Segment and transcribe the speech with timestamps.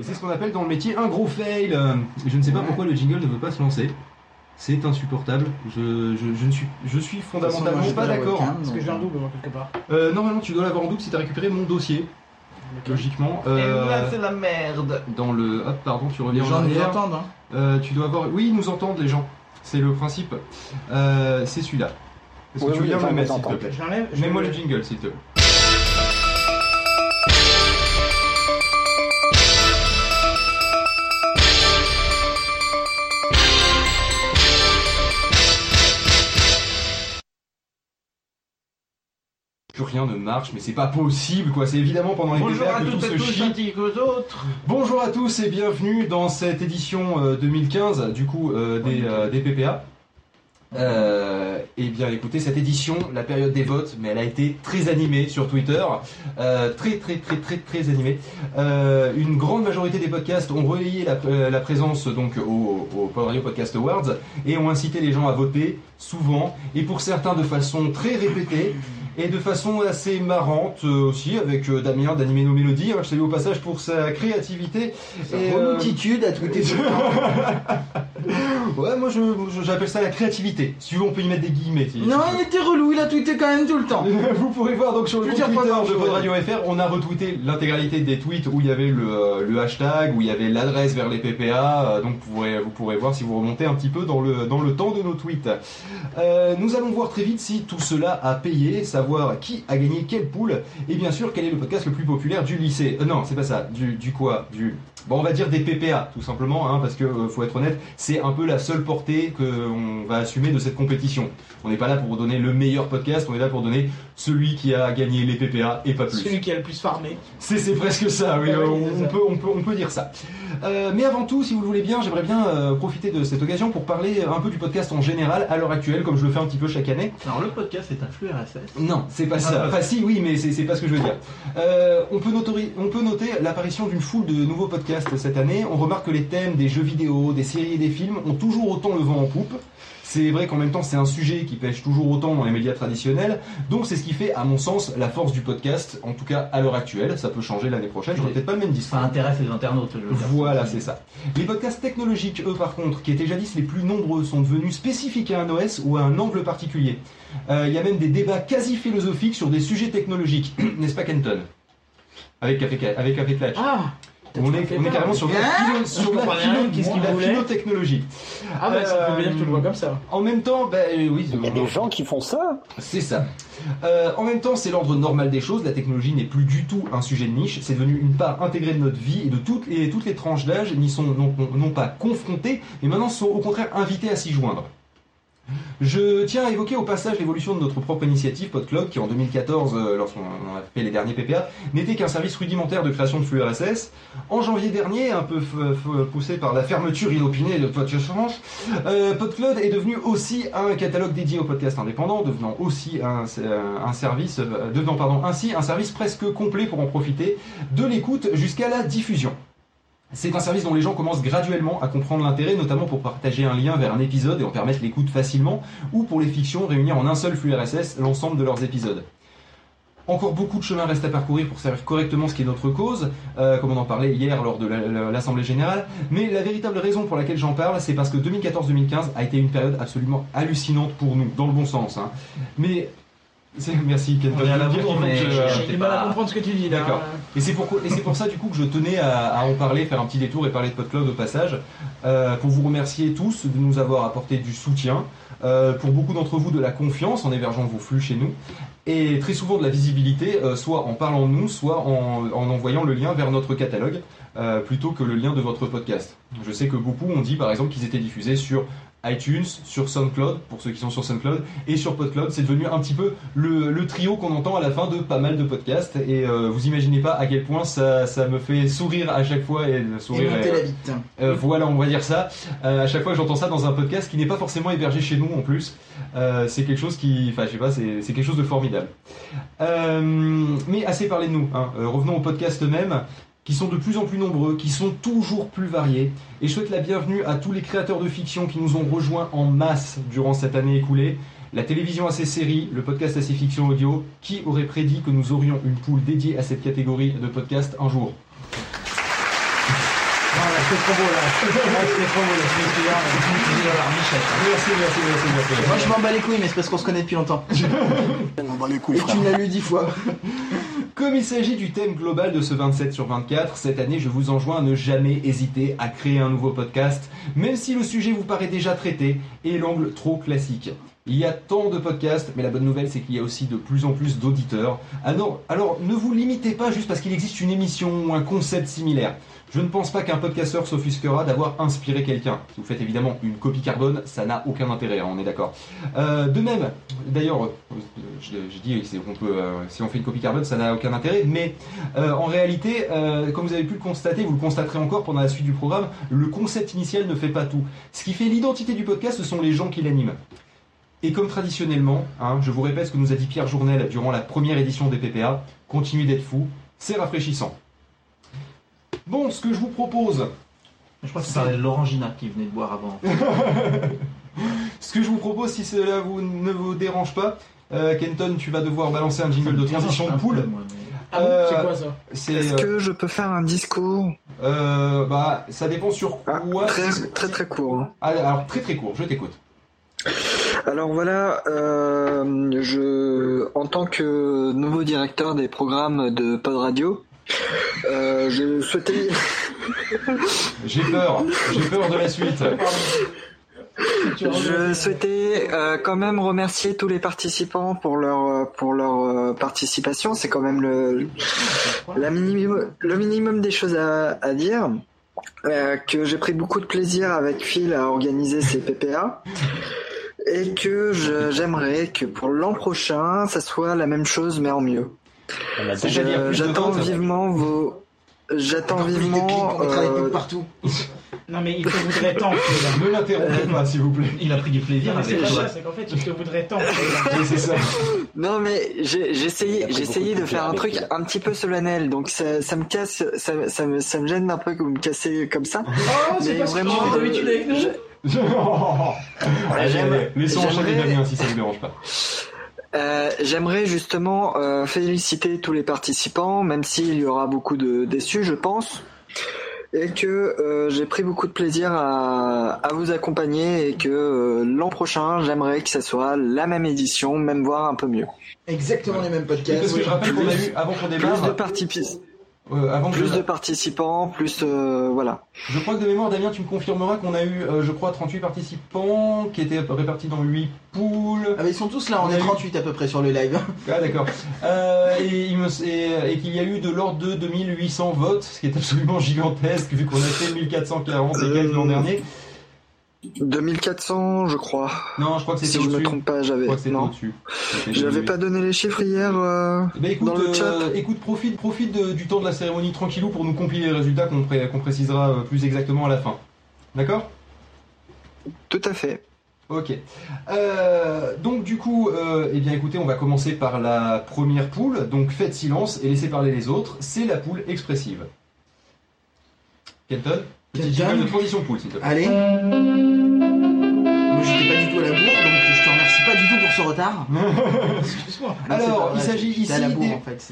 [0.00, 1.72] Et c'est ce qu'on appelle dans le métier un gros fail.
[1.74, 1.94] Euh,
[2.26, 2.66] Je ne sais pas Ouais.
[2.66, 3.90] pourquoi le jingle ne veut pas se lancer.
[4.56, 5.46] C'est insupportable.
[5.74, 8.44] Je, je, je ne suis, je suis façon, fondamentalement moi, pas d'accord.
[8.56, 9.70] Parce que j'ai un double, moi, quelque part.
[9.90, 12.06] Euh, normalement, tu dois l'avoir en double si tu as récupéré mon dossier.
[12.88, 13.42] Logiquement.
[13.46, 13.86] Euh,
[14.20, 15.02] la merde.
[15.16, 15.66] dans le.
[15.66, 16.88] Hop, pardon, tu Les reviens en gens nous arrière.
[16.88, 17.14] entendent.
[17.14, 17.24] Hein.
[17.54, 18.28] Euh, tu dois avoir.
[18.32, 19.26] Oui, ils nous entendent, les gens.
[19.62, 20.34] C'est le principe.
[20.90, 21.90] Euh, c'est celui-là.
[22.54, 23.70] Est-ce que Oui, tu veux oui, bien me le mettre, s'il te plaît
[24.20, 25.16] Mets-moi le jingle, s'il te plaît.
[39.72, 41.66] Plus rien ne marche, mais c'est pas possible, quoi.
[41.66, 43.42] C'est évidemment pendant les Bonjour à que tout et se tous chie.
[43.42, 44.44] ainsi qu'aux autres.
[44.68, 49.30] Bonjour à tous et bienvenue dans cette édition euh, 2015 du coup euh, des, euh,
[49.30, 49.84] des PPA.
[50.74, 54.88] Euh, et bien écoutez, cette édition, la période des votes, mais elle a été très
[54.88, 55.82] animée sur Twitter,
[56.38, 58.18] Euh, très très très très très animée.
[58.58, 63.10] Euh, une grande majorité des podcasts ont relayé la, euh, la présence donc au, au
[63.20, 67.42] Radio Podcast Awards et ont incité les gens à voter souvent et pour certains de
[67.42, 68.74] façon très répétée
[69.18, 72.92] et de façon assez marrante euh, aussi avec euh, Damien d'Animer nos mélodies.
[72.92, 74.94] hein, je salue au passage pour sa créativité.
[75.28, 76.76] Sa Et, euh, multitude à tweeter tout.
[78.76, 79.08] Ouais, moi
[79.64, 80.74] j'appelle ça la créativité.
[80.78, 81.88] Si tu veux, on peut y mettre des guillemets.
[81.90, 84.04] si- Non, il était relou, il a tweeté quand même tout le temps.
[84.36, 85.94] Vous pourrez voir donc sur le compte Twitter de.
[85.94, 89.60] Pod Radio FR, on a retweeté l'intégralité des tweets où il y avait le, le
[89.60, 92.00] hashtag, où il y avait l'adresse vers les PPA.
[92.02, 94.60] donc vous pourrez, vous pourrez voir si vous remontez un petit peu dans le, dans
[94.60, 95.48] le temps de nos tweets.
[96.18, 98.84] Euh, nous allons voir très vite si tout cela a payé,
[99.40, 102.44] qui a gagné quelle poule, et bien sûr quel est le podcast le plus populaire
[102.44, 102.98] du lycée?
[103.00, 103.68] Euh, non, c'est pas ça.
[103.72, 104.48] Du, du quoi?
[104.52, 104.74] Du
[105.08, 107.78] Bon, on va dire des PPA, tout simplement, hein, parce que euh, faut être honnête,
[107.96, 111.28] c'est un peu la seule portée qu'on va assumer de cette compétition.
[111.64, 114.54] On n'est pas là pour donner le meilleur podcast, on est là pour donner celui
[114.54, 116.18] qui a gagné les PPA et pas plus.
[116.18, 117.16] Celui qui a le plus farmé.
[117.38, 120.12] C'est c'est presque ça, oui, euh, on, peut, on, peut, on peut dire ça.
[120.64, 123.42] Euh, mais avant tout, si vous le voulez bien, j'aimerais bien euh, profiter de cette
[123.42, 126.30] occasion pour parler un peu du podcast en général à l'heure actuelle, comme je le
[126.32, 127.12] fais un petit peu chaque année.
[127.26, 128.78] Alors le podcast est un flux RSS.
[128.78, 129.62] Non, c'est pas ça.
[129.64, 131.16] Ah, Enfin, si, oui, mais c'est c'est pas ce que je veux dire.
[131.56, 135.64] Euh, on, peut notori- on peut noter l'apparition d'une foule de nouveaux podcasts cette année.
[135.70, 138.70] On remarque que les thèmes des jeux vidéo, des séries et des films ont toujours
[138.70, 139.52] autant le vent en poupe.
[140.04, 142.74] C'est vrai qu'en même temps, c'est un sujet qui pêche toujours autant dans les médias
[142.74, 143.40] traditionnels.
[143.70, 146.50] Donc, c'est ce qui fait, à mon sens, la force du podcast, en tout cas
[146.52, 147.18] à l'heure actuelle.
[147.18, 148.98] Ça peut changer l'année prochaine, j'aurai peut-être pas le même discours.
[148.98, 149.92] Ça intéresse les internautes.
[149.94, 150.26] je veux dire.
[150.28, 151.00] Voilà, c'est ça.
[151.34, 155.30] Les podcasts technologiques, eux, par contre, qui étaient jadis les plus nombreux, sont devenus spécifiques
[155.30, 156.98] à un OS ou à un angle particulier.
[157.48, 161.04] Euh, Il y a même des débats quasi philosophiques sur des sujets technologiques, n'est-ce pas,
[161.04, 161.38] Kenton?
[162.42, 163.54] Avec Café, avec Café Clutch.
[163.56, 163.92] Ah
[164.40, 166.22] on est, on est carrément sur de la, sur la,
[167.18, 168.04] philotechnologie.
[168.60, 169.98] Ah bah ça Euh, peut bien que tu le vois comme ça.
[170.10, 173.00] En même temps, ben euh, oui, Il y a des gens qui font ça c'est
[173.00, 173.26] ça.
[173.84, 175.64] Euh, en même temps, c'est l'ordre normal des choses.
[175.64, 177.60] La technologie n'est plus du tout un sujet de niche.
[177.62, 180.46] C'est devenu une part intégrée de notre vie et de toutes les, toutes les tranches
[180.46, 184.32] d'âge n'y sont non, non pas confrontées, mais maintenant sont au contraire invitées à s'y
[184.32, 184.64] joindre.
[185.80, 189.74] Je tiens à évoquer au passage l'évolution de notre propre initiative PodCloud qui en 2014,
[189.74, 193.42] euh, lorsqu'on a fait les derniers PPA, n'était qu'un service rudimentaire de création de flux
[193.42, 193.90] RSS.
[194.30, 195.40] En janvier dernier, un peu
[196.12, 198.32] poussé par la fermeture inopinée de PodChange,
[198.86, 203.24] euh, PodCloud est devenu aussi un catalogue dédié aux podcasts indépendants, devenant aussi un,
[203.84, 207.38] un service, euh, devenant ainsi un service presque complet pour en profiter
[207.72, 209.32] de l'écoute jusqu'à la diffusion.
[210.14, 213.54] C'est un service dont les gens commencent graduellement à comprendre l'intérêt, notamment pour partager un
[213.56, 215.62] lien vers un épisode et en permettre l'écoute facilement,
[215.92, 219.04] ou pour les fictions réunir en un seul flux RSS l'ensemble de leurs épisodes.
[220.08, 223.10] Encore beaucoup de chemin reste à parcourir pour servir correctement ce qui est notre cause,
[223.38, 226.78] euh, comme on en parlait hier lors de la- la- l'Assemblée Générale, mais la véritable
[226.78, 230.92] raison pour laquelle j'en parle, c'est parce que 2014-2015 a été une période absolument hallucinante
[230.94, 231.96] pour nous, dans le bon sens.
[231.98, 232.10] hein.
[232.58, 232.90] Mais...
[233.86, 234.38] Merci Kenton.
[234.42, 236.52] On est à la bourre, mais je- J'ai du mal à comprendre ce que tu
[236.54, 236.78] dis là.
[236.80, 237.02] D'accord.
[237.36, 240.06] Et c'est pour ça du coup que je tenais à, à en parler, faire un
[240.06, 241.58] petit détour et parler de PodCloud au passage,
[242.04, 245.04] euh, pour vous remercier tous de nous avoir apporté du soutien,
[245.44, 248.32] euh, pour beaucoup d'entre vous de la confiance en hébergeant vos flux chez nous,
[248.86, 252.50] et très souvent de la visibilité, euh, soit en parlant de nous, soit en, en
[252.50, 254.00] envoyant le lien vers notre catalogue,
[254.38, 256.16] euh, plutôt que le lien de votre podcast.
[256.46, 258.64] Je sais que beaucoup ont dit par exemple qu'ils étaient diffusés sur
[259.04, 262.30] iTunes, sur SoundCloud, pour ceux qui sont sur SoundCloud, et sur PodCloud.
[262.30, 265.18] C'est devenu un petit peu le, le trio qu'on entend à la fin de pas
[265.18, 265.96] mal de podcasts.
[265.96, 269.44] Et euh, vous imaginez pas à quel point ça, ça me fait sourire à chaque
[269.44, 270.30] fois et le sourire.
[270.36, 270.92] est- la bite.
[271.20, 272.28] euh, voilà, on va dire ça.
[272.64, 275.16] Euh, à chaque fois j'entends ça dans un podcast qui n'est pas forcément hébergé chez
[275.16, 275.76] nous en plus,
[276.14, 278.86] euh, c'est quelque chose qui, enfin, je sais pas, c'est quelque chose de formidable.
[279.60, 280.00] Euh,
[280.68, 281.48] mais assez parlé de nous.
[281.54, 281.70] hein.
[281.78, 283.02] Euh, revenons au podcast eux-mêmes,
[283.44, 286.12] qui sont de plus en plus nombreux, qui sont toujours plus variés.
[286.40, 289.28] Et je souhaite la bienvenue à tous les créateurs de fiction qui nous ont rejoints
[289.32, 291.18] en masse durant cette année écoulée.
[291.52, 294.04] La télévision à ses séries, le podcast à ses fictions audio.
[294.20, 297.88] Qui aurait prédit que nous aurions une poule dédiée à cette catégorie de podcast un
[297.88, 298.12] jour
[300.50, 301.20] là, c'était trop beau là.
[301.40, 302.44] C'était trop beau là,
[303.96, 304.20] Michel.
[304.48, 305.68] Merci, merci, merci, merci.
[305.68, 307.44] Moi je m'en bats les couilles, mais c'est parce qu'on se connaît depuis longtemps.
[307.52, 307.54] Et
[309.12, 309.88] tu me l'as lu dix fois.
[310.94, 314.28] Comme il s'agit du thème global de ce 27 sur 24, cette année je vous
[314.28, 318.24] enjoins à ne jamais hésiter à créer un nouveau podcast, même si le sujet vous
[318.24, 320.70] paraît déjà traité et l'angle trop classique.
[321.06, 323.46] Il y a tant de podcasts, mais la bonne nouvelle c'est qu'il y a aussi
[323.46, 324.80] de plus en plus d'auditeurs.
[325.02, 328.68] Alors, alors ne vous limitez pas juste parce qu'il existe une émission ou un concept
[328.68, 329.16] similaire.
[329.54, 332.40] Je ne pense pas qu'un podcasteur s'offusquera d'avoir inspiré quelqu'un.
[332.54, 335.52] Si vous faites évidemment une copie carbone, ça n'a aucun intérêt, hein, on est d'accord.
[335.94, 336.70] Euh, de même,
[337.06, 337.48] d'ailleurs, euh,
[338.22, 341.54] je, je euh, si on fait une copie carbone, ça n'a aucun intérêt, mais
[341.94, 342.86] en réalité,
[343.34, 345.88] comme vous avez pu le constater, vous le constaterez encore pendant la suite du programme,
[346.10, 347.62] le concept initial ne fait pas tout.
[347.92, 350.14] Ce qui fait l'identité du podcast, ce sont les gens qui l'animent.
[351.02, 354.12] Et comme traditionnellement, hein, je vous répète ce que nous a dit Pierre Journel durant
[354.12, 356.46] la première édition des PPA, continuez d'être fou,
[356.78, 357.54] c'est rafraîchissant.
[359.06, 360.26] Bon, ce que je vous propose,
[361.02, 363.00] Je crois que c'est l'orangina qui venait de boire avant.
[364.80, 367.38] ce que je vous propose, si cela vous, ne vous dérange pas,
[367.72, 370.44] euh, Kenton, tu vas devoir balancer un jingle de transition de poule.
[371.14, 371.84] Ah bon, Euh, c'est quoi ça?
[372.12, 374.12] C'est, Est-ce euh, que je peux faire un discours?
[374.42, 376.64] euh, bah, ça dépend sur Ah, quoi.
[376.66, 377.80] très, très très court.
[377.80, 377.90] hein.
[378.00, 379.32] Ah, alors très très court, je t'écoute.
[380.66, 387.04] Alors voilà, euh, je, en tant que nouveau directeur des programmes de Pod Radio,
[387.84, 389.08] euh, je souhaitais,
[390.66, 392.42] J'ai peur, j'ai peur de la suite.
[394.20, 399.32] je souhaitais euh, quand même remercier tous les participants pour leur euh, pour leur euh,
[399.34, 400.14] participation.
[400.14, 401.08] C'est quand même le
[401.96, 404.70] la minimum le minimum des choses à, à dire.
[405.44, 409.22] Euh, que j'ai pris beaucoup de plaisir avec Phil à organiser ces PPA.
[410.26, 410.92] Et que
[411.30, 414.88] j'aimerais que pour l'an prochain, ça soit la même chose mais en mieux.
[416.32, 417.78] J'attends vivement vos.
[418.34, 419.58] J'attends vivement.
[419.58, 420.44] mettre des euh, partout.
[421.28, 422.32] Non mais il te voudrait tant.
[422.84, 424.06] Ne l'interrompez pas, s'il vous plaît.
[424.20, 425.18] Il a pris du plaisir Non, mais c'est
[425.48, 426.58] c'est qu'en fait il te voudrait tant.
[427.24, 427.54] C'est ça.
[428.16, 428.72] Non mais
[429.66, 433.02] beaucoup essayé de faire un truc un petit peu solennel, donc ça, ça me casse,
[433.16, 435.62] ça, ça me, ça me gêne un peu que vous me cassez comme ça.
[435.66, 437.56] Oh, c'est Mais pas vraiment, d'habitude avec nous.
[437.56, 437.68] je-
[439.54, 441.72] Allez, j'aime- allez, laissons enchaîner j'aimerais- Damien si ça vous dérange pas.
[442.74, 448.24] Euh, J'aimerais justement euh, féliciter tous les participants, même s'il y aura beaucoup de déçus,
[448.24, 448.82] je pense,
[449.74, 454.44] et que euh, j'ai pris beaucoup de plaisir à, à vous accompagner et que euh,
[454.44, 458.06] l'an prochain, j'aimerais que ça soit la même édition, même voire un peu mieux.
[458.46, 459.74] Exactement les mêmes Parce podcasts.
[459.76, 462.00] que je rappelle qu'on a eu, avant qu'on Plus de, démarre, partipi-
[462.50, 465.22] euh, avant plus de participants, plus euh, voilà.
[465.48, 467.92] Je crois que de mémoire, Damien, tu me confirmeras qu'on a eu, euh, je crois,
[467.92, 471.36] 38 participants qui étaient répartis dans 8 poules.
[471.38, 473.10] Ah bah ils sont tous là, on est eu- 38 à peu près sur le
[473.12, 473.38] live.
[473.72, 474.06] Ah, d'accord.
[474.44, 478.24] Euh, et il me- et, et qu'il y a eu de l'ordre de 2800 votes,
[478.24, 482.02] ce qui est absolument gigantesque vu qu'on a fait 1440 et quelques l'an Euh, dernier.
[483.04, 484.70] 2400, je crois.
[484.98, 485.84] Non, je crois que Si c'était je me au-dessus.
[485.84, 486.46] trompe pas, Je j'avais.
[486.70, 486.90] Non,
[487.70, 489.16] j'avais pas donné les chiffres hier.
[489.16, 490.54] euh, ben, écoute, Dans le euh, chat.
[490.74, 494.06] écoute, profite, profite de- du temps de la cérémonie tranquillou pour nous compiler les résultats
[494.06, 496.16] qu'on pré- qu'on précisera euh, plus exactement à la fin.
[496.76, 497.10] D'accord?
[498.48, 499.02] Tout à fait.
[499.48, 499.72] Ok.
[500.30, 504.88] Euh, donc du coup, euh, eh bien écoutez, on va commencer par la première poule.
[504.88, 506.76] Donc faites silence et laissez parler les autres.
[506.80, 508.06] C'est la poule expressive.
[509.88, 510.22] Kenton
[510.52, 511.86] Petit jingle de transition poule, s'il te plaît.
[511.86, 512.91] Allez.
[516.56, 517.06] Ce retard.
[517.78, 518.36] Excuse-moi.
[518.48, 520.30] Alors, il s'agit ici des- en fait.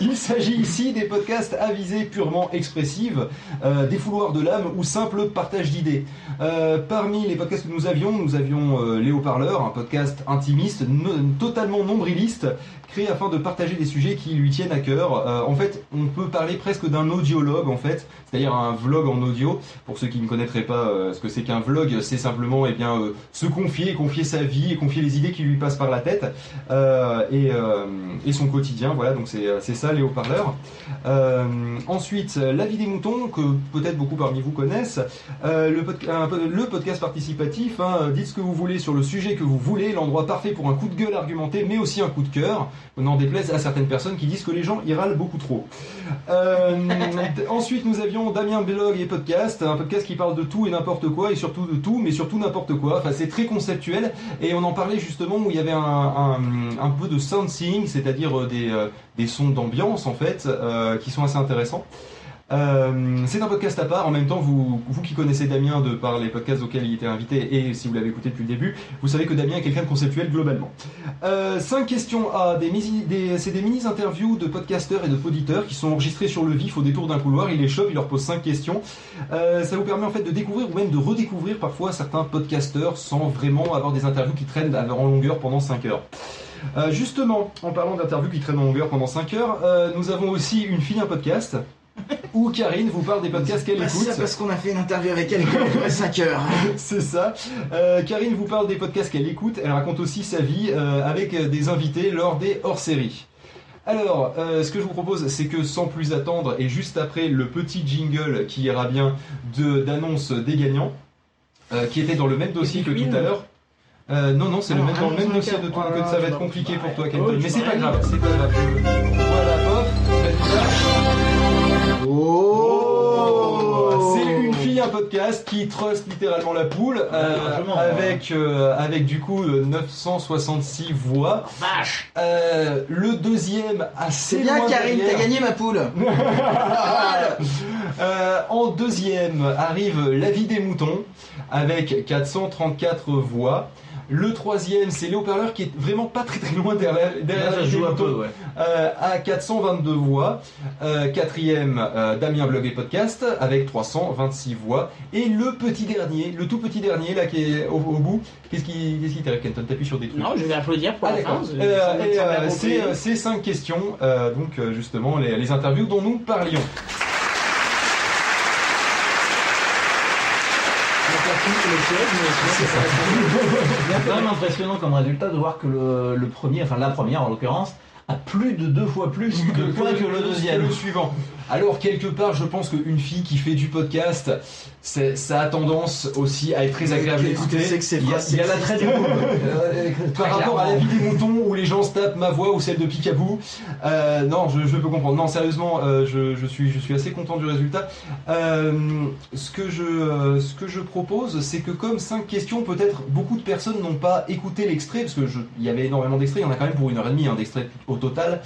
[0.00, 3.28] Il s'agit ici des podcasts à visée purement expressive,
[3.64, 6.04] euh, des fouloirs de l'âme ou simple partage d'idées.
[6.40, 10.84] Euh, parmi les podcasts que nous avions, nous avions euh, Léo Parleur, un podcast intimiste,
[10.88, 12.46] no- totalement nombriliste,
[12.88, 15.46] créé afin de partager des sujets qui lui tiennent à cœur.
[15.48, 19.60] En fait, on peut parler presque d'un audiologue, en fait, c'est-à-dire un vlog en audio.
[19.84, 23.00] Pour ceux qui ne connaîtraient pas ce que c'est qu'un vlog, c'est simplement eh bien,
[23.32, 26.24] se confier, confier sa vie et confier les idées qui lui passent par la tête
[26.70, 27.86] euh, et, euh,
[28.26, 28.92] et son quotidien.
[28.94, 30.54] Voilà, donc c'est c'est ça, Parleur.
[31.06, 31.44] Euh,
[31.86, 33.40] ensuite, La vie des moutons, que
[33.72, 35.00] peut-être beaucoup parmi vous connaissent.
[35.44, 35.84] Euh, le,
[36.48, 39.92] le podcast participatif, hein, dites ce que vous voulez sur le sujet que vous voulez,
[39.92, 42.68] l'endroit parfait pour un coup de gueule argumenté, mais aussi un coup de cœur.
[42.96, 45.66] N'en déplaise à certaines personnes qui disent que les gens y râlent beaucoup trop.
[46.30, 46.78] Euh,
[47.50, 51.08] ensuite, nous avions Damien Blog et Podcast, un podcast qui parle de tout et n'importe
[51.08, 52.98] quoi, et surtout de tout, mais surtout n'importe quoi.
[52.98, 57.08] Enfin, c'est très conceptuel, et on en parlait justement où il y avait un, peu
[57.08, 61.24] de sound seeing, c'est-à-dire euh, des, euh, des sons d'ambiance en fait, euh, qui sont
[61.24, 61.84] assez intéressants.
[62.52, 64.06] Euh, c'est un podcast à part.
[64.06, 67.54] En même temps, vous, qui connaissez Damien de par les podcasts auxquels il était invité
[67.56, 69.88] et si vous l'avez écouté depuis le début, vous savez que Damien est quelqu'un de
[69.88, 70.70] conceptuel globalement.
[71.24, 72.70] Euh, cinq questions à des,
[73.38, 76.76] c'est des mini interviews de podcasteurs et de poditeurs qui sont enregistrés sur le vif
[76.76, 77.50] au détour d'un couloir.
[77.50, 78.80] Il les chope, il leur pose cinq questions.
[79.32, 82.96] Euh, ça vous permet en fait de découvrir ou même de redécouvrir parfois certains podcasteurs
[82.96, 86.02] sans vraiment avoir des interviews qui traînent en longueur pendant 5 heures.
[86.90, 89.58] Justement, en parlant d'interviews qui traînent en longueur pendant 5 heures,
[89.96, 91.56] nous avons aussi une fille un podcast
[92.34, 94.06] où Karine vous parle des podcasts qu'elle écoute.
[94.08, 96.42] ça parce qu'on a fait une interview avec elle duré 5 heures.
[96.76, 97.34] C'est ça.
[97.72, 99.58] Euh, Karine vous parle des podcasts qu'elle écoute.
[99.62, 103.26] Elle raconte aussi sa vie euh, avec euh, des invités lors des hors-séries.
[103.86, 107.28] Alors, euh, ce que je vous propose, c'est que sans plus attendre, et juste après
[107.28, 109.14] le petit jingle qui ira bien
[109.56, 110.92] de- d'annonce des gagnants,
[111.72, 113.44] euh, qui était dans le même dossier que tout à l'heure.
[114.10, 116.18] Euh, non, non, c'est le même, dans le même dossier de toi, Oh que ça
[116.18, 117.30] va être compliqué pour toi, Oh, Kenton.
[117.36, 118.52] tu Mais c'est pas grave, c'est pas grave.
[119.14, 121.25] Voilà, pof.
[122.06, 128.76] Oh C'est une fille, un podcast qui trust littéralement la poule, euh, largement, avec, euh,
[128.78, 131.44] avec du coup euh, 966 voix.
[131.58, 135.80] Vache Euh, le deuxième, assez C'est bien loin Karine, t'as gagné ma poule
[137.98, 141.02] Euh, en deuxième arrive La vie des moutons
[141.50, 143.70] avec 434 voix.
[144.08, 147.56] Le troisième, c'est Les Haut-Parleurs qui est vraiment pas très très loin derrière, derrière Là,
[147.58, 148.28] La joue un peu, ouais.
[148.56, 150.42] Euh, à 422 voix.
[150.80, 154.92] Euh, quatrième, euh, Damien Blog et Podcast avec 326 voix.
[155.12, 158.22] Et le petit dernier, le tout petit dernier là qui est au, au bout.
[158.50, 159.64] Qu'est-ce qui, qu'est-ce qui t'arrive, Kenton?
[159.68, 160.22] T'appuies sur des trucs.
[160.22, 161.40] Non, je vais applaudir pour Ah, la fin.
[161.40, 161.46] d'accord.
[161.46, 165.86] ça Euh, euh, c'est euh, ces cinq questions, euh, donc euh, justement les, les interviews
[165.86, 166.60] dont nous parlions.
[171.08, 171.35] Donc, la fille,
[173.88, 177.22] c'est quand même impressionnant comme résultat de voir que le, le premier, enfin la première
[177.22, 177.74] en l'occurrence,
[178.08, 180.62] a plus de deux fois plus de points que le deuxième.
[180.62, 181.12] le suivant.
[181.50, 184.30] Alors quelque part, je pense qu'une fille qui fait du podcast,
[184.82, 187.58] ça a tendance aussi à être très agréable à écouter.
[187.58, 189.10] Il y a, phrases il y a la traite couple.
[189.46, 192.52] Euh, Par rapport à la vie des moutons où les gens se tapent ma voix
[192.54, 193.38] ou celle de Picaboo,
[193.84, 195.16] euh, non, je, je peux comprendre.
[195.16, 197.88] Non, sérieusement, euh, je, je suis, je suis assez content du résultat.
[198.28, 198.72] Euh,
[199.34, 203.36] ce, que je, euh, ce que je propose, c'est que comme cinq questions, peut-être beaucoup
[203.36, 206.46] de personnes n'ont pas écouté l'extrait, parce que je- il y avait énormément d'extraits, il
[206.46, 208.40] y en a quand même pour une heure et demie hein, d'extraits au total.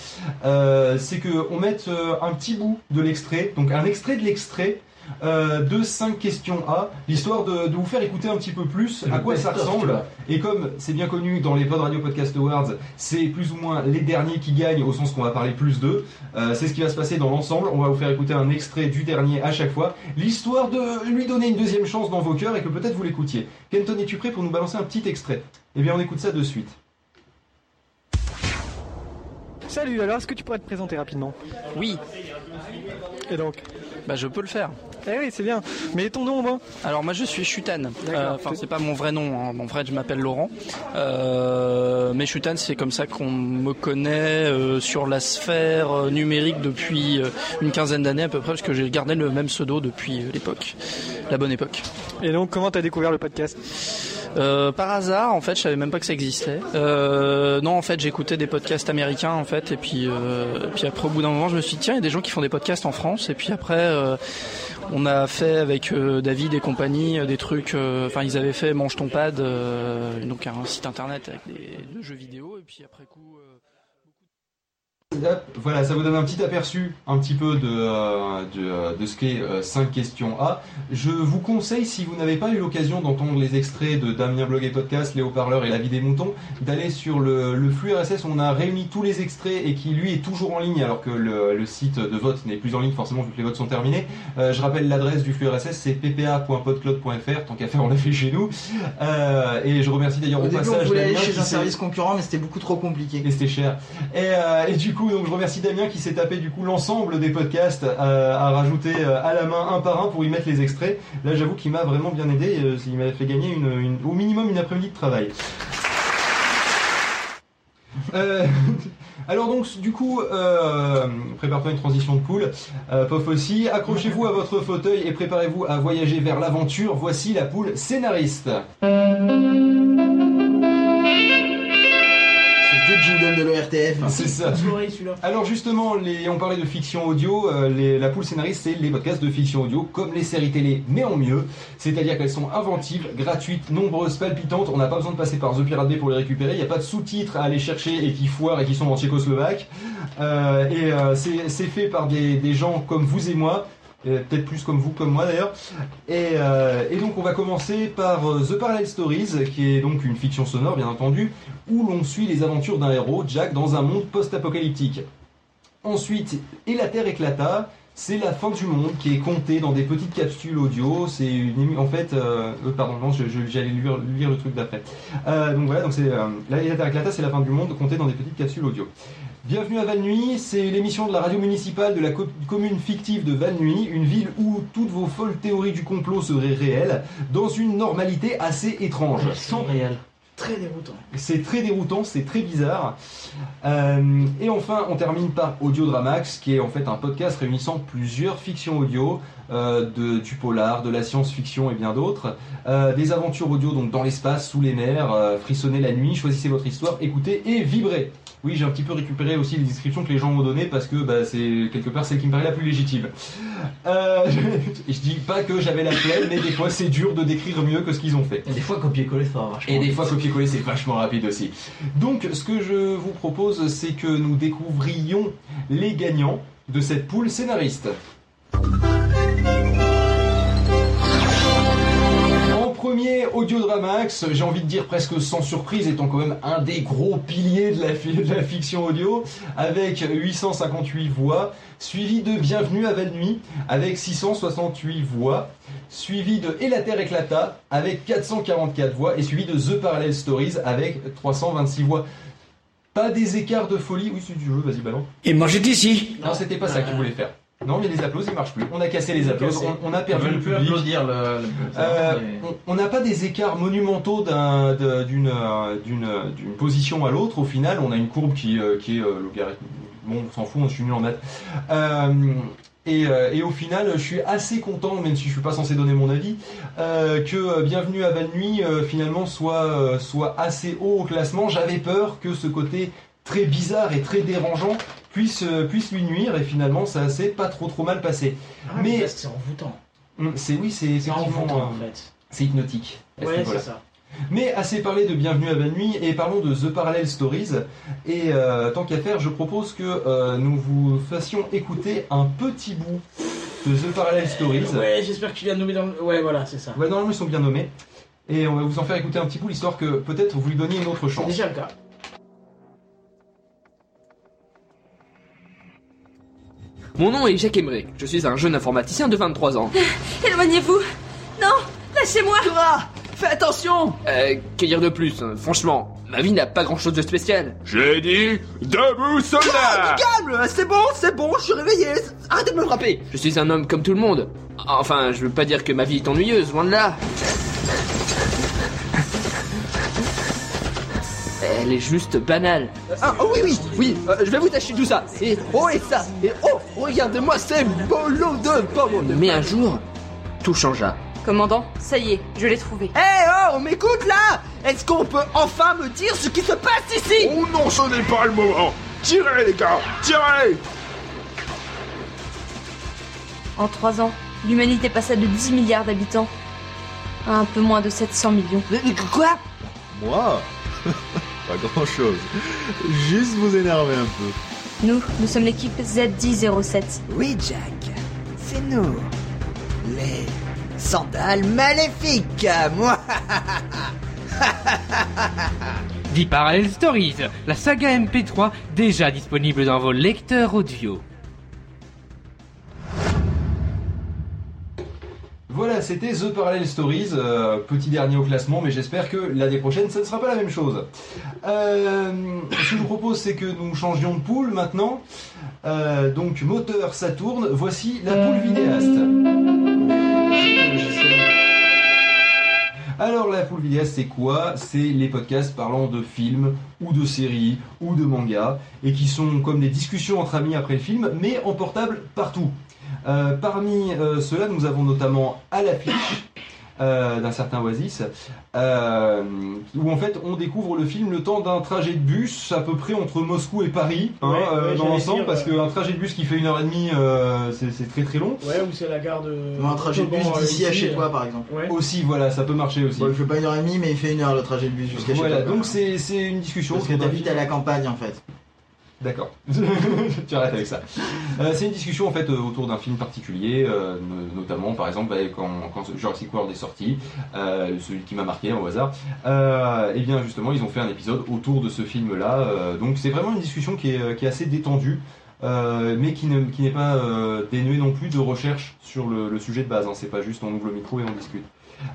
[0.45, 4.81] Euh, c'est qu'on mette euh, un petit bout de l'extrait, donc un extrait de l'extrait.
[5.25, 9.05] euh, de 5 questions A, l'histoire de, de vous faire écouter un petit peu plus
[9.11, 10.03] à quoi ça ressemble.
[10.29, 13.83] Et comme c'est bien connu dans les Pod Radio Podcast Awards, c'est plus ou moins
[13.83, 16.07] les derniers qui gagnent, au sens qu'on va parler plus d'eux.
[16.37, 17.69] Euh, c'est ce qui va se passer dans l'ensemble.
[17.73, 21.27] On va vous faire écouter un extrait du dernier à chaque fois, l'histoire de lui
[21.27, 23.49] donner une deuxième chance dans vos cœurs et que peut-être vous l'écoutiez.
[23.71, 25.43] Kenton, es-tu prêt pour nous balancer un petit extrait?
[25.75, 26.69] Eh bien, on écoute ça de suite.
[29.69, 31.33] Salut, alors est-ce que tu pourrais te présenter rapidement?
[31.77, 31.97] Oui,
[33.31, 33.57] Et donc
[34.09, 34.71] bah je peux le faire.
[35.07, 35.61] Eh oui, c'est bien.
[35.95, 37.83] Mais ton nom, moi Alors moi je suis Chutan.
[38.09, 39.39] Euh, Enfin c'est pas mon vrai nom.
[39.41, 39.53] hein.
[39.53, 40.51] Mon vrai je m'appelle Laurent.
[40.97, 44.11] Euh, mais Chutan c'est comme ça qu'on me connaît
[44.47, 47.29] euh, sur la sphère euh, numérique depuis euh,
[47.61, 50.31] une quinzaine d'années à peu près parce que j'ai gardé le même pseudo depuis euh,
[50.33, 50.75] l'époque,
[51.31, 51.83] la bonne époque.
[52.23, 53.57] Et donc, comment t'as découvert le podcast?
[54.37, 56.61] Euh, par hasard, en fait, je savais même pas que ça existait.
[56.75, 61.07] Euh, non, en fait, j'écoutais des podcasts américains, en fait, et puis, euh, puis après,
[61.07, 62.31] au bout d'un moment, je me suis dit tiens, il y a des gens qui
[62.31, 64.17] font des podcasts en France, et puis après, euh,
[64.93, 67.75] on a fait avec euh, David et compagnie des trucs.
[68.07, 69.43] Enfin, ils avaient fait Mange ton pad,
[70.27, 73.39] donc un site internet avec des, de jeux vidéo, et puis après coup.
[75.13, 78.97] Euh, Voilà, ça vous donne un petit aperçu un petit peu de, euh, de, euh,
[78.97, 80.63] de ce qu'est 5 questions A.
[80.93, 84.63] Je vous conseille, si vous n'avez pas eu l'occasion d'entendre les extraits de Damien Blog
[84.63, 88.25] et Podcast, Les Haut-Parleurs et La Vie des Moutons, d'aller sur le, le flux RSS.
[88.25, 91.11] On a réuni tous les extraits et qui, lui, est toujours en ligne alors que
[91.11, 93.67] le, le site de vote n'est plus en ligne forcément vu que les votes sont
[93.67, 94.07] terminés.
[94.39, 98.13] Euh, je rappelle l'adresse du flux RSS, c'est ppa.podcloud.fr, tant qu'à faire, on l'a fait
[98.13, 98.49] chez nous.
[99.03, 101.75] Euh, et je remercie d'ailleurs Au au, début, on passage voulait aller chez un service
[101.75, 103.23] concurrent, mais c'était beaucoup trop compliqué.
[103.25, 103.79] et c'était cher.
[104.15, 107.19] Et, euh, et du coup, donc je remercie Damien qui s'est tapé du coup l'ensemble
[107.21, 110.49] des podcasts euh, à rajouter euh, à la main un par un pour y mettre
[110.49, 110.99] les extraits.
[111.25, 112.59] Là, j'avoue qu'il m'a vraiment bien aidé.
[112.63, 115.29] euh, il m'a fait gagner une, une- au minimum une après-midi de travail.
[118.15, 118.47] Euh,
[119.29, 121.07] alors donc du coup, euh,
[121.39, 122.51] prépare-toi une transition de poule,
[122.93, 126.95] euh, Pof aussi, accrochez-vous à votre fauteuil et préparez-vous à voyager vers l'aventure.
[126.95, 128.49] Voici la poule scénariste.
[134.03, 134.53] Ah, c'est ça.
[135.23, 135.95] Alors justement,
[136.29, 137.51] on parlait de fiction audio.
[137.51, 141.05] Euh, la poule scénariste, c'est les podcasts de fiction audio, comme les séries télé, mais
[141.05, 141.47] en mieux.
[141.79, 144.69] C'est-à-dire qu'elles sont inventives, gratuites, nombreuses, palpitantes.
[144.73, 146.53] On n'a pas besoin de passer par The Pirate Bay pour les récupérer.
[146.53, 148.87] Il n'y a pas de sous-titres à aller chercher et qui foirent et qui sont
[148.87, 149.69] en tchécoslovaque.
[150.21, 153.67] Euh, et euh, c'est fait par des gens comme vous et moi
[154.05, 155.53] et Peut-être plus comme vous, comme moi d'ailleurs.
[156.09, 160.17] Et, euh, donc on va commencer par euh, The Parallel Stories, qui est donc une
[160.17, 161.33] fiction sonore bien entendu,
[161.71, 165.03] où l'on suit les aventures d'un héros, Jack, dans un monde post-apocalyptique.
[165.83, 169.83] Ensuite, Et la Terre éclata, c'est la fin du monde qui est comptée dans des
[169.83, 171.07] petites capsules audio.
[171.07, 174.83] C'est une en fait, euh, euh, pardon, non, j'allais lire, le truc d'après.
[175.27, 177.77] Euh, donc voilà, donc c'est euh, la, la Terre éclata, c'est la fin du monde
[177.77, 178.89] comptée dans des petites capsules audio.
[179.51, 183.35] Bienvenue à Val-Nuit, c'est l'émission de la radio municipale de la co- commune fictive de
[183.35, 187.03] Val-Nuit, une ville où toutes vos folles théories du complot seraient réelles,
[187.33, 189.23] dans une normalité assez étrange.
[189.29, 189.97] Elles sont réelles.
[190.37, 190.93] Très déroutant.
[191.17, 192.97] C'est très déroutant, c'est très bizarre.
[193.65, 198.39] Euh, et enfin, on termine par Audiodramax, qui est en fait un podcast réunissant plusieurs
[198.39, 202.37] fictions audio, de, du polar, de la science-fiction et bien d'autres.
[202.67, 206.49] Euh, des aventures audio donc dans l'espace, sous les mers, euh, frissonnez la nuit, choisissez
[206.49, 208.13] votre histoire, écoutez et vibrez.
[208.43, 210.87] Oui, j'ai un petit peu récupéré aussi les descriptions que les gens m'ont données parce
[210.87, 213.09] que bah, c'est quelque part celle qui me paraît la plus légitime.
[213.87, 214.41] Euh, je,
[214.93, 217.81] je dis pas que j'avais la flemme, mais des fois c'est dur de décrire mieux
[217.81, 218.43] que ce qu'ils ont fait.
[218.49, 219.75] Et des fois, copier-coller, ça va vachement.
[219.75, 221.51] Et des fois, copier-coller, c'est vachement rapide aussi.
[221.97, 225.33] Donc, ce que je vous propose, c'est que nous découvrions
[225.69, 227.89] les gagnants de cette poule scénariste.
[232.91, 237.19] Premier, Audiodramax, j'ai envie de dire presque sans surprise, étant quand même un des gros
[237.19, 239.23] piliers de la, fi- de la fiction audio,
[239.57, 245.51] avec 858 voix, suivi de Bienvenue à Val-Nuit, avec 668 voix,
[245.89, 250.55] suivi de Et la Terre éclata, avec 444 voix, et suivi de The Parallel Stories,
[250.65, 252.07] avec 326 voix.
[252.93, 255.05] Pas des écarts de folie, oui, si tu veux, vas-y, ballon.
[255.25, 256.17] Et moi j'étais ici.
[256.25, 257.31] Non, c'était pas ça qu'il voulait faire.
[257.67, 258.65] Non, mais les applaudissements, ils marchent plus.
[258.73, 260.69] On a cassé les applaudissements, on, on a On perdu veut le plus public.
[260.71, 261.13] applaudir le.
[261.13, 261.49] le-
[261.79, 267.05] Euh, mais- on- on n'a pas des écarts monumentaux d'une euh, d'une euh, d'une position
[267.05, 267.39] à l'autre.
[267.39, 269.69] Au final, on a une courbe qui, euh, qui est euh, logarithmique.
[270.07, 271.19] Bon, on s'en fout, je suis nul en maths.
[271.71, 272.13] Euh,
[272.87, 275.75] et, euh, et au final, je suis assez content, même si je suis pas censé
[275.75, 276.37] donner mon avis,
[276.79, 281.51] euh, que euh, Bienvenue à Val-Nuit euh, finalement soit, euh, soit assez haut au classement.
[281.51, 282.91] J'avais peur que ce côté
[283.25, 284.79] très bizarre et très dérangeant
[285.13, 288.37] puisse, euh, puisse lui nuire et finalement ça s'est pas trop trop mal passé.
[288.69, 289.77] Ah, Mais- c'est envoûtant.
[290.19, 292.13] Hum, C'est oui, c'est C'est envoûtant en euh, fait.
[292.31, 293.01] c'est hypnotique.
[293.21, 293.81] Ouais, c'est ça.
[294.31, 297.51] Mais assez parlé de Bienvenue à Bonne Nuit et parlons de The Parallel Stories.
[298.07, 302.75] Et euh, tant qu'à faire, je propose que euh, nous vous fassions écouter un petit
[302.75, 303.01] bout
[303.67, 304.65] de The Parallel Stories.
[304.77, 306.03] Ouais, j'espère que tu l'as nommé dans le.
[306.03, 306.73] Ouais, voilà, c'est ça.
[306.77, 307.71] Ouais, normalement ils sont bien nommés.
[308.29, 310.57] Et on va vous en faire écouter un petit bout, histoire que peut-être vous lui
[310.57, 311.27] donniez une autre C'est chance.
[311.27, 311.69] déjà le cas.
[317.01, 317.87] Mon nom est Jacques Emmerich.
[317.97, 319.71] Je suis un jeune informaticien de 23 ans.
[320.27, 320.81] Éloignez-vous
[321.41, 321.49] Non
[321.97, 322.37] Lâchez-moi
[323.17, 327.01] Fais attention Euh, que dire de plus hein, Franchement, ma vie n'a pas grand-chose de
[327.01, 327.57] spécial.
[327.65, 331.87] J'ai dit debout soldat Calme C'est bon, c'est bon, je suis réveillé
[332.29, 334.29] Arrêtez de me frapper Je suis un homme comme tout le monde.
[334.69, 336.99] Enfin, je veux pas dire que ma vie est ennuyeuse, loin de là.
[341.59, 342.69] Elle est juste banale.
[343.03, 345.05] Ah, oh oui, oui, oui, euh, je vais vous tâcher tout ça.
[345.21, 346.05] Et oh, et ça.
[346.23, 349.15] Et oh, regardez-moi ces lots de pommes.
[349.19, 349.79] Mais un jour,
[350.43, 350.97] tout changea.
[351.25, 352.91] Commandant, ça y est, je l'ai trouvé.
[352.95, 356.97] Eh oh, on m'écoute là Est-ce qu'on peut enfin me dire ce qui se passe
[356.97, 357.29] ici?
[357.31, 360.57] Oh non, ce n'est pas le moment Tirez les gars Tirez
[363.59, 364.13] En trois ans,
[364.49, 366.29] l'humanité passa de 10 milliards d'habitants
[367.27, 368.63] à un peu moins de 700 millions.
[369.13, 369.39] Quoi?
[370.03, 370.41] Moi?
[371.51, 372.19] Pas grand chose.
[373.09, 374.87] Juste vous énerver un peu.
[374.87, 377.01] Nous, nous sommes l'équipe Z1007.
[377.17, 377.93] Oui, Jack,
[378.37, 378.95] c'est nous.
[379.97, 380.27] Les
[380.79, 383.01] sandales maléfiques, moi.
[386.15, 387.17] The Parallel Stories,
[387.49, 391.01] la saga MP3 déjà disponible dans vos lecteurs audio.
[395.53, 399.91] Voilà, c'était The Parallel Stories, euh, petit dernier au classement, mais j'espère que l'année prochaine,
[399.91, 400.85] ça ne sera pas la même chose.
[401.45, 402.13] Euh,
[402.53, 405.03] ce que je vous propose, c'est que nous changions de poule maintenant.
[405.65, 407.49] Euh, donc, moteur, ça tourne.
[407.51, 408.97] Voici la poule vidéaste.
[413.01, 414.55] Alors, la poule vidéaste, c'est quoi?
[414.57, 419.41] C'est les podcasts parlant de films, ou de séries, ou de mangas, et qui sont
[419.41, 422.51] comme des discussions entre amis après le film, mais en portable partout.
[423.09, 426.25] Euh, parmi euh, ceux-là, nous avons notamment à l'affiche
[426.81, 428.03] euh, d'un certain Oasis,
[428.57, 429.23] euh,
[429.77, 432.75] où en fait on découvre le film le temps d'un trajet de bus à peu
[432.75, 436.15] près entre Moscou et Paris, hein, Ouais, ouais, dans l'ensemble, parce qu'un trajet de bus
[436.15, 438.39] qui fait une heure et demie, euh, c'est très très long.
[438.47, 439.31] Ouais, ou c'est la gare de.
[439.63, 441.53] Ou un trajet de bus Bon, d'ici à chez toi, par exemple.
[441.53, 441.69] Ouais.
[441.69, 442.99] Aussi, voilà, ça peut marcher aussi.
[443.01, 444.67] Bon, il fait pas une heure et demie, mais il fait une heure le trajet
[444.69, 445.53] de bus jusqu'à chez Voilà, toi.
[445.55, 446.77] donc c'est c'est une discussion.
[446.77, 448.23] Parce que d'un t'habites à la campagne en fait.
[449.03, 449.31] D'accord.
[450.29, 450.83] tu arrêtes avec ça.
[451.41, 454.89] Euh, c'est une discussion en fait euh, autour d'un film particulier, euh, no- notamment par
[454.89, 456.99] exemple bah, quand, quand Jurassic World est sorti,
[457.33, 458.93] celui qui m'a marqué au hasard.
[459.25, 462.77] Et bien justement, ils ont fait un épisode autour de ce film-là.
[462.79, 465.01] donc c'est vraiment une discussion qui est, assez détendue.
[465.43, 469.39] mais qui ne- qui n'est pas euh, dénuée non plus de recherche sur le, le
[469.39, 469.87] sujet de base.
[469.87, 469.93] Hein.
[469.95, 471.45] C'est pas juste on ouvre le micro et on discute.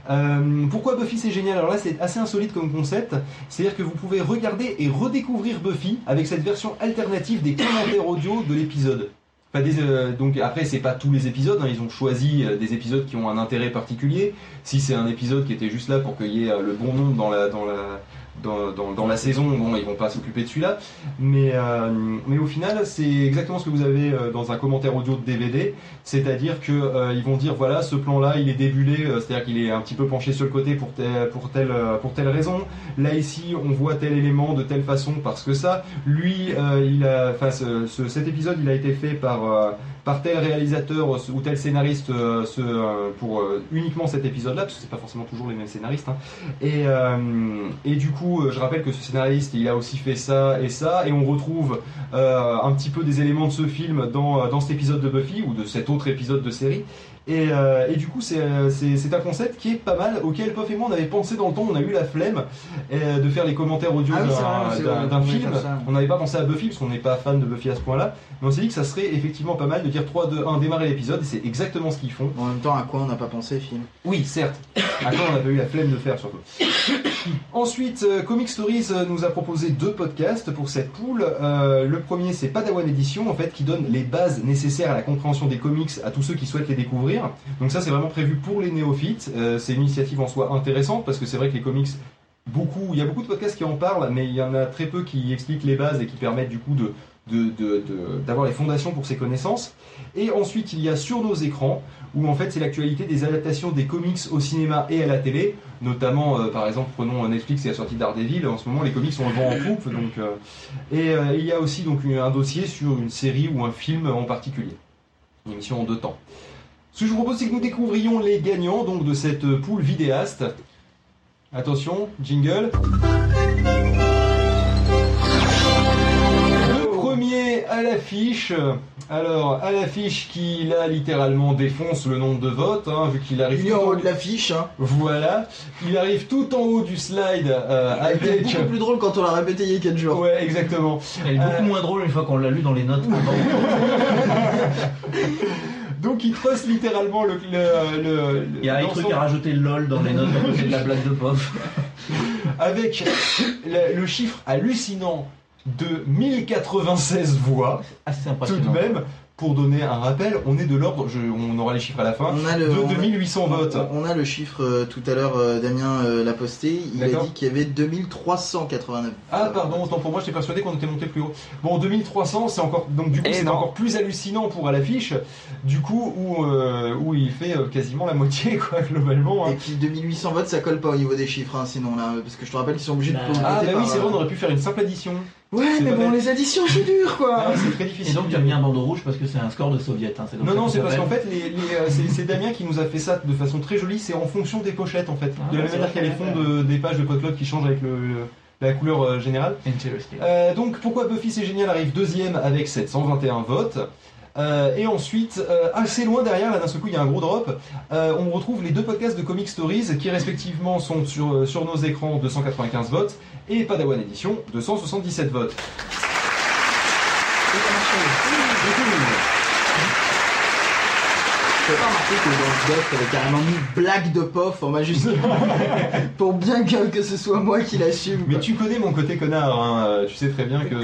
[0.09, 1.57] Euh, pourquoi Buffy c'est génial?
[1.57, 3.15] Alors là c'est assez insolite comme concept,
[3.49, 8.43] c'est-à-dire que vous pouvez regarder et redécouvrir Buffy avec cette version alternative des commentaires audio
[8.47, 9.09] de l'épisode.
[9.55, 13.05] Euh, donc après c'est pas tous les épisodes, hein, ils ont choisi euh, des épisodes
[13.05, 14.33] qui ont un intérêt particulier.
[14.63, 17.15] Si c'est un épisode qui était juste là pour qu'il y ait le bon nombre
[17.15, 17.47] dans la
[18.43, 20.77] dans, la saison, bon ils vont pas s'occuper de celui-là,
[21.19, 21.91] mais euh,
[22.27, 25.25] mais au final c'est exactement ce que vous avez euh, dans un commentaire audio de
[25.25, 29.57] DVD, c'est-à-dire que euh, ils vont dire voilà ce plan-là il est débulé, c'est-à-dire qu'il
[29.57, 31.71] est un petit peu penché sur le côté pour telle pour telle
[32.01, 32.59] pour telle raison.
[32.97, 35.83] Là ici on voit tel élément de telle façon parce que ça.
[36.05, 36.51] Lui
[36.85, 39.39] il a, enfin ce- ce- cet épisode il a été fait par
[40.05, 44.75] par tel réalisateur euh, ou tel scénariste euh, ce, euh, pour uniquement cet épisode-là, parce
[44.75, 46.07] que c'est pas forcément toujours les mêmes scénaristes.
[46.07, 46.15] hein.
[46.61, 46.85] Et,
[47.83, 51.07] et du coup, je rappelle que ce scénariste, il a aussi fait ça et ça,
[51.07, 51.79] et on retrouve
[52.13, 55.53] un petit peu des éléments de ce film dans, dans cet épisode de Buffy ou
[55.53, 56.85] de cet autre épisode de série.
[57.27, 60.53] Et, euh, et du coup, c'est euh, c'est- un concept qui est pas mal, auquel
[60.53, 62.43] Pof et moi on avait pensé dans le temps, on a eu la flemme
[62.93, 64.29] euh, de faire les commentaires audio Ah oui,
[65.09, 65.49] d'un- film.
[65.53, 65.79] ça.
[65.87, 67.79] On n'avait pas pensé à Buffy parce qu'on n'est pas fan de Buffy à ce
[67.79, 70.45] point-là, mais on s'est dit que ça serait effectivement pas mal de dire 3, 2,
[70.45, 72.29] 1, démarrer l'épisode, et c'est exactement ce qu'ils font.
[72.37, 73.81] En même temps, à quoi on n'a pas pensé, film?
[74.03, 74.59] Oui, certes.
[75.03, 76.37] À quoi on avait eu la flemme de faire surtout.
[77.53, 81.25] Ensuite, euh, Comic Stories nous a proposé deux podcasts pour cette poule.
[81.41, 85.47] Le premier, c'est Padawan Edition, en fait, qui donne les bases nécessaires à la compréhension
[85.47, 87.14] des comics à tous ceux qui souhaitent les découvrir.
[87.59, 89.31] Donc ça, c'est vraiment prévu pour les néophytes.
[89.35, 91.87] Euh, c'est une initiative en soi intéressante parce que c'est vrai que les comics
[92.47, 94.65] beaucoup, il y a beaucoup de podcasts qui en parlent, mais il y en a
[94.65, 96.75] très peu qui expliquent les bases et qui permettent du coup
[97.27, 99.73] d'avoir les fondations pour ces connaissances.
[100.15, 101.81] Et ensuite, il y a sur nos écrans,
[102.15, 105.55] où en fait c'est l'actualité des adaptations des comics au cinéma et à la télé,
[105.81, 109.13] notamment euh, par exemple prenons Netflix et la sortie d'Ardeville, en ce moment les comics
[109.13, 110.35] sont le vent en poupe, donc, euh,
[110.91, 114.07] et euh, il y a aussi donc un dossier sur une série ou un film
[114.07, 114.77] en particulier,
[115.45, 116.17] une émission en deux temps.
[116.95, 119.81] Ce que je vous propose c'est que nous découvrions les gagnants donc de cette poule
[119.81, 120.45] vidéaste.
[121.53, 122.71] Attention, jingle.
[126.69, 128.53] Le premier à l'affiche.
[129.09, 133.59] Alors, à l'affiche qui là littéralement défonce le nombre de votes, hein, vu qu'il arrive
[133.59, 134.51] Il est tout en haut de l'affiche.
[134.51, 134.67] Hein.
[134.79, 135.47] Voilà,
[135.87, 138.43] il arrive tout en haut du slide euh, C'était avec.
[138.45, 140.19] beaucoup plus drôle quand on l'a répété il y a 4 jours.
[140.21, 140.99] Ouais, exactement.
[141.27, 143.03] Elle est beaucoup Euh, moins drôle une fois qu'on l'a lu dans les notes.
[146.05, 147.33] Donc il truste littéralement le.
[147.51, 150.45] le, le- le- Il y a un truc à rajouter LOL dans les notes à
[150.49, 151.51] côté de la blague de Pof.
[152.59, 153.03] avec
[153.65, 155.27] le, le chiffre hallucinant
[155.65, 157.81] de 1096 voix.
[158.05, 158.71] Assez Tout impressionnant.
[158.71, 159.01] de même,
[159.37, 162.13] pour donner un rappel, on est de l'ordre, je- on aura les chiffres à la
[162.13, 163.75] fin, On a le, de on a- 2800 votes.
[163.91, 166.79] On, a le chiffre euh, tout à l'heure, euh, Damien euh, l'a posté.
[166.93, 169.11] Il a dit qu'il y avait 2389.
[169.33, 171.33] Ah pardon, autant pour moi, j'étais persuadé qu'on était monté plus haut.
[171.63, 175.13] Bon, 2300, c'est encore donc du coup Eh c'est encore plus hallucinant pour à l'affiche,
[175.65, 179.47] du coup où euh, où il fait euh, quasiment la moitié quoi globalement.
[179.47, 179.51] hein.
[179.51, 182.37] Et puis 2800 votes, ça colle pas au niveau des chiffres, hein, sinon là, parce
[182.37, 184.13] que je te rappelle qu'ils sont obligés Bah, de Ah bah oui, c'est vrai, on
[184.15, 185.13] aurait pu faire une simple addition.
[185.55, 187.35] Ouais, mais bon, les additions c'est dur quoi.
[187.37, 188.17] Ah, c'est très Et difficile.
[188.17, 190.13] euh, donc tu as mis un bandeau rouge parce que c'est un score de soviet.
[190.19, 192.79] Hein, Non, non, qu'on c'est parce qu'en fait, les, les, euh, c'est, Damien qui nous
[192.79, 195.33] a fait ça de façon très jolie, c'est en fonction des pochettes en fait.
[195.39, 197.35] Ah, de la même manière qu'il y a les fonds de- des pages de Podclub
[197.37, 198.15] qui changent avec le, le-
[198.61, 199.55] la couleur euh, générale.
[199.67, 200.17] Interesting.
[200.21, 203.77] Euh, donc pourquoi Buffy c'est génial arrive deuxième avec 721 votes.
[204.37, 207.05] Euh, et ensuite, euh, assez loin derrière, là d'un seul coup il y a un
[207.05, 207.57] gros drop,
[207.93, 211.63] euh, on retrouve les deux podcasts de Comic Stories qui respectivement sont sur, euh, sur
[211.63, 213.15] nos écrans 295 votes
[213.47, 215.55] et Padawan Edition 277 votes.
[221.67, 225.17] As pas remarqué que dans le doc, t'avais carrément mis blague de pof en majuscule
[226.17, 228.23] pour bien que, que ce soit moi qui l'assume.
[228.27, 230.75] Mais tu connais mon côté connard, hein, euh, tu sais très bien que.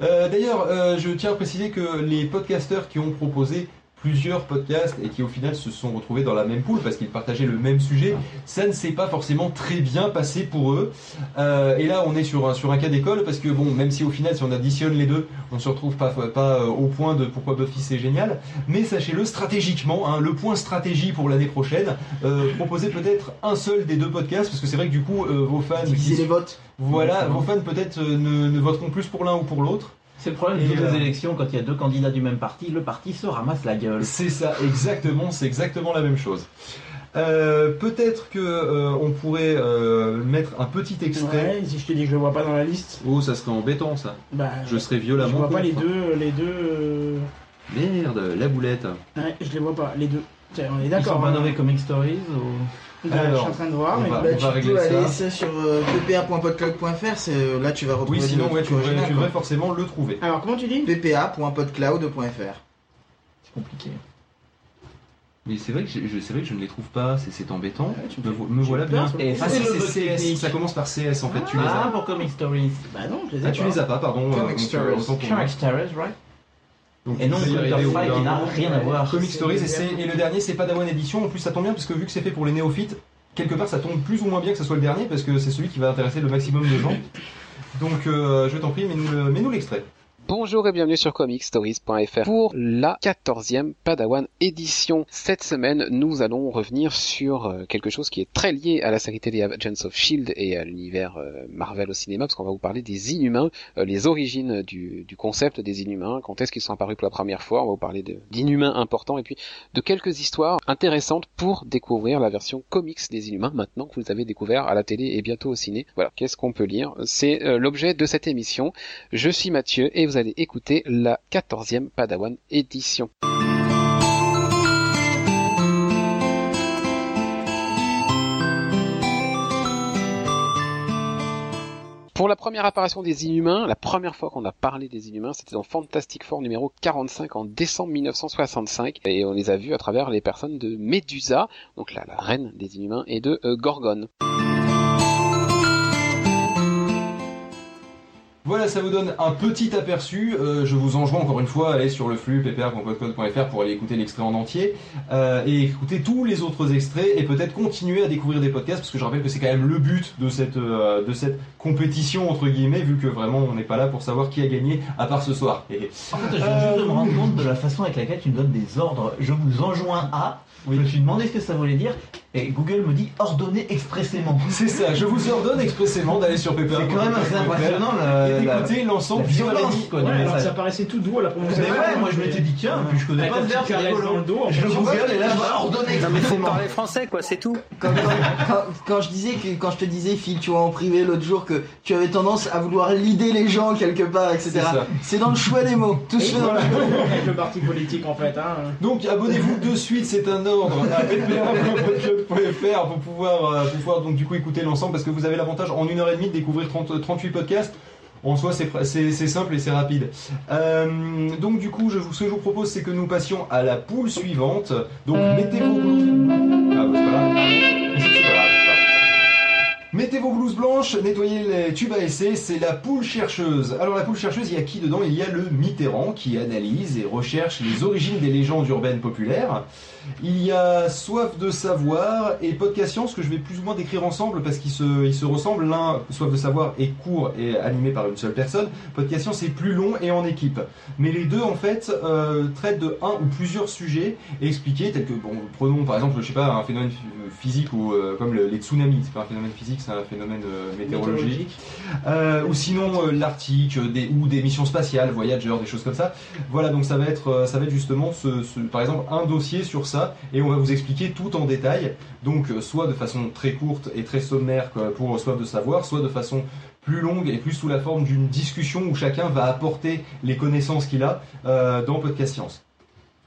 [0.00, 3.68] Euh, D'ailleurs, euh, je tiens à préciser que les podcasteurs qui ont proposé
[4.08, 7.08] plusieurs podcasts et qui au final se sont retrouvés dans la même poule parce qu'ils
[7.08, 8.14] partageaient le même sujet,
[8.44, 10.92] ça ne s'est pas forcément très bien passé pour eux.
[11.38, 13.90] Euh, et là, on est sur un, sur un cas d'école parce que bon, même
[13.90, 16.86] si au final, si on additionne les deux, on se retrouve pas, pas euh, au
[16.88, 21.46] point de pourquoi Buffy c'est génial, mais sachez-le stratégiquement, hein, le point stratégie pour l'année
[21.46, 25.00] prochaine, euh, proposez peut-être un seul des deux podcasts parce que c'est vrai que du
[25.00, 26.60] coup, euh, vos fans, qui- les votes.
[26.78, 29.92] voilà, vos fans peut-être ne, ne voteront plus pour l'un ou pour l'autre.
[30.24, 32.10] C'est le problème Et, de toutes euh, les élections, quand il y a deux candidats
[32.10, 34.02] du même parti, le parti se ramasse la gueule.
[34.06, 36.46] C'est ça, exactement, c'est exactement la même chose.
[37.14, 41.58] Euh, Peut-être que euh, on pourrait euh, mettre un petit extrait.
[41.60, 43.02] Ouais, si je te dis que je le vois pas dans la liste.
[43.06, 44.16] Oh, ça serait embêtant ça.
[44.32, 45.40] Bah, Je serais je violemment.
[45.40, 46.14] vois pas les deux.
[46.18, 47.18] Les deux.
[47.76, 48.86] Merde, la boulette.
[49.18, 50.22] Ouais, je les vois pas, les deux.
[50.54, 51.16] Tiens, on est Ils d'accord.
[51.16, 51.32] sont pas hein.
[51.32, 52.40] nommés Comic Stories ou...
[53.04, 54.78] Je suis en train de voir, on mais va- Bah, on tu va peux régler
[54.78, 55.08] aller ça.
[55.08, 58.88] ça sur euh, ppa.podcloud.fr, euh, là tu vas retrouver Oui, sinon le ouais, truc tu
[58.88, 60.18] devrais, tu devrais forcément le trouver.
[60.22, 62.60] Alors, comment tu dis ppa.podcloud.fr.
[63.44, 63.90] C'est compliqué.
[65.46, 67.50] Mais c'est vrai que je, c'est vrai que je ne les trouve pas, c'est, c'est
[67.50, 67.88] embêtant.
[67.88, 69.04] Ouais, tu me me, fais- vo- me tu voilà bien.
[69.18, 70.38] Et ah, C'est c'est CS, technique.
[70.38, 71.90] ça commence par CS en fait, tu les Ah, as.
[71.90, 72.70] pour Comic Stories.
[72.94, 73.68] Bah non, je les ai Ah, tu pas.
[73.68, 74.30] les as pas, pardon.
[74.30, 74.92] Comic euh, Stories.
[74.94, 75.28] euh, moi.
[75.28, 76.14] Comic Stories, right?
[77.06, 79.10] Donc, Et non, qui d'un n'a rien à voir.
[79.10, 79.58] Comic Stories,
[79.98, 81.24] et, le dernier c'est Padawan Edition.
[81.24, 82.96] En plus, ça tombe bien parce que vu que c'est fait pour les néophytes,
[83.34, 85.38] quelque part ça tombe plus ou moins bien que ce soit le dernier parce que
[85.38, 86.94] c'est celui qui va intéresser le maximum de gens.
[87.80, 89.84] Donc, euh, je t'en prie, mets-nous le- mets-nous l'extrait.
[90.36, 95.06] Bonjour et bienvenue sur comicstories.fr pour la 14e Padawan édition.
[95.08, 98.98] Cette semaine, nous allons revenir sur euh, quelque chose qui est très lié à la
[98.98, 102.50] série télé Agents of Shield et à l'univers euh, Marvel au cinéma, parce qu'on va
[102.50, 106.72] vous parler des Inhumains, euh, les origines du, concept des Inhumains, quand est-ce qu'ils sont
[106.72, 109.36] apparus pour la première fois, on va vous parler d'Inhumains importants et puis
[109.72, 114.10] de quelques histoires intéressantes pour découvrir la version comics des Inhumains maintenant que vous les
[114.10, 115.86] avez découvert à la télé et bientôt au ciné.
[115.94, 116.92] Voilà, qu'est-ce qu'on peut lire?
[117.04, 118.72] C'est l'objet de cette émission.
[119.12, 123.10] Je suis Mathieu et vous allez écouter la 14e Padawan édition.
[132.14, 135.56] Pour la première apparition des Inhumains, la première fois qu'on a parlé des Inhumains, c'était
[135.56, 140.10] dans Fantastic Four numéro 45 en décembre 1965, et on les a vus à travers
[140.10, 144.06] les personnes de Medusa, donc la, reine des Inhumains, et de euh, Gorgone.
[148.46, 150.36] Voilà, ça vous donne un petit aperçu.
[150.38, 153.70] Euh, je vous enjoins encore une fois à aller sur le flux ppr.podcode.fr pour aller
[153.72, 154.74] écouter l'extrait en entier
[155.10, 158.90] euh, et écouter tous les autres extraits et peut-être continuer à découvrir des podcasts parce
[158.90, 162.30] que je rappelle que c'est quand même le but de cette euh, de cette compétition
[162.30, 165.06] entre guillemets vu que vraiment on n'est pas là pour savoir qui a gagné à
[165.06, 165.64] part ce soir.
[165.70, 168.20] Et- En fait, je viens juste de me rendre compte de la façon avec laquelle
[168.20, 169.14] tu me donnes des ordres.
[169.20, 170.42] Je vous enjoins à.
[170.70, 171.92] Je me suis demandé ce que ça voulait dire
[172.36, 174.38] et Google me dit ordonner expressément.
[174.50, 176.76] C'est ça, je vous ordonne expressément d'aller sur ppr.
[176.78, 179.86] C'est quand même assez impressionnant la, et d'écouter l'ensemble du violence maladie.
[179.88, 180.42] quoi, du Ouais, alors que message.
[180.48, 181.72] ça paraissait tout doux à la Mais prononciation.
[181.74, 183.66] ouais, moi je m'étais dit tiens, puis je connais Avec pas le verbe,
[184.50, 184.66] Je.
[184.66, 186.48] Google et là je vais ordonner Non mais faut expressément.
[186.48, 187.56] parler français quoi, c'est tout.
[187.78, 190.70] Quand, quand- quand- quand je disais que quand je te disais Phil, tu vois en
[190.70, 194.60] privé l'autre jour que tu avais tendance à vouloir lider les gens quelque part, etc.
[195.02, 195.98] C'est dans le choix des mots.
[196.08, 197.04] Tout se fait dans le choix.
[197.12, 198.36] avec le parti politique en fait.
[198.38, 198.72] Hein.
[198.80, 204.16] Donc abonnez-vous de suite, c'est un ordre à ppr.podcloud.fr pour pouvoir, euh, pour pouvoir donc
[204.16, 206.32] du coup écouter l'ensemble parce que vous avez l'avantage en une heure et demie de
[206.32, 207.74] découvrir 30 38 podcasts.
[208.22, 210.08] En soi, c'est simple et c'est rapide.
[210.50, 213.46] Euh, donc du coup, je vous, ce que je vous propose, c'est que nous passions
[213.50, 214.72] à la poule suivante.
[215.06, 216.08] Donc mettez vos blouses.
[216.72, 217.34] Ah, bah.
[219.94, 223.76] Mettez vos blouses blanches, nettoyez les tubes à essai, c'est la poule chercheuse.
[223.80, 225.02] Alors la poule chercheuse, il y a qui dedans?
[225.06, 229.62] Il y a le Mitterrand qui analyse et recherche les origines des légendes urbaines populaires.
[230.22, 233.74] Il y a Soif de savoir et Podcast Science que je vais plus ou moins
[233.74, 235.64] décrire ensemble parce qu'ils se, ressemblent.
[235.68, 238.68] L'un, Soif de savoir, est court et animé par une seule personne.
[238.94, 240.60] Podcast Science est plus long et en équipe.
[240.98, 245.12] Mais les deux, en fait, euh, traitent de un ou plusieurs sujets expliqués tels que,
[245.14, 247.00] bon, prenons par exemple, je sais pas, un phénomène ph-
[247.40, 249.00] physique ou euh, comme le- les tsunamis.
[249.04, 251.56] C'est pas un phénomène physique, c'est un phénomène euh, météorologique.
[252.06, 256.14] Euh, ou sinon euh, l'Arctique, euh, ou des missions spatiales, Voyager, des choses comme ça.
[256.50, 258.12] Voilà, donc ça va être, ça va être justement,
[258.70, 261.94] par exemple, un dossier sur ça, et on va vous expliquer tout en détail.
[262.22, 266.08] Donc, soit de façon très courte et très sommaire pour soif de savoir, soit de
[266.08, 266.42] façon
[266.82, 270.86] plus longue et plus sous la forme d'une discussion où chacun va apporter les connaissances
[270.86, 272.64] qu'il a dans Podcast Science.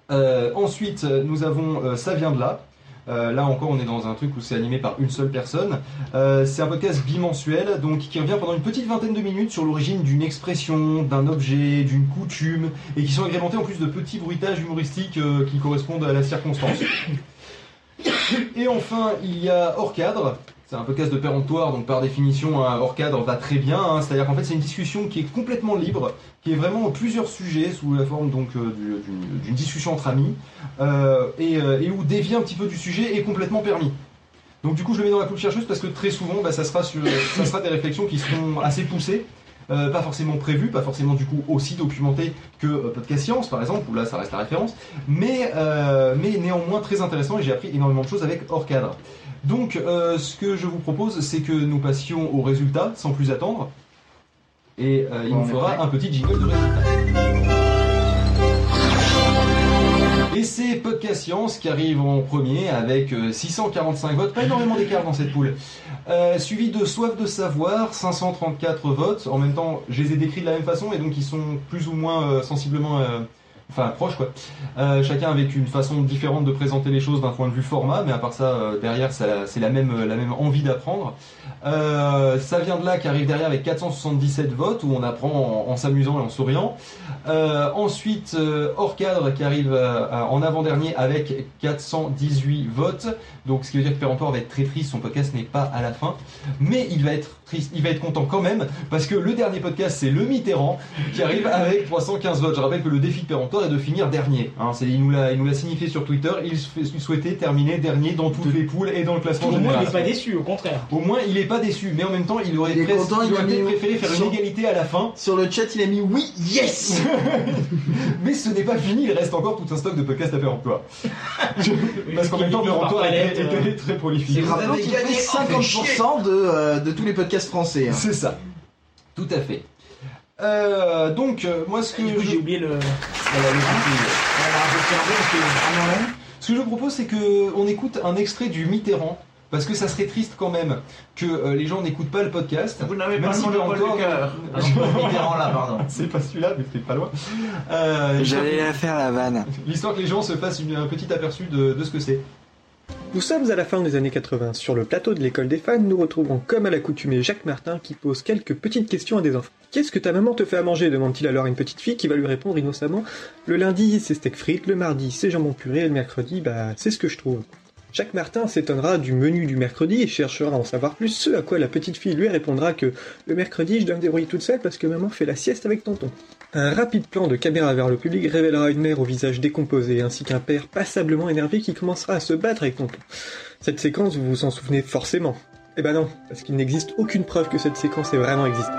[0.09, 2.66] Ensuite, nous avons Ça vient de là.
[3.09, 5.79] Euh, là encore, on est dans un truc où c'est animé par une seule personne.
[6.13, 9.63] Euh, c'est un podcast bimensuel, donc qui revient pendant une petite vingtaine de minutes sur
[9.63, 14.19] l'origine d'une expression, d'un objet, d'une coutume, et qui sont agrémentés en plus de petits
[14.19, 16.79] bruitages humoristiques euh, qui correspondent à la circonstance.
[18.55, 20.37] Et enfin, il y a Hors cadre.
[20.69, 23.79] C'est un podcast de péremptoire, donc par définition, un hors cadre va très bien.
[23.79, 24.01] hein.
[24.01, 26.11] C'est-à-dire qu'en fait, c'est une discussion qui est complètement libre,
[26.43, 30.35] qui est vraiment plusieurs sujets sous la forme donc euh, du- d'une discussion entre amis,
[30.81, 33.93] euh, et, euh, et où dévier un petit peu du sujet est complètement permis.
[34.61, 36.51] Donc du coup, je le mets dans la poule chercheuse parce que très souvent, bah,
[36.51, 39.25] ça, sera des réflexions qui seront assez poussées.
[39.69, 43.93] pas forcément prévues, pas forcément du coup aussi documentées que Podcast Science par exemple, où
[43.93, 44.73] là ça reste la référence,
[45.07, 45.51] mais,
[46.21, 48.95] mais néanmoins très intéressant et j'ai appris énormément de choses avec hors cadre.
[49.43, 53.31] Donc euh, ce que je vous propose, c'est que nous passions au résultat sans plus
[53.31, 53.69] attendre,
[54.77, 57.17] et euh, il nous fera un petit jingle de résultat.
[60.37, 65.03] Et c'est Podcast Science qui arrive en premier avec euh, 645 votes, pas énormément d'écart
[65.03, 65.55] dans cette poule.
[66.09, 69.25] Euh, suivi de Soif de Savoir, 534 votes.
[69.25, 71.57] En même temps, je les ai décrits de la même façon et donc ils sont
[71.71, 73.01] plus ou moins euh, sensiblement...
[73.69, 74.31] Enfin, proches quoi.
[74.77, 78.01] Euh, chacun avec une façon différente de présenter les choses d'un point de vue format,
[78.05, 79.91] mais à part ça, euh, derrière, c'est la même,
[80.39, 81.15] envie d'apprendre.
[81.65, 85.75] Euh, ça vient de là qui arrive derrière avec 477 votes où on apprend en,
[85.75, 86.77] s'amusant et en souriant.
[87.27, 88.37] Ensuite,
[88.77, 93.07] hors cadre qui arrive en avant-dernier avec 418 votes.
[93.45, 94.91] Donc, ce qui veut dire que Péremptoire va être très triste.
[94.91, 96.15] Son podcast n'est pas à la fin,
[96.59, 97.71] mais il va être triste.
[97.75, 100.79] Il va être content quand même parce que le dernier podcast c'est le Mitterrand
[101.13, 102.55] qui arrive avec 315 votes.
[102.55, 104.51] Je rappelle que le défi de Péremptoire est de finir dernier.
[104.59, 106.31] Hein, c'est- il nous l'a, signifié sur Twitter.
[106.45, 109.79] Il souhaitait terminer dernier dans toutes les poules et dans le classement Au moins, général.
[109.83, 110.81] il est pas déçu, au contraire.
[110.91, 113.21] Au moins, il est pas déçu, mais en même temps, il aurait, Il presque- content,
[113.23, 115.11] il il aurait a peut-être mis- préféré faire sur- une égalité à la fin.
[115.15, 117.01] Sur le chat, il a mis oui, yes
[118.23, 120.53] Mais ce n'est pas fini, il reste encore tout un stock de podcasts à faire
[120.53, 120.83] emploi.
[122.15, 123.75] Parce qu'en même temps, Qui- le qui- emploi par est, palette, est- euh.
[123.77, 124.45] très prolifique.
[124.45, 127.89] Rappelons qu'il fait 50% de, euh, de tous les podcasts français.
[127.89, 127.93] hein.
[127.95, 128.37] C'est ça.
[129.15, 129.63] Tout à fait.
[130.41, 132.29] Euh, donc, euh, moi, ce que Du coup, je...
[132.29, 132.67] j'ai oublié le.
[132.67, 132.79] Voilà,
[133.51, 133.59] le
[136.39, 139.17] Ce que je propose, c'est que on écoute un extrait du Mitterrand.
[139.49, 140.81] Parce que ça serait triste quand même
[141.15, 142.83] que euh, les gens n'écoutent pas le podcast.
[142.85, 144.33] Vous n'avez Même pas si le cœur.
[144.53, 145.77] Pas Mitterrand là, pardon.
[145.87, 147.09] C'est pas celui-là, mais c'est pas loin.
[147.71, 149.45] Euh, J'allais la faire la vanne.
[149.65, 152.19] L'histoire que les gens se fassent une- un petit aperçu de, de ce que c'est.
[153.13, 154.53] Nous sommes à la fin des années 80.
[154.53, 157.95] Sur le plateau de l'école des fans, nous retrouvons comme à l'accoutumée Jacques Martin qui
[157.95, 159.51] pose quelques petites questions à des enfants.
[159.71, 160.89] Qu'est-ce que ta maman te fait à manger?
[160.89, 163.03] demande-t-il alors à une petite fille qui va lui répondre innocemment
[163.47, 166.91] Le lundi, c'est steak frites, le mardi, c'est jambon puré, et le mercredi, bah, c'est
[166.91, 167.41] ce que je trouve.
[167.91, 171.41] Jacques Martin s'étonnera du menu du mercredi et cherchera à en savoir plus, ce à
[171.41, 172.93] quoi la petite fille lui répondra que
[173.25, 175.83] le mercredi, je dois me débrouiller toute seule parce que maman fait la sieste avec
[175.83, 176.11] tonton.
[176.53, 180.23] Un rapide plan de caméra vers le public révélera une mère au visage décomposé ainsi
[180.23, 182.99] qu'un père passablement énervé qui commencera à se battre avec tonton.
[183.59, 185.35] Cette séquence, vous vous en souvenez forcément.
[185.75, 188.73] Eh ben non, parce qu'il n'existe aucune preuve que cette séquence ait vraiment existé.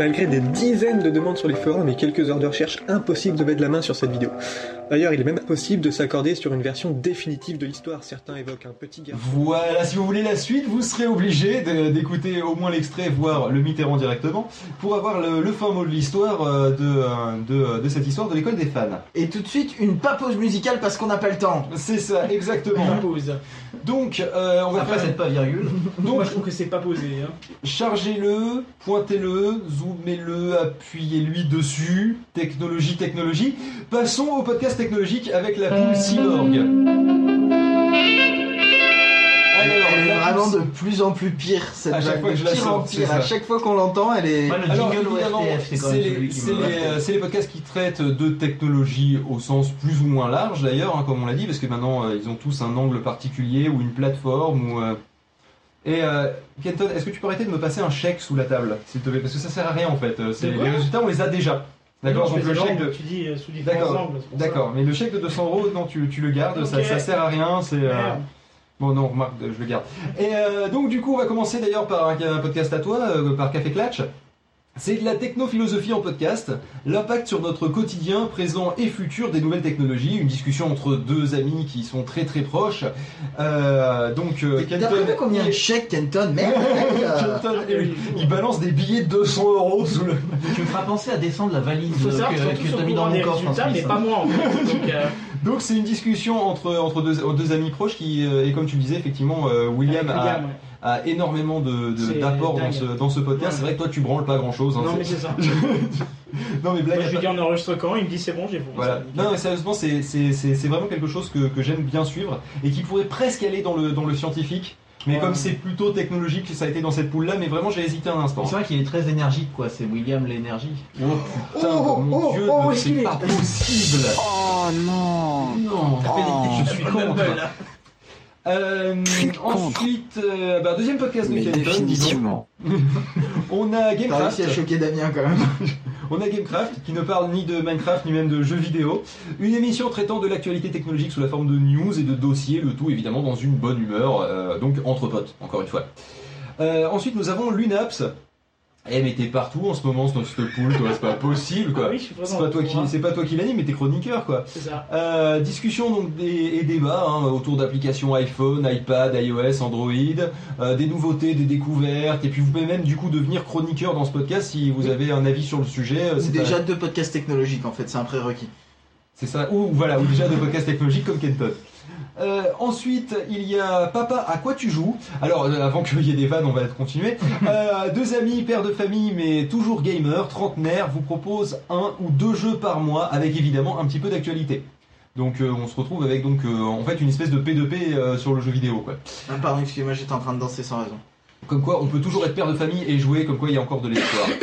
[0.00, 3.44] Malgré des dizaines de demandes sur les forums et quelques heures de recherche, impossible de
[3.44, 4.30] mettre la main sur cette vidéo.
[4.90, 8.02] D'ailleurs, il est même impossible de s'accorder sur une version définitive de l'histoire.
[8.02, 9.22] Certains évoquent un petit garçon.
[9.34, 11.60] Voilà, si vous voulez la suite, vous serez obligé
[11.92, 14.48] d'écouter au moins l'extrait, voire le Mitterrand directement,
[14.80, 18.30] pour avoir le, le fin mot de l'histoire euh, de, euh, de, de cette histoire
[18.30, 19.02] de l'école des fans.
[19.14, 21.68] Et tout de suite, une pas pause musicale parce qu'on n'a pas le temps.
[21.76, 22.96] C'est ça, exactement.
[23.02, 23.34] pause.
[23.84, 25.04] Donc, euh, on va Après faire...
[25.04, 25.68] cette pas virgule.
[25.98, 27.06] Donc, Moi, je trouve que c'est pas posé.
[27.22, 27.30] Hein.
[27.64, 32.18] Chargez-le, pointez-le, zoomez-le, appuyez-lui dessus.
[32.34, 33.54] Technologie, technologie.
[33.90, 36.56] Passons au podcast technologique avec la poule Cyborg.
[39.62, 42.30] Alors, Elle est la vraiment poule- de plus en plus pire cette À chaque fois
[42.30, 43.00] de que je la pire en sors, pire.
[43.00, 43.26] c'est À ça.
[43.26, 44.46] chaque fois qu'on l'entend, elle est.
[44.48, 46.66] Moi, le Alors, jingle évidemment, ORTF, c'est quand c'est même les, celui qui c'est me.
[46.66, 50.62] les, euh, c'est les podcasts qui traitent de technologie au sens plus ou moins large
[50.62, 53.02] d'ailleurs, hein, comme on l'a dit, parce que maintenant euh, ils ont tous un angle
[53.02, 54.72] particulier ou une plateforme.
[54.72, 54.94] Ou, euh,
[55.84, 56.28] Et euh,
[56.62, 59.00] Kenton, est-ce que tu peux arrêter de me passer un chèque sous la table, s'il
[59.00, 59.20] te plaît?
[59.20, 60.20] Parce que ça sert à rien en fait.
[60.20, 61.64] Euh, c'est- les résultats, on les a déjà.
[62.02, 62.86] D'accord, donc le chèque de.
[62.86, 64.18] Tu dis euh, sous différents D'accord, angles.
[64.20, 64.44] c'est pour ça.
[64.46, 66.84] d'accord, mais le chèque de 200 euros, non, tu, tu le gardes, ça, Ok.
[66.84, 67.76] ça sert à rien, c'est.
[67.76, 68.20] euh, Merde.
[68.78, 69.84] Bon non, remarque, euh, je le garde.
[70.18, 72.98] Et euh, donc du coup, on va commencer d'ailleurs par un, un podcast à toi,
[73.16, 74.00] euh, par Café Clatch.
[74.80, 76.52] C'est de la technophilosophie en podcast,
[76.86, 81.66] l'impact sur notre quotidien, présent et futur des nouvelles technologies, une discussion entre deux amis
[81.66, 82.86] qui sont très très proches.
[83.38, 86.54] Euh, donc euh, T'as prévu combien de chèques, Kenton Merde
[87.42, 90.14] Kenton, il, il balance des billets de 200 euros sous le...
[90.54, 92.94] Tu me feras penser à descendre la valise faut savoir que, que au t'as mis
[92.94, 94.64] dans mon coffre en résultats, mais pas moi en fait.
[94.64, 95.04] Donc, euh,
[95.44, 98.76] Donc c'est une discussion entre, entre deux, deux amis proches qui, euh, et comme tu
[98.76, 100.50] le disais, effectivement, euh, William, a, William, ouais.
[100.82, 103.52] A énormément de- de- C'est d'apports dans ce, dans ce podcast.
[103.52, 103.56] Ouais.
[103.58, 104.76] C'est vrai que toi tu branles pas grand chose.
[104.76, 105.36] Non, mais c'est ça.
[106.64, 108.46] non mais blague Moi, je lui dis on enregistre quand, il me dit c'est bon,
[108.50, 108.72] j'ai bon.
[108.76, 109.00] Voilà.
[109.16, 112.40] Non, mais sérieusement, c'est c'est- c'est- c'est vraiment quelque chose que, que j'aime bien suivre
[112.64, 114.76] et qui pourrait presque aller dans le, dans le scientifique.
[115.06, 115.20] Mais Ouais.
[115.20, 118.20] comme c'est plutôt technologique, ça a été dans cette poule-là, mais vraiment j'ai hésité un
[118.20, 118.44] instant.
[118.44, 119.70] C'est vrai qu'il est très énergique, quoi.
[119.70, 120.68] C'est William l'énergie.
[121.02, 121.04] Oh
[121.54, 126.42] putain, mon dieu, oh, c'est il est- pas possible Oh non Non, Oh.
[126.66, 127.22] je suis contre.
[128.50, 128.94] Euh,
[129.44, 132.48] ensuite, euh, bah, deuxième podcast de définitivement.
[133.50, 134.36] On a T'as Gamecraft.
[134.36, 135.38] réussi à choquer Damien quand même.
[136.10, 139.02] On a Gamecraft qui ne parle ni de Minecraft ni même de jeux vidéo.
[139.38, 142.72] Une émission traitant de l'actualité technologique sous la forme de news et de dossiers, le
[142.72, 145.86] tout évidemment dans une bonne humeur, euh, donc entre potes, encore une fois.
[146.58, 148.02] Ensuite, nous avons Lunaps.
[148.88, 151.84] Eh mais t'es partout en ce moment dans cette poule, toi c'est pas possible quoi.
[151.86, 153.64] Ah oui, je suis présent c'est pas toi qui, c'est pas toi qui l'anime, mais
[153.64, 154.44] t'es chroniqueur quoi.
[154.46, 154.86] C'est ça.
[154.92, 159.92] Euh, discussion donc des, et débats hein, autour d'applications iPhone, iPad, iOS, Android,
[160.60, 164.06] euh, des nouveautés, des découvertes, et puis vous pouvez même du coup devenir chroniqueur dans
[164.06, 166.10] ce podcast si vous avez un avis sur le sujet.
[166.12, 168.48] euh, Ou c'est déjà pas- deux podcasts technologiques en fait, c'est un prérequis.
[169.14, 171.50] c'est ça, ou voilà, ou déjà de podcasts technologiques comme Kenton.
[172.20, 176.10] Euh, ensuite, il y a Papa, à quoi tu joues Alors, euh, avant qu'il y
[176.10, 177.16] ait des vannes, on va continuer.
[177.46, 182.34] Euh, deux amis, pères de famille, mais toujours gamers, trentenaires, vous proposent un ou deux
[182.34, 184.62] jeux par mois, avec évidemment un petit peu d'actualité.
[185.16, 188.16] Donc, euh, on se retrouve avec donc euh, en fait une espèce de P2P euh,
[188.16, 188.94] sur le jeu vidéo, quoi.
[189.28, 190.96] Ah, pardon, excusez-moi, j'étais en train de danser sans raison.
[191.46, 193.58] Comme quoi, on peut toujours être père de famille et jouer, comme quoi il y
[193.58, 194.28] a encore de l'espoir.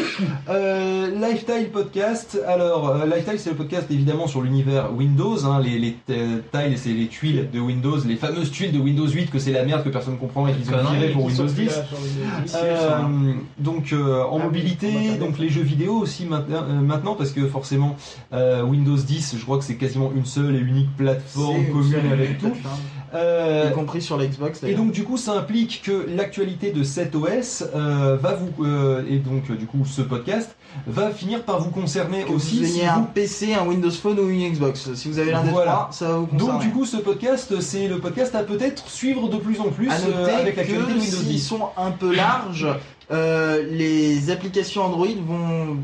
[0.49, 2.39] Euh, Lifestyle Podcast.
[2.47, 5.45] Alors, euh, Lifestyle, c'est le podcast évidemment sur l'univers Windows.
[5.45, 9.37] hein, les, tiles, c'est les tuiles de Windows, les fameuses tuiles de Windows 8, que
[9.39, 11.65] c'est la merde que personne ne comprend et qu'ils ont viré pour Windows plus 10.
[11.65, 12.55] là sur Windows 10.
[12.63, 17.31] Euh, donc euh, en Ah mobilité, donc les jeux vidéo aussi maintenant, euh, maintenant parce
[17.31, 17.95] que forcément
[18.33, 22.37] euh, Windows 10, je crois que c'est quasiment une seule et unique plateforme commune avec
[22.39, 22.49] tout.
[22.49, 22.79] plateforme.
[23.13, 24.79] Euh, Y compris sur l'Xbox et d'ailleurs.
[24.79, 29.17] donc du coup, ça implique que l'actualité de cet OS euh, va vous euh, et
[29.19, 30.55] donc du coup ce podcast
[30.85, 32.59] va finir par vous concerner Que aussi.
[32.59, 34.93] vous si ayez un vous- PC, un Windows Phone ou une Xbox.
[34.93, 35.71] Si vous avez l'un des Voilà.
[35.71, 36.51] trois, ça va vous concerner.
[36.53, 39.89] Donc du coup, ce podcast, c'est le podcast à peut-être suivre de plus en plus
[39.89, 41.39] à noter avec l'actualité de Windows s'ils 10.
[41.47, 42.67] sont un peu larges,
[43.71, 45.77] les applications Android vont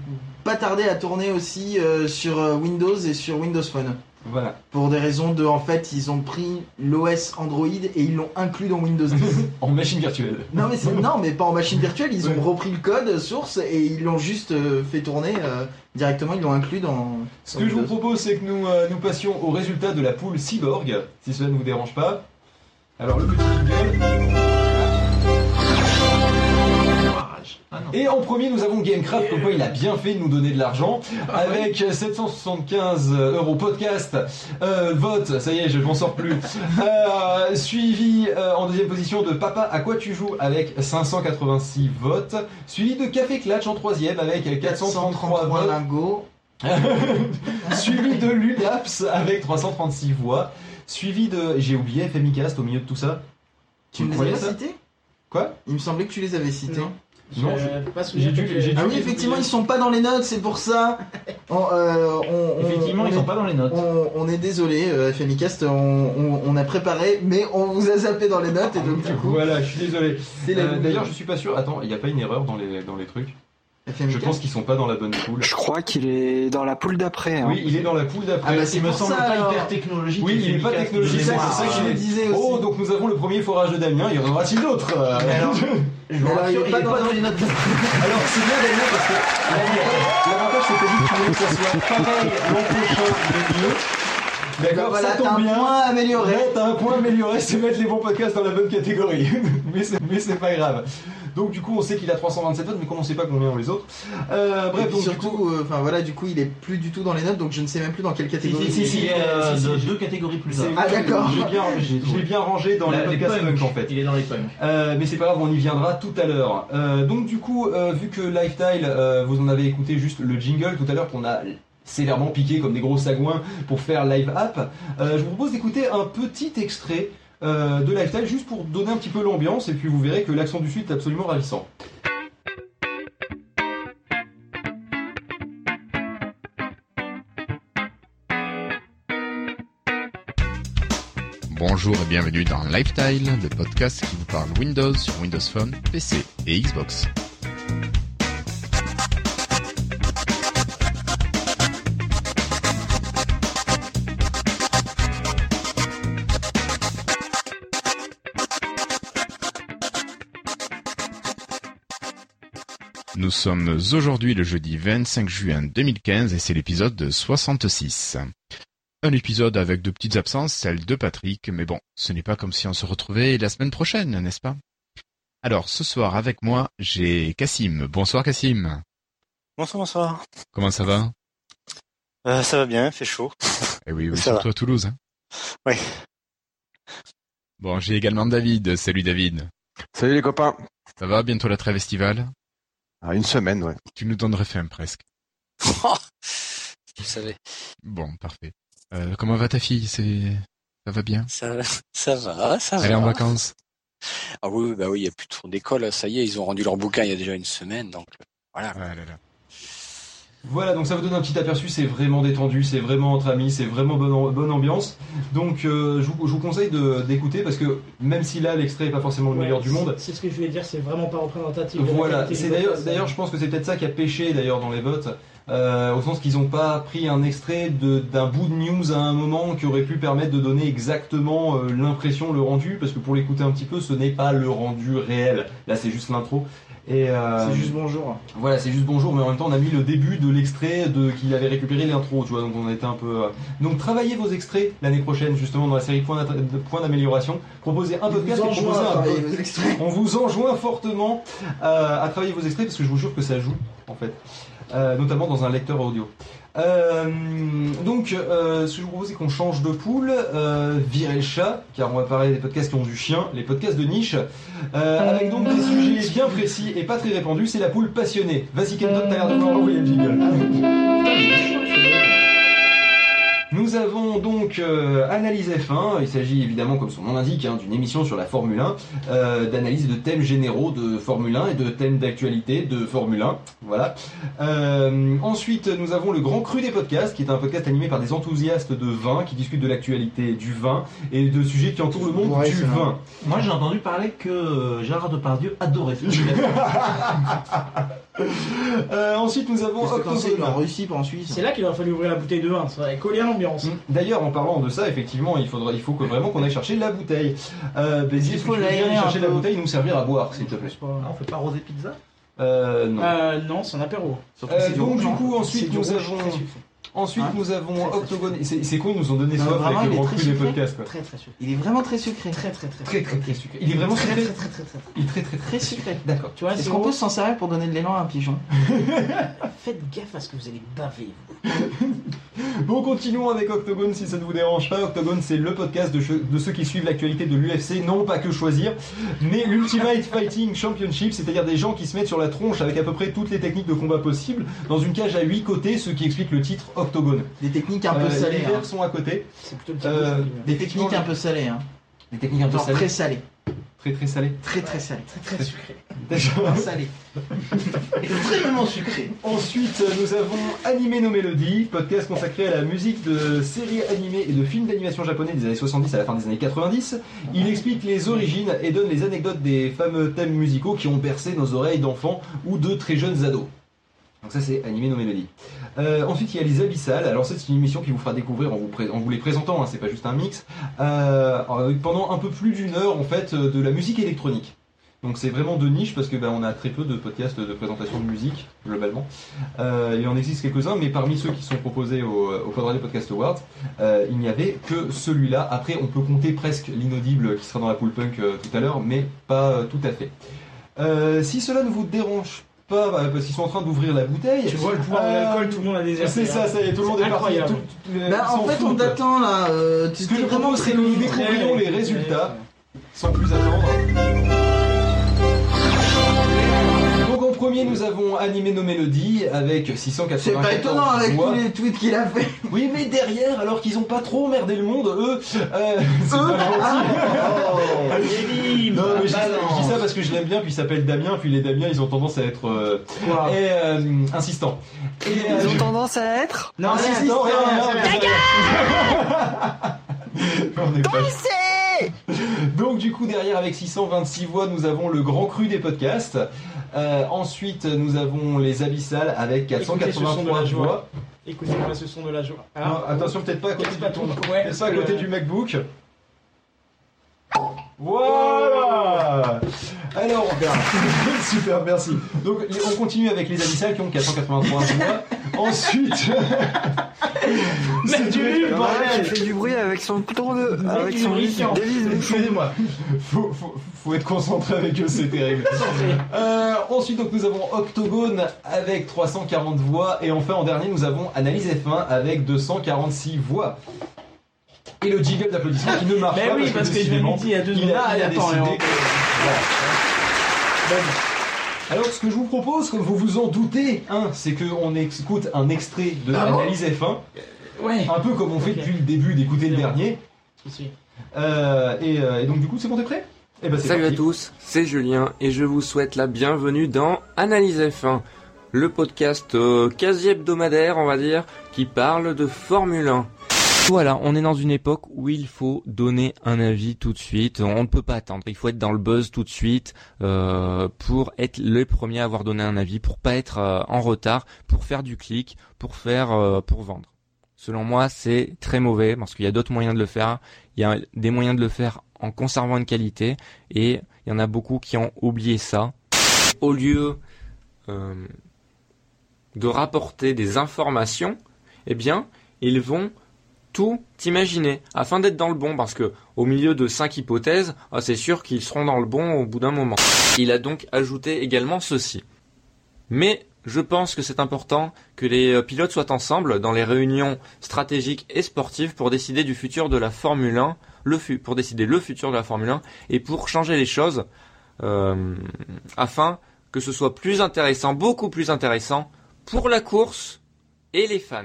[0.44, 3.96] pas tarder à tourner aussi sur Windows et sur Windows Phone.
[4.26, 4.56] Voilà.
[4.72, 8.68] Pour des raisons de, en fait, ils ont pris l'OS Android et ils l'ont inclus
[8.68, 9.16] dans Windows 10.
[9.62, 10.38] en machine virtuelle.
[10.54, 13.86] Non mais, non mais pas en machine virtuelle, ils ont repris le code source et
[13.86, 15.66] ils l'ont juste euh, fait tourner euh,
[15.96, 17.18] directement, ils l'ont inclus dans...
[17.44, 20.14] Ce que je vous propose, c'est que nous, euh, nous passions au résultat de la
[20.14, 22.24] poule Cyborg, si cela ne vous dérange pas.
[23.00, 24.63] Alors le petit jingle.
[27.94, 30.52] Et en premier, nous avons Gamecraft, comme quoi il a bien fait de nous donner
[30.52, 31.00] de l'argent,
[31.34, 34.18] avec 775 euros podcast,
[34.62, 36.34] euh, vote, ça y est, je m'en sors plus,
[36.84, 42.36] Euh, suivi euh, en deuxième position de Papa, à quoi tu joues, avec 586 votes,
[42.68, 46.26] suivi de Café Clatch en troisième, avec 433 votes, lingots.
[47.76, 50.52] suivi de Lunaps avec 336 voix,
[50.88, 51.56] suivi de.
[51.58, 53.22] J'ai oublié FMIcast au milieu de tout ça.
[53.92, 54.76] Tu me les ça cités?
[55.30, 55.54] Quoi?
[55.68, 56.80] Il me semblait que tu les avais cités.
[56.80, 56.92] Non.
[57.42, 59.90] Non, je- pas j'ai dû- que j'ai dû- Ah oui, effectivement, ils sont pas dans
[59.90, 61.00] les notes, c'est pour ça.
[61.50, 63.74] On, euh, on- Effectivement, on ils est- sont pas dans les notes.
[64.16, 68.52] On, est désolé, euh, FMIcast, on, a préparé, mais on vous a zappé dans les
[68.52, 69.32] notes et donc du coup.
[69.32, 70.18] Voilà, je suis désolé.
[70.50, 70.80] Euh.
[70.80, 71.58] D'ailleurs, je suis pas sûr.
[71.58, 73.36] Attends, il n'y a pas une erreur dans les, dans les trucs?
[73.86, 75.44] Je pense qu'ils sont pas dans la bonne poule.
[75.44, 77.42] Je crois qu'il est dans la poule d'après.
[77.42, 77.48] hein.
[77.50, 78.54] Oui, il est dans la poule d'après.
[78.54, 79.52] Ah bah, c'est me semble ça, pas alors.
[79.52, 80.24] hyper technologique.
[80.26, 81.20] Oui, il est pas technologique.
[81.20, 82.40] C'est ça, que je le disais aussi.
[82.42, 84.08] Oh, donc nous avons le premier forage de Damien.
[84.14, 85.66] Il y en aura-t-il d'autres alors, Je
[86.16, 87.34] vous Alors, il est pas dans les notes.
[87.34, 92.64] Alors c'est bien Damien parce que l'avantage- c'est que vu que ça soit pareil l'an
[92.64, 93.76] prochain mais mieux.
[94.62, 95.56] D'accord, Voilà, ça t'as tombe un bien.
[95.56, 96.36] point amélioré.
[96.54, 99.28] T'as un point amélioré, c'est mettre les bons podcasts dans la bonne catégorie.
[99.74, 100.86] mais c'est mais c'est pas grave.
[101.36, 103.50] Donc du coup on sait qu'il a 327 votes mais comme on sait pas combien
[103.50, 103.86] ont les autres.
[104.32, 105.50] Euh, Et bref, donc du surtout, coup.
[105.50, 107.62] euh, enfin voilà, du coup, il est plus du tout dans les notes, donc je
[107.62, 108.66] ne sais même plus dans quelle catégorie.
[108.72, 108.88] si, si, il est.
[108.88, 110.56] si, il est euh, si, si, de je- deux catégories plus.
[110.78, 111.30] Ah, d'accord.
[111.32, 113.56] Je l'ai bien, je l'ai bien rangé dans La- les podcasts punks.
[113.60, 113.88] punk en fait.
[113.90, 114.40] Il est dans les punks.
[114.62, 116.68] Euh, mais c'est pas grave, on y viendra tout à l'heure.
[116.74, 120.40] Euh, donc du coup, euh, vu que Lifestyle, euh, vous en avez écouté juste le
[120.40, 121.40] jingle tout à l'heure qu'on a
[121.86, 124.72] sévèrement piqué comme des gros sagouins pour faire live app,
[125.02, 127.10] euh, je vous propose d'écouter un petit extrait
[127.44, 130.32] euh, de Lifestyle juste pour donner un petit peu l'ambiance et puis vous verrez que
[130.32, 131.68] l'accent du sud est absolument ravissant.
[141.58, 146.18] Bonjour et bienvenue dans Lifestyle, le podcast qui vous parle Windows sur Windows Phone, PC
[146.46, 147.08] et Xbox.
[163.34, 168.18] Sommes aujourd'hui le jeudi 25 juin 2015 et c'est l'épisode 66.
[169.02, 172.54] Un épisode avec de petites absences, celle de Patrick, mais bon, ce n'est pas comme
[172.54, 174.56] si on se retrouvait la semaine prochaine, n'est-ce pas?
[175.42, 177.88] Alors, ce soir avec moi, j'ai Cassim.
[177.88, 178.82] Bonsoir Cassim.
[179.58, 180.26] Bonsoir, bonsoir.
[180.52, 181.12] Comment ça va?
[182.28, 183.34] Euh, ça va bien, fait chaud.
[183.86, 184.52] Eh oui, oui surtout va.
[184.52, 184.86] à Toulouse.
[184.86, 184.96] Hein.
[185.66, 185.74] Oui.
[187.60, 188.76] Bon, j'ai également David.
[188.78, 189.50] Salut David.
[189.94, 190.56] Salut les copains.
[190.98, 192.30] Ça va, bientôt la trêve estivale?
[193.06, 193.76] Ah, une semaine, ouais.
[193.96, 195.02] Tu nous donnerais faim presque.
[195.60, 197.36] Vous savez.
[197.84, 198.54] Bon, parfait.
[198.94, 199.88] Euh, comment va ta fille?
[199.88, 200.38] C'est
[200.86, 201.26] ça va bien?
[201.28, 201.62] Ça,
[201.94, 202.86] ça va, ça va.
[202.86, 203.54] Elle est en vacances?
[204.42, 206.40] Ah oui, bah oui, il n'y a plus de cours d'école, ça y est, ils
[206.40, 208.06] ont rendu leur bouquin il y a déjà une semaine, donc
[208.54, 208.74] Voilà.
[210.50, 213.50] Voilà, donc ça vous donne un petit aperçu, c'est vraiment détendu, c'est vraiment entre amis,
[213.50, 214.98] c'est vraiment bonne, bonne ambiance.
[215.34, 216.70] Donc euh, je, vous, je vous conseille
[217.08, 219.96] d'écouter parce que même si là l'extrait est pas forcément le Ouais, meilleur du monde,
[219.98, 221.80] C'est ce que je voulais dire, c'est vraiment pas représentatif.
[221.96, 224.82] voilà, c'est d'ailleurs, je pense que c'est peut-être ça qui a pêché d'ailleurs dans les
[224.82, 225.08] votes,
[225.50, 229.14] euh, au sens qu'ils n'ont pas pris un extrait d'un bout de news à un
[229.14, 233.16] moment qui aurait pu permettre de donner exactement euh, l'impression, le rendu, parce que pour
[233.16, 235.46] l'écouter un petit peu, ce n'est pas le rendu réel.
[235.68, 236.46] Là c'est juste l'intro.
[236.86, 238.18] Et euh, C'est juste bonjour.
[238.36, 240.90] Voilà, c'est juste bonjour, mais en même temps on a mis le début de l'extrait
[240.90, 243.24] de qu'il avait récupéré l'intro, tu vois, donc on était un peu.
[243.24, 243.28] euh,
[243.62, 246.26] Donc travaillez vos extraits l'année prochaine justement dans la série Point
[246.82, 247.40] d'amélioration.
[247.62, 249.76] Proposez un podcast et proposez un.
[249.80, 251.24] On vous enjoint fortement
[251.64, 253.56] euh, à travailler vos extraits parce que je vous jure que ça joue
[253.88, 254.14] en fait,
[255.00, 256.10] notamment dans un lecteur audio.
[256.56, 257.06] Euh,
[257.84, 261.22] donc, euh, ce que je vous propose, c'est qu'on change de poule, euh, virer le
[261.22, 264.16] chat, car on va parler des podcasts qui ont du chien, les podcasts de niche,
[264.76, 267.48] euh, avec donc des sujets bien précis et pas très répandus.
[267.48, 268.48] C'est la poule passionnée.
[268.54, 270.20] Vas-y, Kenton, t'as l'air de vouloir envoyer le jingle.
[273.54, 276.02] Nous avons donc euh, Analyse F1.
[276.02, 278.76] Il s'agit évidemment, comme son nom l'indique, hein, d'une émission sur la Formule 1,
[279.12, 283.38] euh, d'analyse de thèmes généraux de Formule 1 et de thèmes d'actualité de Formule 1.
[283.62, 283.94] Voilà.
[284.42, 288.00] Euh, ensuite, nous avons le Grand Cru des podcasts, qui est un podcast animé par
[288.00, 292.08] des enthousiastes de vin qui discutent de l'actualité du vin et de sujets qui entourent
[292.08, 292.76] le monde Ouais, du vrai.
[292.76, 292.98] vin.
[293.28, 296.08] Moi j'ai entendu parler que Gérard Depardieu adorait ça.
[298.20, 300.44] Euh, ensuite, nous avons Octogone.
[300.44, 301.32] en Russie, pas en Suisse.
[301.34, 303.68] C'est là qu'il aurait fallu ouvrir la bouteille de vin, ça aurait collé à l'ambiance.
[303.90, 306.76] D'ailleurs, en parlant de ça, effectivement, il faudra, il faut que vraiment qu'on aille chercher
[306.76, 307.36] la bouteille.
[307.76, 309.68] Euh, Béziers, est-ce que faut tu veux bien l'aérer aller chercher la bouteille et nous
[309.68, 311.96] servir à boire, s'il te plaît on fait pas rosé pizza?
[312.40, 313.02] Euh, non.
[313.04, 314.18] Euh, non, c'est un apéro.
[314.44, 316.18] Euh, donc du coup, C'est ensuite nous avons.
[316.96, 318.36] Ensuite Hein nous avons Très, très Octogone.
[318.40, 320.76] et C'est c'est con, ils nous ont donné soif vraiment, avec le cru des podcasts.
[320.76, 320.86] Quoi.
[320.86, 321.34] Très très sucré.
[321.42, 322.32] Il est vraiment très sucré.
[322.32, 323.58] Très très très Très très très sucré.
[323.62, 324.24] Il est vraiment très sucré.
[324.24, 324.80] très très très très.
[324.98, 325.98] Il est très très Très sucré.
[326.06, 326.32] D'accord.
[326.36, 328.36] Tu vois, Est-ce c'est qu'on peut s'en servir pour donner de l'élan à un pigeon
[329.64, 331.10] Faites gaffe à ce que vous allez baver.
[331.44, 331.50] vous.
[332.66, 334.82] Bon, continuons avec Octogone si ça ne vous dérange pas.
[334.84, 338.18] Octogone, c'est le podcast de, che- de ceux qui suivent l'actualité de l'UFC, non pas
[338.18, 338.74] que choisir,
[339.22, 342.84] mais l'Ultimate Fighting Championship, c'est-à-dire des gens qui se mettent sur la tronche avec à
[342.84, 345.90] peu près toutes les techniques de combat possibles dans une cage à 8 côtés, ce
[345.92, 347.24] qui explique le titre Octogone.
[347.42, 348.40] Des techniques un peu Euh, salées.
[348.40, 348.50] Les hein.
[348.50, 349.26] verres sont à côté.
[349.42, 351.48] C'est plutôt le petit Euh, goût, Des techniques un peu salées.
[351.48, 351.60] Hein.
[352.12, 352.74] Des techniques un peu salées.
[352.74, 353.20] très salées.
[353.80, 354.32] Très très salées.
[354.42, 355.02] Très très salées.
[355.26, 355.76] Très très sucré.
[356.10, 356.20] Très
[356.58, 356.88] salées.
[358.02, 359.12] Extrêmement sucré.
[359.24, 364.32] Ensuite, nous avons Animé nos mélodies, podcast consacré à la musique de séries animées et
[364.32, 367.00] de films d'animation japonais des années 70 à la fin des années 90.
[367.34, 371.34] Il explique les origines et donne les anecdotes des fameux thèmes musicaux qui ont bercé
[371.36, 373.46] nos oreilles d'enfants ou de très jeunes ados.
[374.24, 375.28] Donc ça c'est Animé nos mélodies.
[375.78, 377.06] Euh, ensuite il y a les Abyssales.
[377.06, 379.78] Alors ça c'est une émission qui vous fera découvrir en vous, les présentant, hein, c'est
[379.78, 380.46] pas juste un mix,
[380.80, 384.56] euh, euh, pendant un peu plus d'une heure en fait de la musique électronique.
[385.04, 387.54] Donc c'est vraiment de niche parce que ben, on a très peu de podcasts de
[387.54, 389.06] présentation de musique globalement.
[389.60, 393.40] Il en existe quelques-uns, mais parmi ceux qui sont proposés au, au Quadrant Podcast Awards,
[394.10, 395.46] il n'y avait que celui-là.
[395.52, 398.80] Après, on peut compter presque l'inaudible qui sera dans la pool punk tout à l'heure,
[398.80, 400.10] mais pas tout à fait.
[401.22, 404.46] Si cela ne vous dérange pas, bah, parce qu'ils sont en train d'ouvrir la bouteille.
[404.48, 406.12] Tu vois le pouvoir de euh, l'alcool, tout le monde a déserté.
[406.12, 407.16] C'est ça, ça y est, tout le monde est parti.
[407.16, 407.48] incroyable.
[407.48, 407.54] tout-
[407.92, 409.48] tout- euh, Bah, en fait, on t'attend là.
[409.50, 412.36] euh, Ce que je vraiment propose, c'est que nous découvrions les résultats
[412.94, 414.63] sans plus attendre.
[417.44, 421.26] Premier, nous avons animé nos mélodies avec 694 C'est pas étonnant avec voix.
[421.28, 422.26] tous les tweets qu'il a fait.
[422.54, 425.76] Oui, mais derrière, alors qu'ils ont pas trop emmerdé le monde, eux, euh,
[426.06, 426.52] c'est pas gentil.
[428.72, 429.14] non, mais je, dis
[429.68, 431.88] ça- parce que je l'aime bien, puis il s'appelle Damien, puis les Damiens, ils ont
[431.88, 432.78] tendance à être euh,
[433.30, 433.82] et, euh,
[434.14, 434.60] insistants.
[435.06, 438.00] Et, euh, Ils ont tendance à être non, insistants, rien, rien, rien,
[440.58, 440.92] On est pas-
[442.58, 446.18] Donc du coup derrière avec 626 voix nous avons le grand cru des podcasts.
[446.76, 450.66] Euh, ensuite nous avons les abyssales avec Écoutez ce son de 483 la joie.
[450.66, 450.88] voix.
[451.26, 452.46] Écoutez-moi ce son de la joie.
[452.56, 455.08] Non, attention peut-être pas à côté du, pas ton- ouais, pas à côté le- du
[455.08, 455.56] MacBook.
[457.84, 459.42] Voilà
[459.94, 460.28] Alors,
[461.30, 461.92] super, merci.
[462.24, 465.04] Donc, on continue avec les abyssales qui ont 483 voix.
[465.38, 465.94] Ensuite,
[467.86, 469.04] c'est du bordel.
[469.04, 470.66] fait du bruit avec son tour de.
[470.66, 471.18] Avec son.
[471.18, 472.54] Excusez-moi,
[473.02, 475.44] faut, faut, faut être concentré avec eux, c'est terrible.
[476.14, 480.00] Euh, ensuite, donc, nous avons Octogone avec 340 voix.
[480.02, 483.58] Et enfin, en dernier, nous avons Analyse F1 avec 246 voix.
[484.86, 486.36] Et le jingle d'applaudissement qui ne marche Mais pas.
[486.36, 488.64] oui, parce que je il y a deux il a, il a décidé que-
[490.70, 490.84] Voilà.
[491.72, 495.30] Alors, ce que je vous propose, comme vous vous en doutez, hein, c'est qu'on écoute
[495.34, 496.98] un extrait de Ah Analyse F1.
[497.62, 497.86] Ouais.
[497.96, 499.98] Un peu comme on fait depuis le début d'écouter le dernier.
[501.16, 503.06] Euh, et, euh, et donc, du coup, c'est bon, t'es prêt?
[503.42, 503.96] Eh ben, c'est Salut parti.
[503.96, 508.02] à tous, c'est Julien et je vous souhaite la bienvenue dans Analyse F1.
[508.52, 513.06] le podcast euh, quasi hebdomadaire, on va dire, qui parle de Formule 1.
[513.70, 517.40] Voilà, on est dans une époque où il faut donner un avis tout de suite.
[517.40, 518.24] On ne peut pas attendre.
[518.28, 522.04] Il faut être dans le buzz tout de suite euh, pour être le premier à
[522.04, 525.78] avoir donné un avis, pour pas être euh, en retard, pour faire du clic, pour
[525.78, 526.92] faire, euh, pour vendre.
[527.38, 530.20] Selon moi, c'est très mauvais parce qu'il y a d'autres moyens de le faire.
[530.58, 533.16] Il y a des moyens de le faire en conservant une qualité
[533.50, 535.74] et il y en a beaucoup qui ont oublié ça.
[536.42, 537.00] Au lieu
[537.68, 541.18] de rapporter des informations,
[541.66, 542.08] eh bien,
[542.42, 542.92] ils vont
[543.54, 547.80] tout imaginer afin d'être dans le bon parce que au milieu de cinq hypothèses, ah,
[547.82, 549.76] c'est sûr qu'ils seront dans le bon au bout d'un moment.
[550.18, 552.04] Il a donc ajouté également ceci.
[552.90, 557.18] Mais je pense que c'est important que les euh, pilotes soient ensemble dans les réunions
[557.42, 561.66] stratégiques et sportives pour décider du futur de la Formule 1, le fu- pour décider
[561.66, 564.06] le futur de la Formule 1 et pour changer les choses
[564.64, 565.16] euh,
[565.78, 566.20] afin
[566.52, 568.92] que ce soit plus intéressant, beaucoup plus intéressant
[569.26, 570.22] pour la course
[570.74, 571.24] et les fans.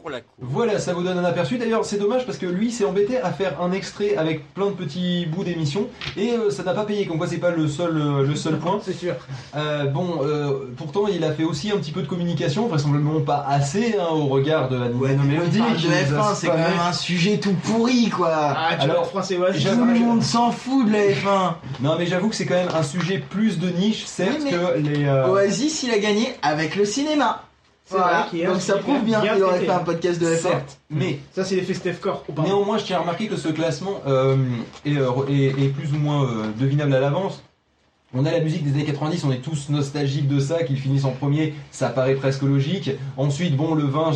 [0.00, 0.20] Pour la.
[0.40, 1.58] Voilà, ça vous donne un aperçu.
[1.58, 4.70] D'ailleurs, c'est dommage parce que lui s'est embêté à faire un extrait avec plein de
[4.72, 5.86] petits bouts d'émission
[6.16, 7.04] et euh, ça n'a pas payé.
[7.06, 8.80] Comme quoi, c'est pas le seul, euh, le seul point.
[8.84, 9.14] C'est sûr.
[9.54, 13.44] Euh, bon, euh, pourtant, il a fait aussi un petit peu de communication, vraisemblablement pas
[13.46, 15.58] assez hein, au regard de la nouvelle mélodie.
[15.60, 18.30] de qui nous a F1, c'est quand même un sujet tout pourri quoi.
[18.34, 19.62] Ah, tu Alors, froisser Oasis.
[19.62, 21.54] Tout le monde s'en fout de la F1.
[21.82, 24.78] Non, mais j'avoue que c'est quand même un sujet plus de niche, certes, Oui, que
[24.78, 25.04] les.
[25.04, 27.42] euh, Oasis, il a gagné avec le cinéma.
[27.98, 28.26] Voilà.
[28.32, 30.36] vrai Donc ça prouve bien bien qu'il aurait fait un podcast de F1.
[30.36, 32.24] Certes, mais Ça, c'est l'effet Steph Core.
[32.28, 32.50] Oh, pardon.
[32.50, 34.36] Néanmoins, je tiens à remarquer que ce classement euh,
[34.84, 37.42] est, euh, est- est plus ou moins euh, devinable à l'avance.
[38.14, 41.06] On a la musique des années 90, on est tous nostalgiques de ça, qu'ils finissent
[41.06, 42.90] en premier, ça paraît presque logique.
[43.16, 44.10] Ensuite, bon, le vin,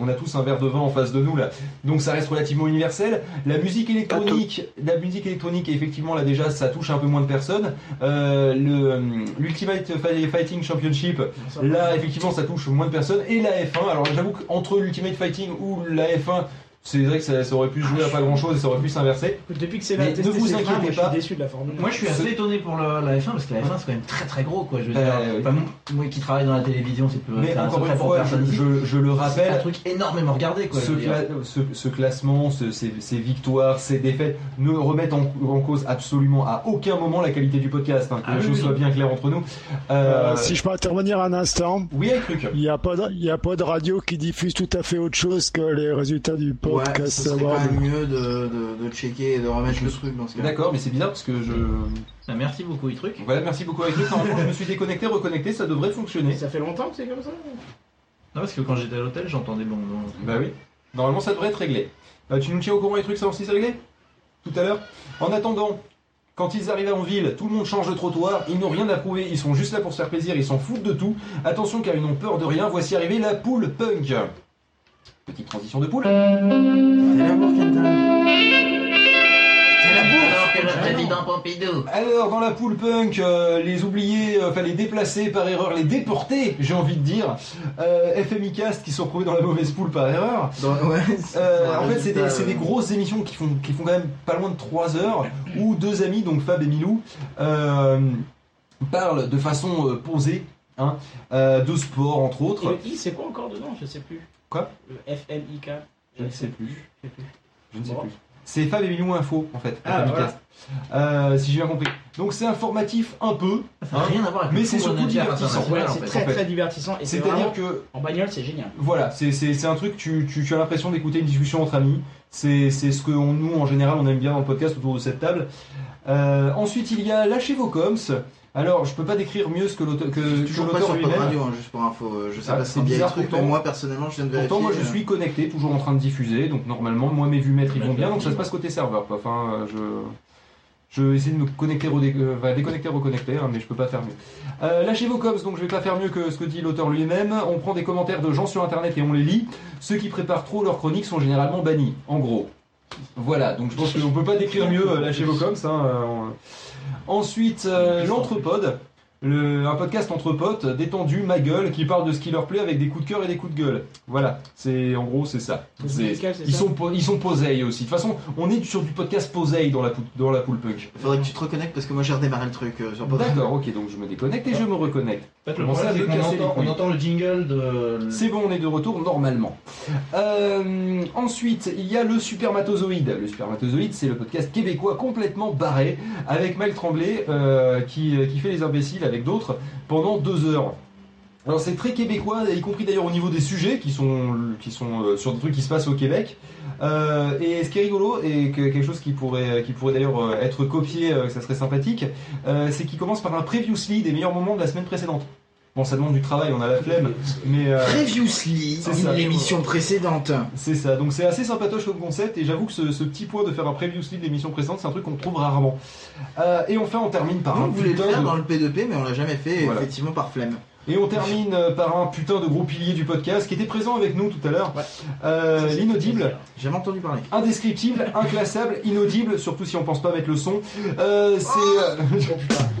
[0.00, 1.50] on, a tous un verre de vin en face de nous là,
[1.82, 3.22] donc ça reste relativement universel.
[3.46, 7.26] La musique électronique, la musique électronique, effectivement, là déjà, ça touche un peu moins de
[7.26, 7.72] personnes.
[8.00, 9.00] Euh, euh,
[9.38, 11.20] l'Ultimate Fi- Fighting Championship,
[11.62, 13.22] là, effectivement, ça touche moins de personnes.
[13.28, 16.44] Et la F1, alors j'avoue qu'entre l'Ultimate Fighting ou la F1,
[16.82, 18.80] c'est vrai que ça, ça aurait pu jouer à pas grand chose et ça aurait
[18.80, 19.38] pu s'inverser.
[19.50, 21.10] Depuis que c'est Mais là, ne vous inquiétez moi, je pas.
[21.10, 21.80] suis déçu de la Formule 1.
[21.80, 23.92] Moi, je suis assez étonné pour le- la F1 parce que la F1 c'est quand
[23.92, 24.80] même très très gros quoi.
[24.80, 25.62] Je veux dire, Euh, Enfin, moi-
[25.92, 27.32] moi qui travaille dans la télévision, c'est peu.
[27.36, 30.80] Mais encore une fois, je, je- je le C'est un rappelle, truc énormément regardé quoi.
[30.80, 36.46] ce, cla- classement, ce- ces, ces victoires, ces défaites ne remettent en, en cause absolument
[36.46, 38.10] à aucun moment la qualité du podcast.
[38.12, 38.62] hein, que Ah les oui, choses oui.
[38.62, 39.42] soient bien claires entre nous.
[39.90, 42.48] Euh, Euh, si je peux intervenir un instant, Oui, truc.
[42.54, 44.82] il n'y a, pas de- il y a pas de radio qui diffuse tout à
[44.82, 47.10] fait autre chose que les résultats du Ouais, podcast.
[47.10, 47.70] ce serait quand Award.
[47.72, 50.42] même mieux de, de, de checker et de remettre le truc dans ce cas.
[50.42, 51.52] D'accord, mais c'est bizarre parce que je.
[52.28, 53.16] Ah, Merci beaucoup, truc.
[53.24, 54.10] Voilà, merci beaucoup avec truc.
[54.10, 56.36] Normalement, je me suis déconnecté, reconnecté, ça devrait fonctionner.
[56.36, 59.64] Ça fait longtemps que c'est comme ça Non, parce que quand j'étais à l'hôtel, j'entendais
[59.64, 59.76] bon.
[59.76, 59.98] bon.
[60.24, 60.48] Bah oui.
[60.94, 61.88] Normalement, ça devrait être réglé.
[62.30, 63.74] Euh, tu nous tiens au courant les trucs, savoir si c'est réglé?
[64.44, 64.80] Tout à l'heure?
[65.20, 65.80] En attendant,
[66.36, 68.96] quand ils arrivent en ville, tout le monde change de trottoir, ils n'ont rien à
[68.96, 71.16] prouver, ils sont juste là pour se faire plaisir, ils s'en foutent de tout.
[71.44, 74.14] Attention car ils n'ont peur de rien, voici arriver la poule punk.
[75.26, 76.04] Petite transition de poule.
[76.04, 76.10] C'est
[79.94, 80.30] la bourre.
[80.32, 81.84] Alors le Pompidou.
[81.92, 85.84] Alors, dans la poule punk, euh, les oubliés, euh, enfin les déplacés par erreur, les
[85.84, 87.36] déportés, j'ai envie de dire,
[87.78, 90.50] euh, FMI Cast qui sont retrouvés dans la mauvaise poule par erreur.
[90.62, 90.98] Dans- ouais,
[91.36, 94.36] Euh, c'est en fait, c'est des, grosses émissions qui font, qui font quand même pas
[94.36, 95.26] loin de 3 heures,
[95.56, 97.00] où deux amis, donc Fab et Milou,
[97.40, 98.00] euh,
[98.90, 100.44] parlent de façon euh, posée
[100.78, 100.96] hein,
[101.32, 102.70] euh, de sport, entre Et autres.
[102.70, 103.74] le I, c'est quoi encore dedans?
[103.80, 104.20] Je sais plus.
[104.50, 105.70] Quoi Le FMIK.
[106.18, 106.66] Je ne sais plus.
[107.02, 107.24] Je sais plus.
[107.72, 108.10] Je ne sais plus.
[108.44, 110.34] C'est Fab et Milou Info, en fait, Ah, voilà.
[110.92, 111.86] Euh, si j'ai bien compris.
[112.18, 115.04] Donc c'est informatif un peu, Ça n'a hein, rien à voir avec mais c'est surtout
[115.06, 115.62] divertissant.
[115.62, 116.32] c'est très en fait.
[116.34, 116.98] très divertissant.
[117.00, 118.70] Et c'est C'est-à-dire que En bagnole, c'est génial.
[118.76, 121.76] Voilà, c'est c'est- c'est un truc, tu, tu, tu as l'impression d'écouter une discussion entre
[121.76, 122.02] amis.
[122.30, 124.94] C'est c'est ce que on- nous, en général, on aime bien dans le podcast autour
[124.94, 125.46] de cette table.
[126.08, 127.96] Euh, ensuite, il y a Lâchez vos coms.
[128.54, 131.00] Alors, je peux pas décrire mieux ce que l'auteur que, que Toujours pas l'auteur sur
[131.00, 131.20] Pod lui-même.
[131.20, 132.06] Radio, hein, juste pour info.
[132.14, 133.44] euh, Je sais Ah, pas c'est si c'est bien le bizarre, truc, mais pourtant.
[133.46, 134.48] moi personnellement, je viens de vérifier.
[134.48, 136.48] Pourtant, moi, je euh, suis connecté, toujours en train de diffuser.
[136.48, 138.08] Donc, normalement, moi, mes vues maîtres, ils vont bien.
[138.10, 139.06] Donc, ça se passe côté serveur.
[139.06, 139.16] Quoi.
[139.16, 139.76] Enfin, euh, je...
[140.92, 143.76] Je vais essayer de me connecter, redé- euh, enfin, déconnecter, reconnecter, hein, mais je peux
[143.76, 144.08] pas faire mieux.
[144.64, 146.90] Euh, lâchez vos coms, donc je vais pas faire mieux que ce que dit l'auteur
[146.90, 147.32] lui-même.
[147.48, 149.46] On prend des commentaires de gens sur internet et on les lit.
[149.78, 152.50] Ceux qui préparent trop leurs chroniques sont généralement bannis, en gros.
[153.14, 155.54] Voilà, donc je pense qu'on peut pas décrire mieux euh, lâchez vos coms.
[155.62, 156.32] hein, euh, on-
[157.06, 158.78] Ensuite, euh, l'entrepode.
[159.22, 162.58] Le- un podcast entre potes, détendu, ma gueule, qui parle de ce qui leur plaît
[162.60, 163.84] avec des coups de cœur et des coups de gueule.
[164.08, 165.66] Voilà, c'est en gros c'est ça.
[165.86, 167.84] C'est- ils, ça sont ils sont posés aussi.
[167.84, 170.90] De toute façon, on est sur du podcast posé dans la, dans la poule punk.
[170.98, 173.06] Faudrait que tu te reconnectes parce que moi j'ai redémarré le truc euh, sur.
[173.06, 175.28] D'accord, ok, donc je me déconnecte et je me reconnecte.
[175.46, 176.98] En fait, le Comment ça, problème, c'est me qu'on casser les entend, on entend le
[176.98, 178.10] jingle de.
[178.10, 179.56] C'est bon, on est de retour normalement.
[180.14, 183.14] Euh, ensuite, il y a le Supermatozoïde.
[183.20, 185.98] Le Supermatozoïde, c'est le podcast québécois complètement barré
[186.28, 189.58] avec Mike Tremblay euh, qui, qui fait les imbéciles avec d'autres
[189.88, 190.74] pendant deux heures.
[191.46, 195.32] Alors c'est très québécois, y compris d'ailleurs au niveau des sujets qui sont, euh, sur
[195.32, 196.36] des trucs qui se passent au Québec.
[196.82, 200.64] Euh, et ce qui est rigolo, et que, quelque chose qui pourrait, d'ailleurs euh, être
[200.64, 202.04] copié, ça serait sympathique,
[202.70, 205.26] c'est qu'il commence par un previously des meilleurs moments de la semaine précédente.
[205.76, 207.12] Bon, ça demande du travail, on a la flemme,
[207.46, 207.66] mais...
[207.72, 208.80] euh, Previously,
[209.16, 210.32] l'émission précédente.
[210.56, 213.44] C'est ça, donc c'est assez sympatoche comme concept et j'avoue que ce, ce petit point
[213.44, 215.78] de faire un previously de l'émission précédente, c'est un truc qu'on trouve rarement.
[216.40, 218.42] Euh, et enfin, on termine par Nous, un on voulait le faire de- dans le
[218.42, 219.80] P2P, mais on l'a jamais fait, Voilà.
[219.80, 220.56] effectivement, par flemme.
[220.90, 223.96] Et on termine euh, par un putain de gros pilier du podcast qui était présent
[223.96, 224.74] avec nous tout à l'heure.
[225.24, 226.36] Euh, L'inaudible.
[226.58, 227.20] Jamais entendu parler.
[227.30, 230.60] Indescriptible, inclassable, inaudible, surtout si on pense pas mettre le son.
[230.98, 231.58] Euh, c'est.
[231.58, 232.20] euh,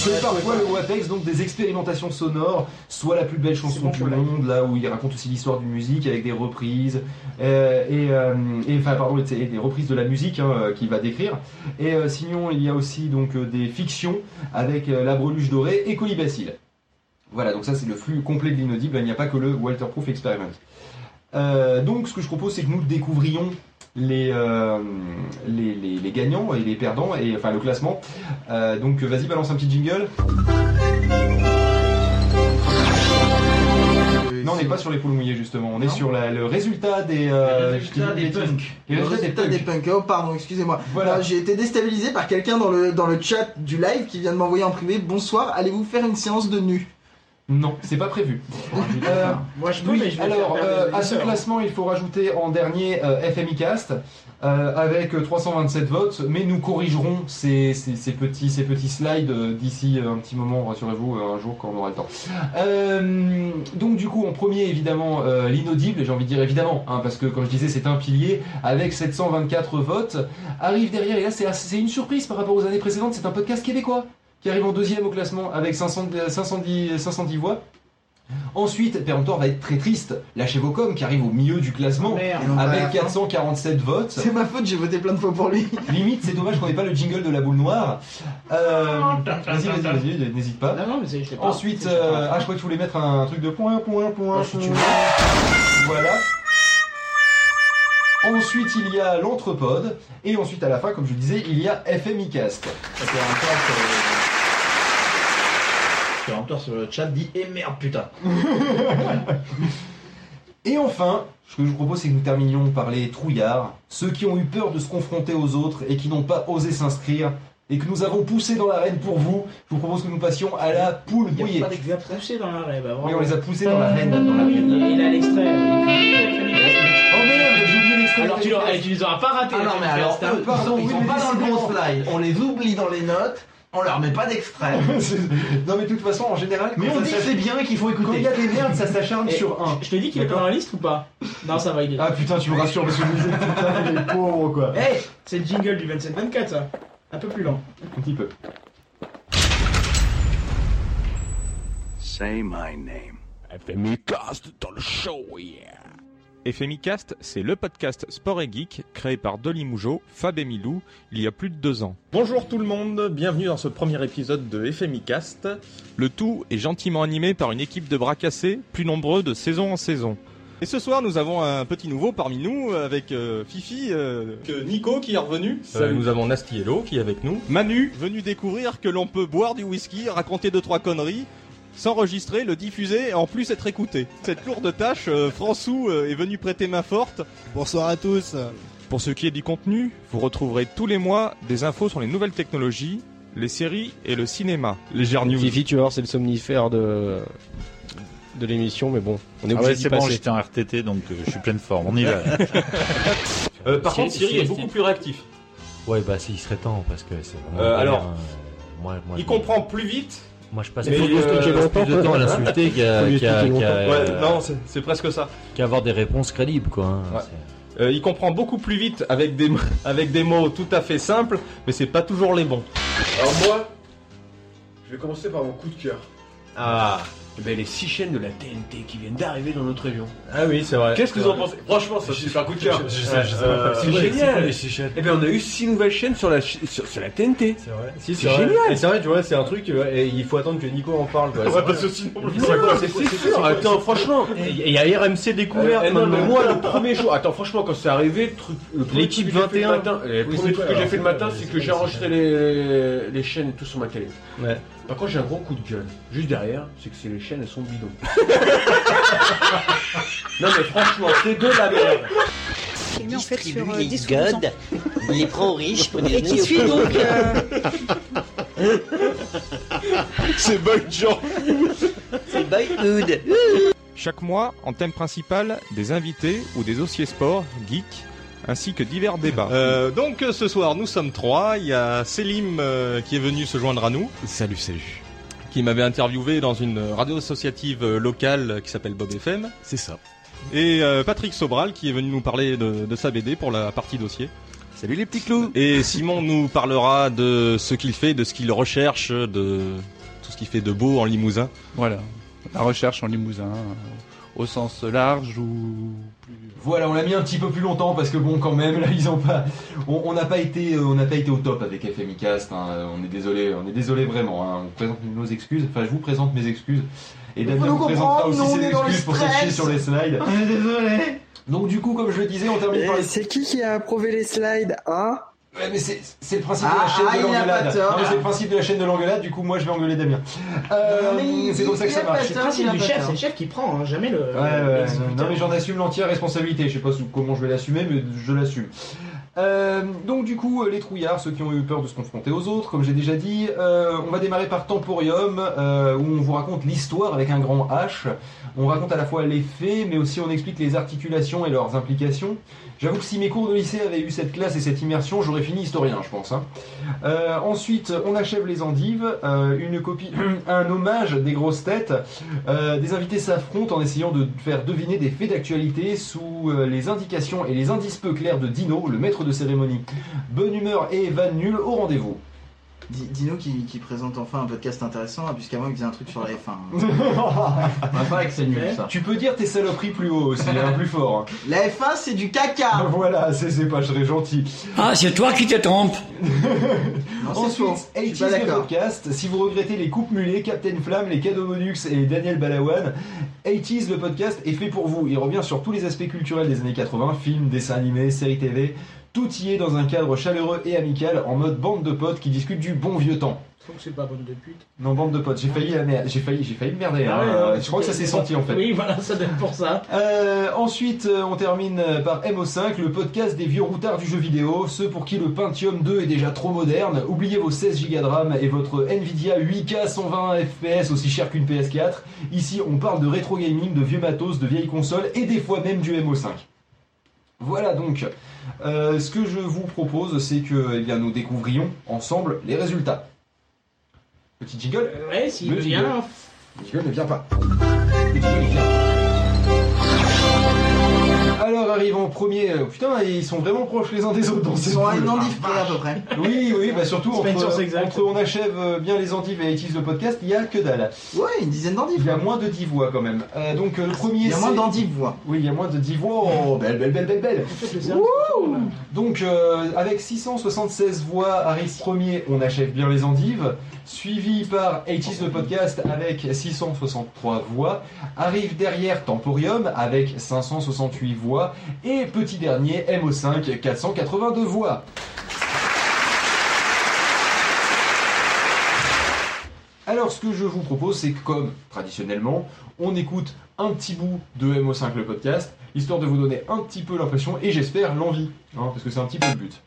[0.00, 4.46] C'est parfois le WAPEX, donc des expérimentations sonores, soit la plus belle chanson du monde,
[4.46, 7.02] là où il raconte aussi l'histoire d'une musique avec des reprises,
[7.42, 8.34] euh, et, euh,
[8.66, 11.36] et, enfin pardon, et des reprises de la musique hein, euh, qu'il va décrire.
[11.78, 14.16] Et euh, sinon, il y a aussi donc euh, des fictions
[14.54, 16.52] avec euh, La Breluche Dorée et Colibacille.
[17.32, 19.52] Voilà, donc ça c'est le flux complet de l'inaudible, il n'y a pas que le
[19.54, 20.50] Walterproof Experiment.
[21.34, 23.50] Euh, donc ce que je propose c'est que nous découvrions
[23.94, 24.78] les, euh,
[25.46, 28.00] les, les- les gagnants et les perdants, et enfin le classement.
[28.50, 30.08] Euh, donc vas-y balance un petit jingle.
[34.44, 37.02] Non, on n'est pas sur les poules mouillées justement, on est sur la- le résultat
[37.02, 38.76] des, euh, dis des punks.
[38.88, 39.88] Les Le résultats résultat des punks.
[39.94, 40.80] Oh, pardon, excusez-moi.
[40.92, 41.20] Voilà.
[41.20, 44.36] J'ai été déstabilisé par quelqu'un dans le, dans le chat du live qui vient de
[44.36, 44.98] m'envoyer en privé.
[44.98, 46.88] Bonsoir, allez-vous faire une séance de nu?
[47.50, 48.40] Non, c'est pas prévu.
[49.08, 51.70] Euh, Moi je peux, oui, mais je vais alors, faire euh, à ce classement, il
[51.70, 53.92] faut rajouter en dernier euh, FMI Cast
[54.42, 59.30] euh, avec euh, 327 votes, mais nous corrigerons ces, ces- ces petits, ces petits slides
[59.30, 62.06] euh, d'ici un petit moment, rassurez-vous, un jour quand on aura le temps.
[62.56, 66.84] Euh, donc du coup, en premier, évidemment, euh, l'inaudible, et j'ai envie de dire évidemment,
[66.88, 70.16] hein, parce que comme je disais, c'est un pilier, avec 724 votes,
[70.60, 73.64] arrive derrière, et là c'est une surprise par rapport aux années précédentes, c'est un podcast
[73.64, 74.06] québécois
[74.40, 77.60] qui arrive en deuxième au classement avec 500 510, 510 voix.
[78.54, 80.14] Ensuite, Péremptoire va être très triste.
[80.36, 82.42] Lâchez vos coms qui arrive au milieu du classement Merde.
[82.56, 82.88] La avec fin.
[82.90, 84.12] 447 votes.
[84.12, 85.66] C'est ma faute, j'ai voté plein de fois pour lui.
[85.92, 88.00] Limite, c'est dommage qu'on n'ait pas le jingle de la boule noire.
[88.52, 89.00] Euh,
[89.46, 90.74] vas-y, vas-y, vas-y, n'hésite pas.
[90.76, 91.46] Non, non, mais c'est- je sais pas.
[91.46, 92.04] Ensuite, Je sais pas.
[92.04, 94.44] euh, ah, je crois que tu voulais mettre un truc de point, point, point, Ouais,
[94.44, 94.78] si tu point.
[95.86, 96.10] Voilà.
[98.36, 99.96] Ensuite, il y a l'entrepode.
[100.24, 102.68] Et ensuite, à la fin, comme je le disais, il y a FMI Cast.
[106.30, 108.04] Péremptoire sur le chat dit Eh merde putain
[110.64, 114.10] Et enfin, ce que je vous propose, c'est que nous terminions par les trouillards, ceux
[114.10, 117.32] qui ont eu peur de se confronter aux autres et qui n'ont pas osé s'inscrire,
[117.70, 119.46] et que nous avons poussé dans l'arène pour vous.
[119.70, 121.60] Je vous propose que nous passions à la poule Il mouillée.
[121.60, 122.80] y a pas des poussés dans l'arrêt.
[122.80, 124.10] Bah, Oui, on les a poussés dans l'arène.
[124.10, 124.70] Dans l'arène.
[124.70, 125.54] il a l'extrait.
[127.12, 128.22] Oh merde, j'ai oublié l'extrait.
[128.22, 128.48] Alors tu,
[128.88, 129.54] les auras pas ratés.
[129.58, 132.04] Ah non, mais alors, pardon, ils oui, sont pas dans le bon slide.
[132.12, 134.78] On les oublie dans les notes, on leur met pas d'extrait.
[135.66, 138.12] non mais de toute façon, en général, Mais on dit c'est bien qu'il faut Quand
[138.12, 138.20] il écouter.
[138.22, 139.78] y a des merdes, ça s'acharne sur un.
[139.82, 141.08] Je te dis qu'il est dans la liste ou pas?
[141.46, 141.98] Non, ça va, il est.
[142.00, 144.72] Ah putain, tu me rassures parce que je me disais putain, les pauvres quoi.
[144.76, 146.68] Eh, c'est le jingle du 27-24 ça.
[147.12, 147.60] Un peu plus lent.
[147.96, 148.28] Un petit peu.
[151.98, 153.18] Say my name.
[153.66, 155.79] FMI Cast dans le show, yeah.
[156.46, 160.80] FMI Cast, c'est le podcast Sport et Geek créé par Dolly Mougeot, Fab et Milou,
[161.12, 161.96] il y a plus de deux ans.
[162.12, 165.48] Bonjour tout le monde, bienvenue dans ce premier épisode de FMI Cast.
[165.96, 169.72] Le tout est gentiment animé par une équipe de bras cassés, plus nombreux de saison
[169.72, 170.16] en saison.
[170.62, 174.62] Et ce soir, nous avons un petit nouveau parmi nous avec euh, Fifi, euh, Que
[174.62, 175.58] Nico qui est revenu.
[175.62, 175.94] Salut.
[175.94, 177.40] nous avons Nastiello qui est avec nous.
[177.48, 181.24] Manu, venu découvrir que l'on peut boire du whisky, raconter deux trois conneries,
[181.80, 184.06] s'enregistrer, le diffuser et en plus être écouté.
[184.22, 187.22] Cette lourde tâche, euh, François euh, est venu prêter main forte.
[187.54, 188.36] Bonsoir à tous.
[188.90, 192.06] Pour ce qui est du contenu, vous retrouverez tous les mois des infos sur les
[192.06, 193.00] nouvelles technologies,
[193.36, 194.76] les séries et le cinéma.
[194.94, 195.38] Légère news.
[195.38, 197.18] Fifi, tu vas voir, c'est le somnifère de,
[198.38, 200.10] de l'émission, mais bon, on est Ah obligé ouais, c'est bon, passer.
[200.12, 201.86] j'étais en RTT donc euh, je suis pleine forme.
[201.88, 202.20] On y va.
[203.66, 205.22] Euh, par contre, Siri si- est beaucoup plus réactif.
[205.86, 207.60] Ouais, bah il serait temps parce que c'est vraiment.
[207.60, 208.14] Euh, alors, hein.
[208.82, 210.22] moi, moi, Il je- comprend plus vite.
[210.52, 213.02] Moi, je passe Mais plus, plus de temps à l'insulter qu'à
[214.20, 215.28] non, c'est- presque ça.
[215.54, 216.86] qu'à avoir des réponses crédibles, quoi.
[216.86, 217.02] hein.
[217.14, 217.22] Ouais.
[217.80, 219.48] Euh, il comprend beaucoup plus vite avec des,
[219.84, 222.62] avec des mots tout à fait simples, mais c'est pas toujours les bons.
[223.20, 223.68] Alors moi,
[224.86, 225.98] je vais commencer par mon coup de cœur.
[226.56, 227.00] Ah
[227.44, 230.06] ben, les six chaînes de la TNT qui viennent d'arriver dans notre région.
[230.32, 230.94] Ah oui, c'est vrai.
[230.96, 231.56] Qu'est-ce que vous en pensez?
[231.66, 232.80] Franchement, c'est un coup de cœur.
[232.80, 234.44] Euh, c'est génial.
[234.46, 234.90] les six chaînes?
[234.96, 237.56] Eh ben, on a eu six nouvelles chaînes sur la, sur, sur la TNT.
[237.58, 237.92] C'est vrai.
[237.98, 238.50] Si, c'est génial.
[238.70, 240.92] Et c'est vrai, tu vois, c'est un truc, euh, et il faut attendre que Nico
[240.92, 241.32] en parle.
[241.32, 241.44] Quoi.
[241.44, 243.44] Ouais, C'est parce que sinon, sûr.
[243.44, 244.26] Attends, franchement.
[244.36, 245.84] Et il y a RMC découverte.
[245.84, 248.34] Euh, eh non, mais moi, le premier jour, attends, franchement, quand c'est arrivé,
[248.94, 249.70] L'équipe truc que j'ai fait 21.
[249.70, 252.08] le matin, le Oui, premier truc que j'ai fait le matin, C'est que j'ai enregistré
[252.08, 254.08] les chaînes et tout sur ma télé.
[254.40, 254.56] Ouais.
[254.90, 255.86] Par contre, j'ai un gros coup de gueule.
[256.12, 257.86] Juste derrière, c'est que c'est les chaînes elles sont bidons.
[260.40, 262.00] non mais franchement, c'est de la merde.
[262.98, 264.40] Il met en fait sur euh, les 10 ou 12 ans.
[264.40, 264.52] godes,
[265.12, 266.92] il les prend aux riches pour des Et qui suit donc.
[266.96, 267.40] euh,
[270.36, 271.20] C'est Bug Jean.
[272.26, 273.20] C'est Boyhood.
[273.94, 278.04] Chaque mois, en thème principal, des invités ou des dossiers sport, geeks,
[278.50, 279.48] ainsi que divers débats.
[279.52, 281.56] Euh, donc euh, ce soir, nous sommes trois.
[281.56, 284.10] Il y a Selim euh, qui est venu se joindre à nous.
[284.26, 285.02] Salut, salut.
[285.52, 289.50] Qui m'avait interviewé dans une radio associative locale qui s'appelle Bob FM.
[289.62, 289.98] C'est ça.
[290.52, 293.70] Et euh, Patrick Sobral qui est venu nous parler de, de sa BD pour la
[293.72, 294.28] partie dossier.
[294.74, 295.50] Salut les petits clous.
[295.54, 299.60] Et Simon nous parlera de ce qu'il fait, de ce qu'il recherche, de
[300.22, 301.50] tout ce qu'il fait de beau en Limousin.
[301.74, 301.98] Voilà,
[302.54, 305.92] la recherche en Limousin, euh, au sens large ou
[306.22, 306.39] plus.
[306.62, 308.88] Voilà, on l'a mis un petit peu plus longtemps parce que bon, quand même, là,
[308.92, 309.44] ils ont pas,
[309.88, 312.52] on on n'a pas été, euh, on n'a pas été au top avec FMI Cast.
[312.52, 314.42] hein, euh, on est désolé, on est désolé vraiment.
[314.44, 315.64] hein, on présente nos excuses.
[315.70, 316.82] Enfin, je vous présente mes excuses.
[317.36, 320.18] Et Damien vous présentera aussi ses excuses pour s'afficher sur les slides.
[320.20, 320.98] On est désolé.
[321.48, 323.74] Donc du coup, comme je le disais, on termine par les c'est qui qui a
[323.74, 325.18] approuvé les slides Hein?
[325.56, 328.06] Ouais, mais c'est le principe Ah, de la chaîne ah, de il a l'engueulade.
[328.08, 330.20] C'est le principe de la chaîne de l'engueulade, du coup, moi je vais engueuler Damien.
[330.70, 332.26] Euh, c'est comme ça que ça marche.
[332.26, 334.18] C'est le principe du chef, c'est le chef qui prend, hein, jamais le.
[334.18, 335.16] Ouais, ouais, l'exécuteur.
[335.16, 338.32] non mais j'en assume l'entière responsabilité, je sais pas comment je vais l'assumer, mais je
[338.32, 338.66] l'assume.
[339.38, 342.30] Euh, donc du coup, euh, les trouillards, ceux qui ont eu peur de se confronter
[342.30, 346.20] aux autres, comme j'ai déjà dit, euh, on va démarrer par Temporium, euh, où on
[346.20, 348.08] vous raconte l'histoire avec un grand H.
[348.58, 351.76] On raconte à la fois les faits, mais aussi on explique les articulations et leurs
[351.76, 352.36] implications.
[352.80, 355.42] J'avoue que si mes cours de lycée avaient eu cette classe et cette immersion, j'aurais
[355.42, 356.32] fini historien, je pense.
[356.32, 356.44] hein.
[357.04, 360.10] Euh, ensuite, on achève les endives, euh, une copie,
[360.48, 361.92] un hommage des grosses têtes.
[362.48, 367.44] Euh, des invités s'affrontent en essayant de faire deviner des faits d'actualité sous les indications
[367.44, 369.82] et les indices peu clairs de Dino, le maître de cérémonie.
[370.30, 372.16] Bonne humeur et vanne nulle au rendez-vous.
[372.88, 376.08] Di- Dino qui, qui présente enfin un podcast intéressant, hein, puisqu'avant il faisait un truc
[376.08, 376.56] sur la F1.
[377.92, 378.86] On va que c'est nul ça.
[378.88, 381.20] Tu peux dire tes saloperies plus haut aussi, hein, plus fort.
[381.28, 381.32] hein.
[381.48, 384.44] La F1 c'est du caca Voilà, c'est c'est pas très gentil.
[384.76, 385.96] Ah, c'est toi qui te trompes.
[387.32, 387.68] Non, c'est faux.
[387.70, 388.60] Ensuite, Je suis 80's pas le d'accord.
[388.62, 389.12] podcast.
[389.12, 392.92] Si vous regrettez les coupes mulets, Captain Flamme, les cadeaux bonus et Daniel Balawan,
[393.44, 395.06] 80's le podcast est fait pour vous.
[395.06, 398.74] Il revient sur tous les aspects culturels des années 80, films, dessins animés, séries TV.
[399.12, 402.30] Tout y est dans un cadre chaleureux et amical, en mode bande de potes qui
[402.30, 403.40] discutent du bon vieux temps.
[403.66, 404.66] Donc c'est pas bonne de pute.
[404.80, 405.38] Non, bande de potes.
[405.40, 407.06] J'ai failli, la mer- j'ai failli, j'ai failli me merder.
[407.08, 407.52] Ah hein.
[407.52, 408.54] ouais, je crois que ça s'est senti en fait.
[408.54, 409.82] Oui, voilà, ça donne pour ça.
[409.92, 414.16] Euh, ensuite, euh, on termine euh, par MO5, le podcast des vieux routards du jeu
[414.16, 417.02] vidéo, ceux pour qui le Pentium 2 est déjà trop moderne.
[417.08, 421.46] Oubliez vos 16 Go de RAM et votre Nvidia 8K 120 FPS aussi cher qu'une
[421.46, 422.02] PS4.
[422.32, 425.60] Ici, on parle de rétro gaming, de vieux matos, de vieilles consoles et des fois
[425.60, 426.28] même du MO5.
[427.40, 428.06] Voilà donc,
[428.64, 433.08] Euh, ce que je vous propose, c'est que eh bien, nous découvrions ensemble les résultats.
[434.38, 435.80] Petit jingle Ouais, s'il Le vient.
[435.82, 436.02] jingle.
[436.60, 437.26] Le jingle ne vient pas.
[437.32, 439.09] Le jingle, il vient.
[441.50, 442.50] Alors arrive en premier.
[442.52, 445.08] euh, putain, ils sont vraiment proches les uns des autres dans Ils sont à une
[445.08, 446.02] endive près à peu près.
[446.18, 447.86] Oui, oui, bah surtout C'est pas une entre, exacte.
[447.86, 450.58] entre on achève euh, bien les endives et utilise le podcast, il y a que
[450.58, 450.90] dalle.
[451.16, 451.98] Ouais, une dizaine d'endives.
[452.00, 453.22] Il y a moins de 10 voix quand même.
[453.36, 455.16] Euh, donc euh, le premier Il y a moins c'est- d'endives voix.
[455.26, 456.22] Oui, il y a moins de 10 voix.
[456.46, 457.44] Oh, belle, belle, belle, belle, belle.
[458.92, 463.54] Donc euh, avec 676 voix arrive premier, on achève bien les endives.
[463.84, 467.82] Suivi par 80 le podcast avec 663 voix.
[468.16, 471.39] Arrive derrière Temporium avec 568 voix.
[471.84, 474.84] Et petit dernier, MO5, 482 voix.
[479.86, 484.20] Alors ce que je vous propose, c'est que comme traditionnellement, on écoute un petit bout
[484.36, 488.30] de MO5 le podcast, histoire de vous donner un petit peu l'impression et j'espère l'envie,
[488.56, 489.60] hein, parce que c'est un petit peu le but.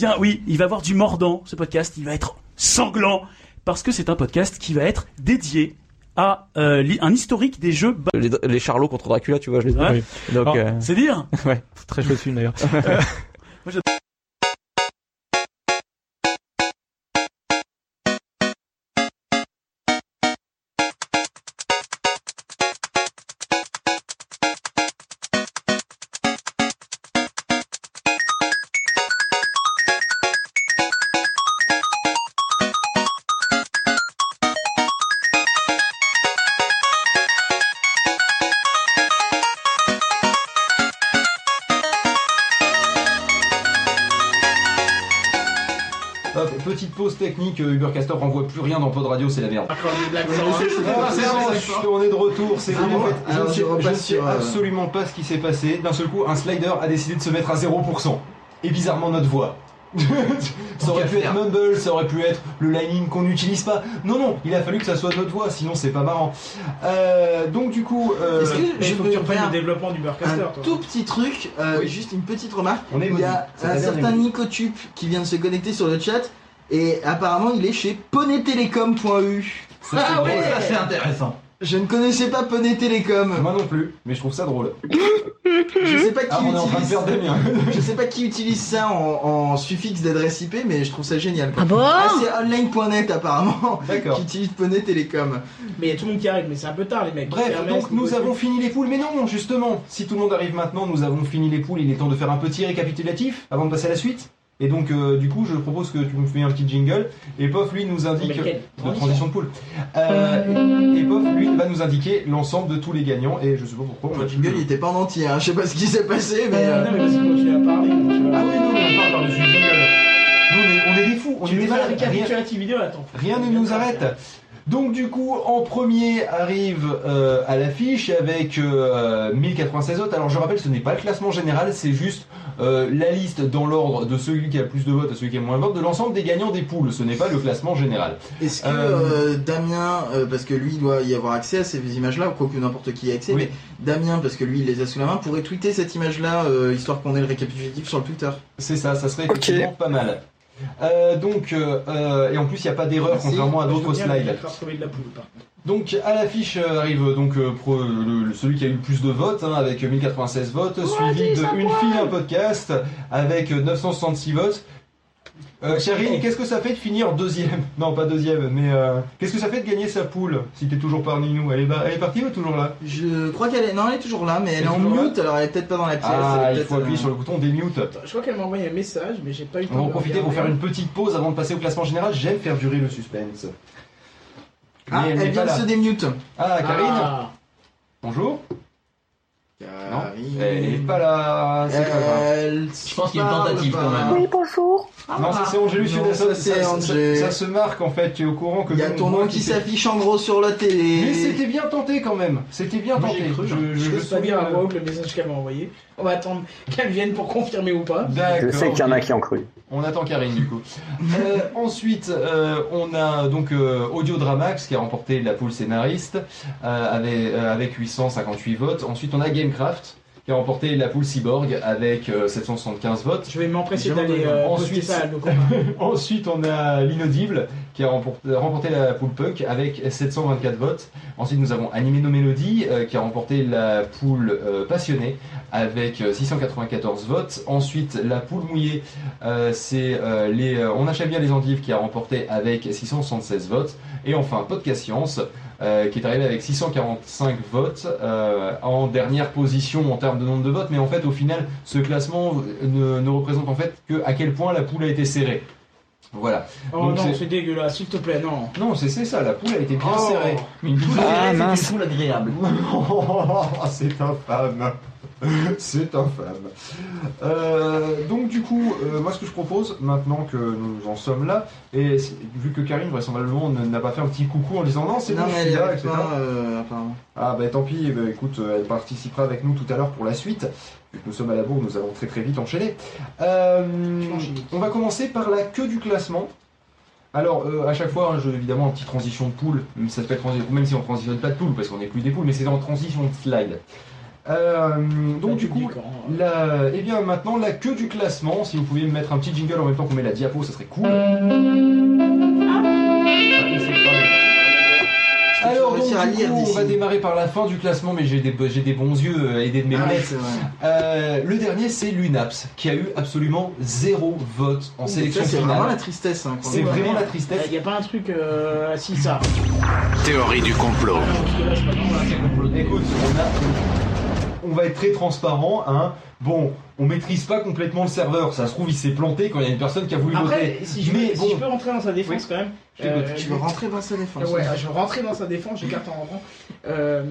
[0.00, 1.94] Bien, oui, il va avoir du mordant, ce podcast.
[1.98, 3.22] Il va être sanglant.
[3.64, 5.76] Parce que c'est un podcast qui va être dédié
[6.16, 7.92] à euh, un historique des jeux.
[7.92, 9.78] ba- Les, les Charlots contre Dracula, tu vois, je les ai.
[9.78, 10.02] Ouais.
[10.32, 11.62] Donc, Alors, euh, C'est dire ouais.
[11.86, 12.54] Très chouette film d'ailleurs.
[47.00, 49.66] pause technique, euh, Ubercaster renvoie plus rien dans Pod Radio, c'est la merde.
[51.90, 53.14] On est de retour, c'est Ah bon en bon fait.
[53.26, 55.80] Je ne sais, euh, absolument pas ce qui s'est passé.
[55.82, 58.18] D'un seul coup, un slider a décidé de se mettre à 0%.
[58.64, 59.56] Et bizarrement, notre voix.
[60.78, 63.82] ça aurait pu être Mumble, ça aurait pu être le lining qu'on n'utilise pas.
[64.04, 66.32] Non, non, il a fallu que ça soit notre voix, sinon c'est pas marrant.
[66.84, 69.90] Euh, donc du coup, euh, Est-ce que je peux que tu reprennes faire le développement
[69.90, 70.62] du Burcaster, un toi.
[70.62, 72.84] tout petit truc, euh, juste une petite remarque.
[72.92, 74.12] On est il y a un certain.
[74.12, 76.30] Nicotube qui vient de se connecter sur le chat
[76.70, 79.66] et apparemment il est chez poneytelecom.eu.
[79.82, 80.42] Ça, c'est Ah ouais.
[80.42, 81.36] Ça, c'est intéressant.
[81.62, 83.34] Je ne connaissais pas Poney Télécom.
[83.42, 84.72] Moi non plus, mais je trouve ça drôle.
[85.44, 86.88] Je sais pas qui Ah, on est en train de utilise.
[86.88, 87.36] perdre Damien.
[87.74, 89.20] je sais pas qui utilise ça en,
[89.52, 91.52] en suffixe d'adresse IP, mais je trouve ça génial.
[91.52, 91.64] quoi.
[91.64, 91.82] Ah bon
[92.18, 93.80] c'est online.net apparemment.
[93.86, 94.16] D'accord.
[94.16, 95.40] Qui utilise Poney Télécom.
[95.78, 97.12] Mais il y a tout le monde qui arrive, mais c'est un peu tard, les
[97.12, 97.28] mecs.
[97.28, 100.54] Bref, donc nous avons fini les poules, mais non, justement, si tout le monde arrive
[100.54, 103.66] maintenant, nous avons fini les poules, il est temps de faire un petit récapitulatif avant
[103.66, 104.30] de passer à la suite.
[104.62, 107.08] Et donc, euh, du coup, je propose que tu me fais un petit jingle.
[107.38, 108.38] Et Pof, lui, nous indique.
[108.44, 109.48] Mais de transition de poule.
[109.96, 113.38] Euh, et, et Pof, lui, va nous indiquer l'ensemble de tous les gagnants.
[113.42, 114.22] Et je sais pas pourquoi.
[114.24, 115.38] Le jingle il était pas en entier, hein.
[115.38, 116.58] je sais pas ce qui s'est passé, mais.
[116.60, 117.88] euh, Non, mais continue à parler.
[117.88, 119.76] tu vas- Ah oui, non, mais on parle par-dessus le jingle.
[120.52, 121.96] Nous, on est, on est des fous, on Tu est des malades.
[121.98, 123.06] Rien- vidéo, attends.
[123.14, 124.04] Rien ne nous arrête.
[124.66, 130.14] Donc du coup, en premier arrive euh, à l'affiche avec euh, 1096 votes.
[130.14, 132.26] Alors je rappelle, ce n'est pas le classement général, c'est juste
[132.60, 135.30] euh, la liste dans l'ordre de celui qui a le plus de votes à celui
[135.30, 136.92] qui a le moins de votes de l'ensemble des gagnants des poules.
[136.92, 138.16] Ce n'est pas le classement général.
[138.42, 141.78] Est-ce que Euh, euh, Damien, euh, parce que lui doit y avoir accès à ces
[141.96, 143.48] images-là, quoique n'importe qui y a accès, Oui.
[143.48, 146.44] mais Damien, parce que lui il les a sous la main, pourrait tweeter cette image-là,
[146.44, 148.30] euh, histoire qu'on ait le récapitulatif sur le Twitter?
[148.58, 150.22] C'est ça, ça serait effectivement pas mal.
[150.82, 153.94] Euh, donc, euh, euh, et en plus, il n'y a pas d'erreur contrairement à d'autres
[153.94, 154.26] slides.
[155.66, 159.02] Donc à l'affiche euh, arrive donc euh, pro- le- celui qui a eu le plus
[159.02, 162.72] de votes hein, avec 1096 votes, suivi de Une fille un podcast
[163.10, 164.64] avec euh, 966 votes.
[165.62, 167.62] Euh, Karine, qu'est-ce que ça fait de finir deuxième?
[167.78, 170.76] Non, pas deuxième, mais euh, qu'est-ce que ça fait de gagner sa poule si t'es
[170.76, 171.52] toujours parmi nous?
[171.52, 172.74] Elle est, elle est partie ou toujours là?
[172.84, 173.72] Je crois qu'elle est.
[173.74, 175.48] Non, elle est toujours là, mais elle Elle est est en mute, alors elle est
[175.48, 176.10] peut-être pas dans la pièce.
[176.10, 177.78] Ah, elle il peut-être, faut appuyer euh, sur le bouton des mute.
[178.04, 179.82] Je crois qu'elle m'a envoyé un message, mais j'ai pas eu le On temps va
[179.82, 182.14] en de profiter pour faire une petite pause avant de passer au classement général.
[182.14, 183.46] J'aime faire durer le suspense.
[184.90, 186.06] Ah, elle, vient de se démute.
[186.38, 187.30] Ah, Karine Ah.
[188.02, 188.40] Bonjour.
[190.40, 191.68] Elle est pas là.
[191.70, 192.22] C'est pas grave.
[192.24, 194.12] Elle Je pense qu'il y a une tentative quand même.
[194.12, 194.88] Oui, bonjour.
[195.20, 198.12] Non, ça c'est Angélus Non, ça, ça, c'est ça- ça- ça se marque en fait,
[198.12, 200.40] tu es au courant que Il y a ton nom qui s'affiche en gros sur
[200.40, 201.02] la télé.
[201.04, 203.24] Mais c'était bien tenté quand même, c'était bien tenté.
[203.26, 203.58] j'ai cru, je, hein.
[203.74, 205.70] je, Je à souviens- voix haute le message qu'elle m'a envoyé.
[205.98, 208.06] On va attendre qu'elle vienne pour confirmer ou pas.
[208.40, 209.44] Je sais qu'il y en a qui ont cru.
[209.72, 210.60] On attend Karine du coup.
[211.00, 216.18] Euh, ensuite, euh, on a donc euh, Audio Dramax qui a remporté la poule scénariste
[216.62, 218.84] avec, avec 858 votes.
[218.84, 223.26] Ensuite, on a Gamecraft qui a remporté la poule Cyborg avec euh, 775 votes.
[223.30, 225.34] Je vais m'empresser d'aller euh, Ensuite- poster ça à nos copains.
[225.78, 230.90] Ensuite, on a l'inaudible qui a remporté, remporté la poule punk avec 724 votes.
[231.16, 235.16] Ensuite, nous avons Animé nos mélodies euh, qui a remporté la poule euh, passionnée
[235.52, 237.40] avec euh, 694 votes.
[237.46, 238.82] Ensuite, la poule mouillée,
[239.24, 243.48] euh, c'est euh, les euh, On achète bien les endives qui a remporté avec 676
[243.48, 243.74] votes.
[244.04, 245.24] Et enfin, Podcast Science euh,
[245.60, 250.50] qui est arrivé avec 645 votes euh, en dernière position en termes de nombre de
[250.50, 250.68] votes.
[250.70, 252.32] Mais en fait, au final, ce classement
[252.62, 255.42] ne, ne représente en fait que à quel point la poule a été serrée.
[256.12, 256.46] Voilà.
[256.72, 258.48] Oh Donc, non, c'est- dégueulasse, s'il te plaît, non.
[258.58, 260.08] Non, c'est c'est ça, la poule a été bien Oh.
[260.08, 260.36] serrée.
[260.62, 261.60] Mais une poule Ah, C'est mince.
[261.70, 262.32] une poule agréable.
[263.70, 264.72] c'est infâme.
[265.58, 266.48] C'est infâme.
[267.22, 271.26] Euh, donc du coup, euh, moi ce que je propose, maintenant que nous en sommes
[271.26, 271.96] là, et
[272.36, 275.14] vu que Karine vraisemblablement ne- n'a pas fait un petit coucou en disant non c'est
[275.14, 275.88] bon, je suis là, etc.
[276.14, 276.96] euh, apparemment.
[277.16, 280.04] Ah bah tant pis, eh ben, écoute, elle participera avec nous tout à l'heure pour
[280.04, 280.46] la suite.
[280.92, 282.74] Vu que nous sommes à la bourre, nous allons très très vite enchaîner.
[283.20, 286.28] On va commencer par la queue du classement.
[287.12, 289.96] Alors, euh, à chaque fois, hein, je, évidemment, en petite transition de poule, même si
[289.96, 292.10] ça s'appelle transition, même si on transitionne pas de poule, parce qu'on n'est plus des
[292.10, 293.58] poules, mais c'est en transition de slide.
[294.30, 294.68] Euh,
[295.20, 295.70] donc, du coup,
[296.16, 299.34] la, eh bien, maintenant, la queue du classement, si vous pouviez me mettre un petit
[299.34, 300.86] jingle en même temps qu'on met la diapo, ça serait cool.
[305.42, 308.20] Alors, donc, du lire coup, on va démarrer par la fin du classement, mais j'ai
[308.20, 309.88] des, j'ai des bons yeux euh, aidés de mes Ah.
[310.64, 315.36] Euh, le dernier, c'est l'UNAPS, qui a eu absolument zéro vote en sélection ça, C'est
[315.38, 315.56] finale.
[315.56, 316.26] vraiment la tristesse.
[316.26, 317.40] hein, C'est vraiment la tristesse.
[317.46, 318.10] Il y a pas un truc.
[318.10, 318.76] Euh...
[318.76, 319.18] Si, ça.
[320.04, 320.98] Théorie du complot.
[322.54, 323.89] Écoute, on, a-
[324.44, 325.64] on va être très transparent.
[325.66, 325.94] Hein.
[326.20, 328.34] Bon, on maîtrise pas complètement le serveur.
[328.34, 330.16] Ça se trouve, il s'est planté quand il y a une personne qui a voulu
[330.16, 330.64] Après, voter.
[330.64, 332.26] si je, Mais peux, bon, si je peux rentrer dans sa défense Oui.
[332.28, 332.52] quand même.
[332.78, 335.60] Je euh, Tu veux rentrer dans sa défense Ouais, je veux rentrer dans sa défense,
[335.60, 336.22] j'écarte en rentrant.
[336.66, 337.04] Euh...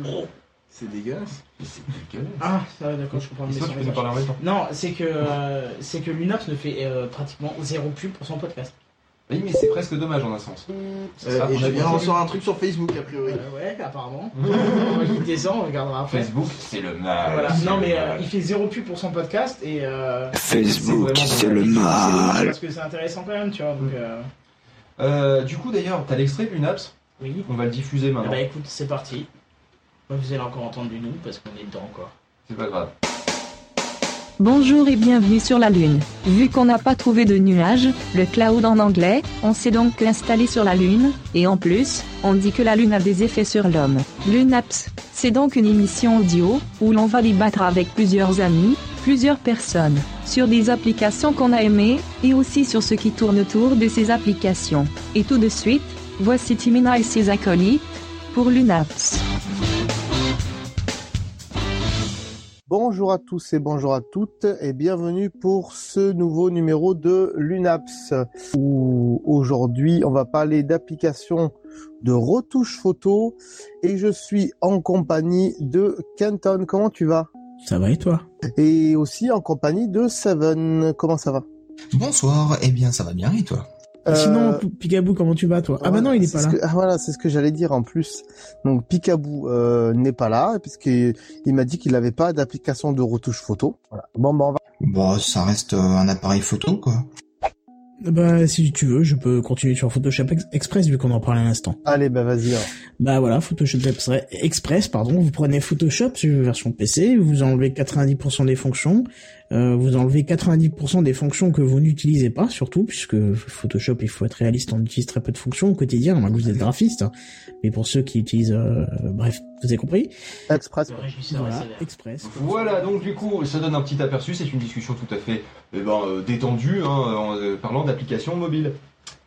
[0.71, 1.43] C'est dégueulasse.
[1.63, 2.31] c'est dégueulasse.
[2.39, 4.37] Ah, ça, d'accord, je comprends toi, tu peux nous parler en même temps.
[4.43, 8.37] Non, c'est que, euh, c'est que Lunox ne fait euh, pratiquement zéro pub pour son
[8.37, 8.73] podcast.
[9.31, 10.65] Oui, mais c'est presque dommage en un sens.
[11.17, 11.87] Ça Euh, sera et prochain épisode.
[11.91, 13.33] recevoir un truc sur Facebook a priori.
[13.53, 14.31] Ouais, apparemment.
[14.43, 16.17] on va quitter ça, on regardera après.
[16.23, 17.33] Facebook, c'est le mal.
[17.33, 17.53] Voilà.
[17.53, 18.09] c'est Non, le mais mal.
[18.09, 19.85] euh, il fait zéro pub pour son podcast et.
[19.85, 22.45] Euh, Facebook, vraiment c'est le mal.
[22.45, 23.73] Parce que c'est intéressant quand même, tu vois.
[23.73, 24.19] Donc, euh,
[24.99, 27.45] Euh, du coup, d'ailleurs, t'as l'extrait de l'UNAPS Oui.
[27.49, 28.31] On va le diffuser eh maintenant.
[28.31, 29.27] bah écoute, c'est parti.
[30.09, 32.09] Vous allez encore entendre du nous parce qu'on est dedans encore.
[32.49, 32.89] C'est pas grave.
[34.41, 35.99] Bonjour et bienvenue sur la Lune.
[36.25, 40.47] Vu qu'on n'a pas trouvé de nuages, le cloud en anglais, on s'est donc installé
[40.47, 43.67] sur la Lune, et en plus, on dit que la Lune a des effets sur
[43.67, 43.97] l'homme.
[44.29, 49.99] Lunaps, c'est donc une émission audio, où l'on va débattre avec plusieurs amis, plusieurs personnes,
[50.25, 54.09] sur des applications qu'on a aimées, et aussi sur ce qui tourne autour de ces
[54.09, 54.87] applications.
[55.15, 55.81] Et tout de suite,
[56.21, 57.81] voici Timina et ses acolytes,
[58.33, 59.19] pour Lunaps.
[62.69, 68.13] Bonjour à tous et bonjour à toutes et bienvenue pour ce nouveau numéro de l'UNAPS
[68.55, 71.49] où aujourd'hui on va parler d'applications
[72.03, 73.35] de retouche photo
[73.81, 76.65] et je suis en compagnie de Kenton.
[76.67, 77.29] Comment tu vas?
[77.65, 78.21] Ça va et toi?
[78.55, 80.93] Et aussi en compagnie de Seven.
[80.95, 81.43] Comment ça va?
[81.95, 83.33] Bonsoir, eh bien ça va bien.
[83.33, 83.65] Et toi?
[84.15, 85.79] Sinon, Euh, P- Picaboo, comment tu vas toi?
[85.83, 86.51] Ah bah non, il est c'est pas là.
[86.51, 88.23] que- ah, voilà, c'est ce que j'allais dire en plus.
[88.65, 91.13] Donc Picaboo euh, n'est pas là puisqu'il
[91.45, 93.77] il m'a dit qu'il n'avait pas d'application de retouche photo.
[93.89, 94.05] Voilà.
[94.15, 94.57] Bon, ben on va.
[94.81, 97.05] Bon, ça reste euh, un appareil photo quoi.
[98.01, 101.41] Bah si tu veux, je peux continuer sur Photoshop Ex- Express vu qu'on en parlait
[101.41, 101.75] à l'instant.
[101.83, 102.53] Allez, bah vas-y.
[103.01, 103.79] Bah voilà, Photoshop
[104.41, 105.19] Express- pardon.
[105.19, 109.03] Vous prenez Photoshop version PC, vous enlevez 90% des fonctions,
[109.51, 114.25] euh, vous enlevez 90% des fonctions que vous n'utilisez pas, surtout puisque Photoshop, il faut
[114.25, 117.05] être réaliste, on utilise très peu de fonctions au quotidien, que vous êtes graphiste.
[117.63, 120.09] Mais pour ceux qui utilisent, euh, bref, vous avez compris.
[120.49, 120.91] Express.
[121.31, 122.29] Voilà, Express.
[122.35, 124.33] Voilà, donc du coup, ça donne un petit aperçu.
[124.33, 125.43] C'est une discussion tout à fait
[125.73, 128.73] eh ben, euh, détendue, hein, en euh, parlant d'applications mobiles.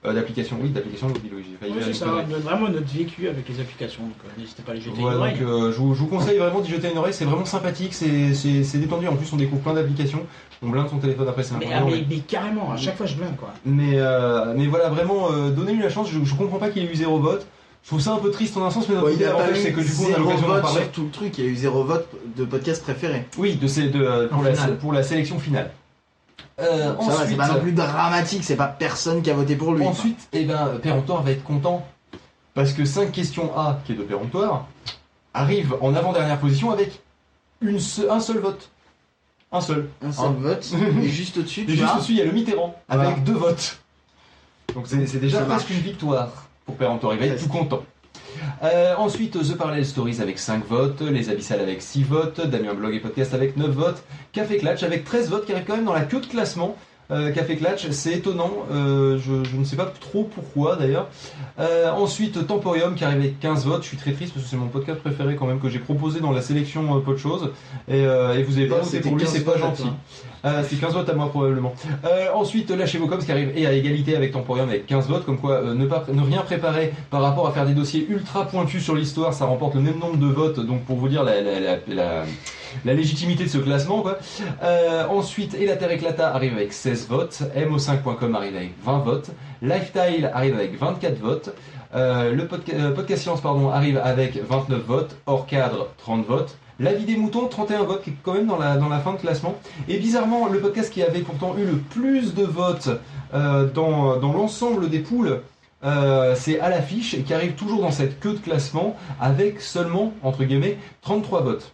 [0.04, 2.42] Euh, d'applications, oui, d'applications mobiles, oui, j'ai failli Ouais, dire c'est ça, connerie.
[2.42, 4.02] vraiment notre vécu avec les applications.
[4.02, 5.38] Donc euh, n'hésitez pas à les jeter Voilà, une oreille.
[5.38, 7.94] donc euh, je, vous, je vous conseille vraiment d'y jeter une oreille, c'est vraiment sympathique,
[7.94, 9.06] c'est c'est- c'est détendu.
[9.06, 10.26] En plus, on découvre plein d'applications.
[10.60, 11.90] On blinde son téléphone après, c'est mais, incroyable.
[11.92, 13.50] ah, mais, mais carrément, à chaque fois je blinde quoi.
[13.64, 16.08] Mais, euh, mais voilà, vraiment, euh, donnez-lui la chance.
[16.10, 17.46] Je, je comprends pas qu'il ait eu zéro vote.
[17.84, 19.14] Je trouve ça un peu triste en un sens, mais d'un Ouais,
[19.54, 20.80] c'est que du coup, on a zéro l'occasion d'en vote parler.
[20.82, 21.38] sur tout le truc.
[21.38, 23.26] Il y a eu zéro vote de podcast préféré.
[23.38, 25.70] Oui, de, ces- de, euh, pour, la, pour la sélection finale.
[26.62, 28.44] Euh, ça c'est pas non plus dramatique.
[28.44, 29.84] C'est pas personne qui a voté pour lui.
[29.86, 31.84] Ensuite, eh ben, Péremptoire va être content
[32.54, 34.66] parce que 5 questions A, qui est de Péremptoire,
[35.34, 37.00] arrive en avant-dernière position avec
[37.60, 38.70] une se- un seul vote.
[39.50, 39.88] Un seul.
[40.02, 40.34] Un seul Hein.
[40.38, 40.72] vote.
[41.02, 43.04] Et juste au-dessus, Et juste au-dessus, il y a le Mitterrand Voilà.
[43.10, 43.78] avec deux votes.
[44.74, 46.28] Donc c'est c'est déjà presque une victoire
[46.64, 47.14] pour Péremptoire.
[47.14, 47.82] Il va être tout content.
[48.62, 52.94] Euh, ensuite, The Parallel Stories avec 5 votes, Les Abyssales avec 6 votes, Damien Blog
[52.94, 55.92] et Podcast avec 9 votes, Café Clatch avec 13 votes qui arrive quand même dans
[55.92, 56.76] la queue de classement.
[57.10, 61.08] Euh, Café Clatch, c'est étonnant, euh, je, je ne sais pas trop pourquoi d'ailleurs.
[61.58, 64.56] Euh, ensuite, Temporium qui arrive avec 15 votes, je suis très triste parce que c'est
[64.56, 67.50] mon podcast préféré quand même que j'ai proposé dans la sélection Pot de choses.
[67.88, 69.82] Et, et vous avez pas voté pour lui, 15 c'est pas gentil.
[69.82, 69.92] toi.
[70.44, 71.72] Euh, c'est 15 votes à moi probablement.
[72.04, 75.24] Euh, ensuite, lâchez vos coms qui arrive et à égalité avec Temporium avec 15 votes,
[75.24, 78.46] comme quoi euh, ne, pas, ne rien préparer par rapport à faire des dossiers ultra
[78.46, 81.40] pointus sur l'histoire, ça remporte le même nombre de votes, donc pour vous dire la,
[81.44, 82.24] la,
[82.94, 84.02] légitimité de ce classement.
[84.62, 89.30] Euh, ensuite, Et la Terre éclata arrive avec 16 votes, mo5.com arrive avec 20 votes,
[89.60, 91.50] Lifestyle arrive avec 24 votes,
[91.94, 97.04] le podca- Podcast Silence pardon, arrive avec 29 votes, hors cadre 30 votes, La vie
[97.04, 99.54] des moutons 31 votes qui est quand même dans la, dans la fin de classement.
[99.88, 102.90] Et bizarrement, le podcast qui avait pourtant eu le plus de votes
[103.34, 105.42] euh, dans, dans l'ensemble des poules,
[105.84, 110.12] euh, c'est à l'affiche et qui arrive toujours dans cette queue de classement avec seulement,
[110.24, 111.72] entre guillemets, 33 votes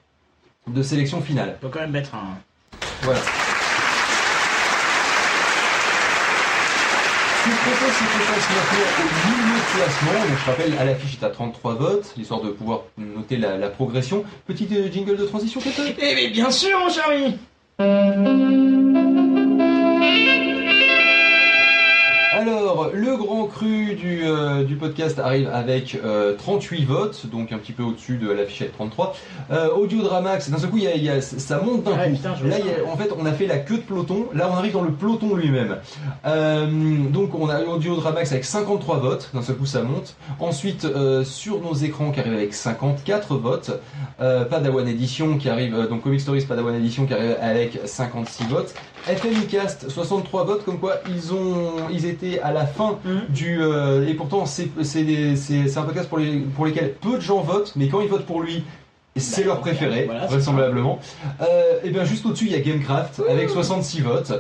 [0.66, 1.56] de sélection finale.
[1.56, 2.36] Il peut quand même mettre un.
[3.01, 3.20] Voilà.
[7.39, 10.84] Ce que je propose, c'est qu'on passe maintenant au milieu de Donc, je rappelle, à
[10.84, 14.24] l'affiche est à 33 votes, l'histoire de pouvoir noter la, progression.
[14.46, 15.98] Petit euh, jingle de transition, peut-être?
[16.00, 18.67] Eh mais bien sûr, mon cher ami
[24.98, 29.14] podcast arrive avec euh, 38 votes, donc un petit peu au-dessus de l'affichette 33.
[29.52, 32.10] Euh, Audio Dramax, d'un seul coup, il y a- y a- ça monte d'un coup.
[32.16, 34.26] putain, Là, y a- en fait, on a fait la queue de peloton.
[34.34, 35.76] Là, on arrive dans le peloton lui-même.
[36.26, 36.66] Euh,
[37.12, 39.30] donc, on a Audio Dramax avec 53 votes.
[39.32, 40.16] D'un seul coup, ça monte.
[40.40, 43.70] Ensuite, euh, sur nos écrans qui arrive avec 54 votes.
[44.20, 48.44] Euh, Padawan Edition qui arrive, euh, donc Comic Stories Padawan Edition qui arrive avec 56
[48.48, 48.74] votes.
[49.06, 52.98] FMIcast 63 votes, comme quoi ils ont, ils étaient à la fin
[53.28, 54.68] du euh, et pourtant c'est
[55.76, 58.42] un podcast pour les pour lesquels peu de gens votent, mais quand ils votent pour
[58.42, 58.64] lui,
[59.18, 60.98] C'est leur préféré, voilà, vraisemblablement.
[61.40, 64.32] Euh, et bien juste au-dessus, il y a Gamecraft avec 66 votes.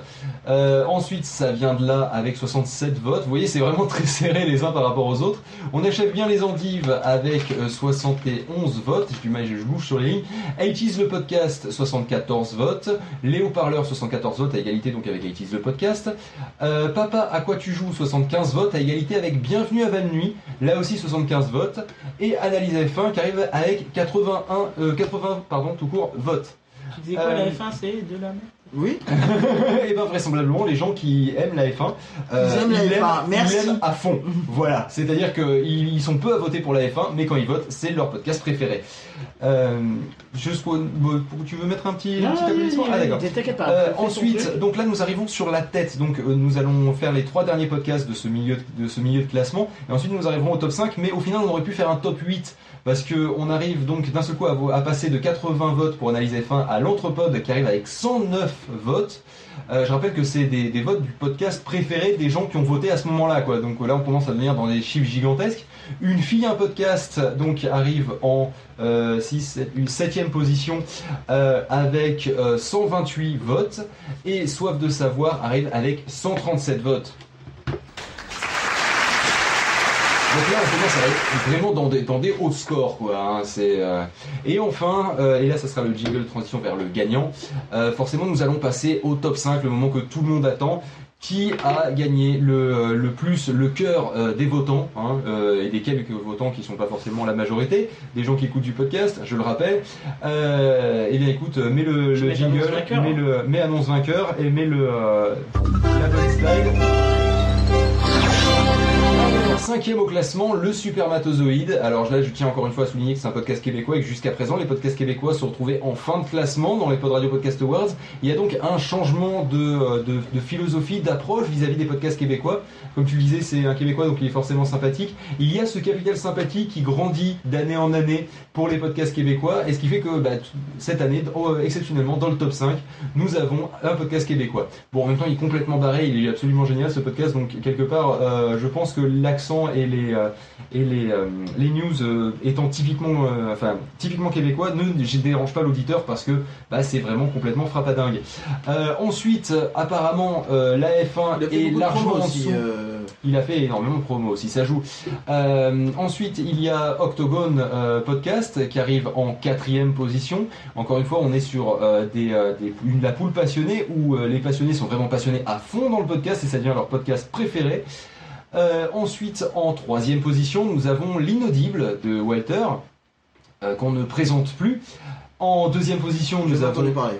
[0.48, 3.24] Euh, ensuite, ça vient de là avec 67 votes.
[3.24, 5.42] Vous voyez, c'est vraiment très serré les uns par rapport aux autres.
[5.72, 9.08] On achève bien les endives avec euh, 71 votes.
[9.12, 10.22] J'ai du mal, je bouge sur les lignes.
[10.58, 12.90] 80 le podcast, 74 votes.
[13.22, 16.10] Les haut-parleurs, 74 votes à égalité donc avec 80 le podcast.
[16.62, 20.36] Euh, Papa, à quoi tu joues 75 votes à égalité avec Bienvenue à Van Nuit,
[20.60, 21.80] là aussi 75 votes.
[22.20, 26.56] Et Analyse F1 qui arrive avec 81, euh, 80 pardon, tout court votes.
[26.94, 28.36] Tu disais quoi, Euh, la F1, c'est de la merde?
[28.74, 28.98] Oui.
[29.88, 31.94] et ben vraisemblablement les gens qui aiment la F1,
[32.34, 33.56] euh, Ils aiment la l'aiment- F1, merci.
[33.62, 34.20] ils l'aiment à fond.
[34.48, 37.64] voilà, c'est-à-dire qu'ils ils sont peu à voter pour la F1, mais quand ils votent,
[37.70, 38.84] c'est leur podcast préféré.
[39.42, 39.78] Euh,
[40.34, 43.18] juste pour- bon, pour- tu veux mettre un petit, Non, un petit applaudissement Ah d'accord.
[43.56, 45.96] pas, Euh, ensuite, donc là nous arrivons sur la tête.
[45.96, 49.00] Donc euh, nous allons faire les trois derniers podcasts de ce milieu de, de ce
[49.00, 50.98] milieu de classement, et ensuite nous arriverons au top 5.
[50.98, 54.10] Mais au final, on aurait pu faire un top 8 parce que on arrive donc
[54.12, 57.66] d'un seul coup à, passer de 80 votes pour analyse F1 à l'entrepode qui arrive
[57.66, 59.22] avec 109 votes.
[59.70, 62.90] Euh, je rappelle que c'est des, votes du podcast préféré des gens qui ont voté
[62.90, 63.60] à ce moment-là, quoi.
[63.60, 65.66] Donc là, on commence à devenir dans des chiffres gigantesques.
[66.00, 70.84] Une fille, un podcast, donc arrive en euh, 6, une septième position
[71.30, 73.80] euh, avec euh, 128 votes
[74.24, 77.12] et Soif de savoir arrive avec 137 votes.
[80.34, 83.16] Donc là, on commence à être vraiment dans des, dans des hauts scores, quoi.
[83.16, 84.02] hein, c'est, euh,
[84.44, 87.32] Et enfin, euh, et là, ça sera le jingle de transition vers le gagnant.
[87.72, 90.82] euh, forcément, nous allons passer au top 5, le moment que tout le monde attend.
[91.20, 95.16] Qui a gagné le, le plus le cœur des votants hein,
[95.60, 98.70] et des quelques votants qui sont pas forcément la majorité, des gens qui écoutent du
[98.70, 99.82] podcast, je le rappelle.
[100.22, 103.14] Eh bien, écoute, mets le, jingle, annonce vainqueur, mets hein.
[103.16, 107.37] le, mets annonce vainqueur et mets le la bonne slide.
[109.68, 111.78] Cinquième au classement, le Supermatozoïde.
[111.82, 114.00] Alors là, je tiens encore une fois à souligner que c'est un podcast québécois et
[114.00, 117.12] que jusqu'à présent, les podcasts québécois se retrouvaient en fin de classement dans les Pod
[117.12, 117.88] Radio Podcast Awards.
[118.22, 122.18] Il y a donc un changement de, euh, de, de philosophie, d'approche vis-à-vis des podcasts
[122.18, 122.62] québécois.
[122.94, 125.14] Comme tu le disais, c'est un québécois, donc il est forcément sympathique.
[125.38, 129.68] Il y a ce capital sympathie qui grandit d'année en année pour les podcasts québécois,
[129.68, 130.30] et ce qui fait que bah,
[130.78, 132.78] cette année, euh, exceptionnellement, dans le top 5,
[133.14, 134.70] nous avons un podcast québécois.
[134.94, 137.60] Bon, en même temps, il est complètement barré, il est absolument génial ce podcast, donc
[137.60, 140.28] quelque part, euh, je pense que l'accent et les, euh,
[140.72, 141.26] et les, euh,
[141.58, 146.32] les news euh, étant typiquement, enfin, typiquement québécois ne dérange pas l'auditeur parce que
[146.70, 148.20] bah, c'est vraiment complètement frappadingue.
[149.00, 152.50] Ensuite, apparemment, la F1 Il a fait est largement en aussi, dessous.
[153.24, 154.80] Il a fait énormément de promos aussi, ça joue.
[155.28, 160.46] Euh, ensuite, il y a Octogone euh, Podcast qui arrive en quatrième position.
[160.76, 162.28] Encore une fois, on est sur euh, des,
[162.60, 166.06] des- une, la poule passionnée où les passionnés sont vraiment passionnés à fond dans le
[166.06, 167.84] podcast et ça devient leur podcast préféré.
[168.54, 172.64] Euh, ensuite, en troisième position, nous avons l'inaudible de Walter
[173.62, 174.80] euh, qu'on ne présente plus.
[175.40, 177.18] En deuxième position, nous avons entendu parler.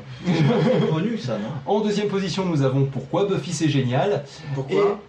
[0.91, 1.51] connu ça, non?
[1.67, 4.25] En deuxième position, nous avons Pourquoi Buffy c'est génial.
[4.55, 4.77] Pourquoi?
[4.77, 5.08] Et-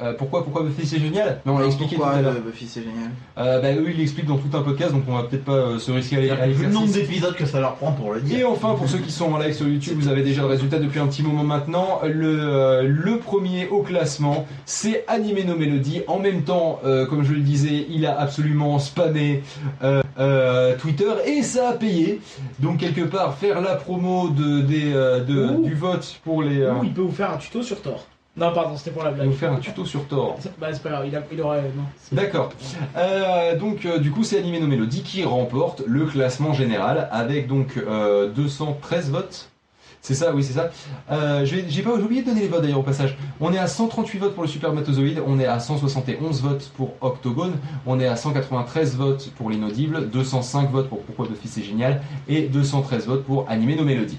[0.00, 1.40] Euh, pourquoi pourquoi Buffy c'est génial?
[1.44, 2.34] Mais on l'a expliqué Pourquoi tout à l'heure.
[2.44, 3.10] Buffy c'est génial?
[3.38, 5.78] Euh, bah, eux ils l'expliquent dans tout un podcast donc on va peut-être pas euh,
[5.78, 7.08] se risquer à aller à Vu le nombre l'exercice.
[7.08, 8.38] d'épisodes que ça leur prend pour le dire.
[8.40, 10.78] Et enfin, pour ceux qui sont en live sur YouTube, vous avez déjà le résultat
[10.78, 12.00] depuis un petit moment maintenant.
[12.04, 16.02] Le, euh, le premier au classement, c'est Animé No Mélodie.
[16.06, 19.42] En même temps, euh, comme je le disais, il a absolument spammé
[19.82, 22.20] euh, euh, Twitter et ça a payé.
[22.60, 25.62] Donc quelque part, faire la promo de, des, euh, de- Ouh.
[25.64, 26.60] du vote pour les...
[26.60, 28.06] euh, Ou il peut vous faire un tuto sur Thor.
[28.34, 29.26] Non, pardon, c'était pour la blague.
[29.26, 30.38] vous faire un tuto sur Thor.
[30.58, 31.62] Bah, c'est pas grave, il, a, il aurait.
[31.76, 31.84] Non.
[32.12, 32.50] D'accord.
[32.96, 37.46] Euh, donc euh, du coup c'est Animé No Mélodie qui remporte le classement général avec
[37.46, 39.50] donc euh, 213 votes.
[40.00, 40.70] C'est ça, oui c'est ça.
[41.10, 43.16] Euh, J'ai pas j'ai oublié de donner les votes d'ailleurs au passage.
[43.38, 47.52] On est à 138 votes pour le Supermatozoïde, on est à 171 votes pour Octogone,
[47.86, 52.48] on est à 193 votes pour l'inaudible, 205 votes pour Pourquoi Buffy c'est génial et
[52.48, 54.18] 213 votes pour Animé No Mélodie.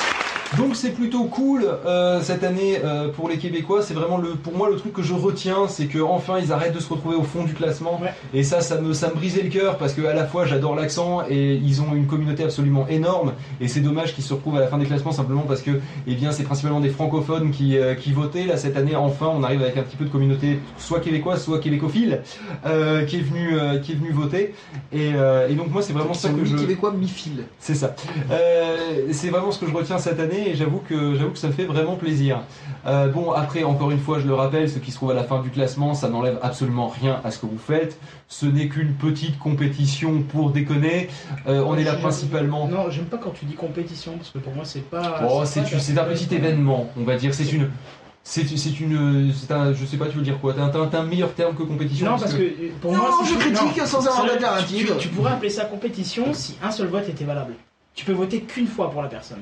[0.57, 3.81] Donc c'est plutôt cool euh, cette année euh, pour les Québécois.
[3.81, 6.73] C'est vraiment le, pour moi le truc que je retiens, c'est que enfin ils arrêtent
[6.73, 8.01] de se retrouver au fond du classement.
[8.33, 10.75] Et ça, ça me, ça me brisait le cœur parce que à la fois j'adore
[10.75, 13.33] l'accent et ils ont une communauté absolument énorme.
[13.61, 15.71] Et c'est dommage qu'ils se retrouvent à la fin des classements simplement parce que,
[16.05, 18.45] eh bien, c'est principalement des francophones qui, euh, qui votaient.
[18.45, 21.59] Là cette année, enfin, on arrive avec un petit peu de communauté, soit québécoise, soit
[21.59, 22.21] québécophile,
[22.65, 24.53] euh, qui est venu, euh, qui est venu voter.
[24.91, 26.55] Et, euh, et donc moi, c'est vraiment ça que je.
[26.55, 27.45] mi-québécois, mi-fil.
[27.59, 27.95] C'est ça.
[28.31, 31.47] Euh, c'est vraiment ce que je retiens cette année et j'avoue que j'avoue que ça
[31.47, 32.41] me fait vraiment plaisir.
[32.85, 35.23] Euh, bon après encore une fois je le rappelle, ceux qui se trouvent à la
[35.23, 37.99] fin du classement, ça n'enlève absolument rien à ce que vous faites.
[38.27, 41.09] Ce n'est qu'une petite compétition pour déconner.
[41.47, 42.67] Euh, on est là principalement.
[42.67, 45.21] Non, j'aime pas quand tu dis compétition parce que pour moi c'est pas.
[45.29, 46.37] Oh, c'est un petit compétition.
[46.37, 47.33] événement, on va dire.
[47.33, 47.69] C'est une
[48.23, 49.33] C'est c'est une.
[49.33, 50.53] c'est un- je sais pas, tu veux dire quoi?
[50.53, 52.05] T'as un, un- meilleur terme que compétition?
[52.05, 54.93] Non, parce que euh, pour Non, moi, je si critique non, sans avoir d'alternative.
[54.99, 57.53] Tu, tu pourrais appeler ça compétition si un seul vote était valable.
[57.95, 59.41] Tu peux voter qu'une fois pour la personne.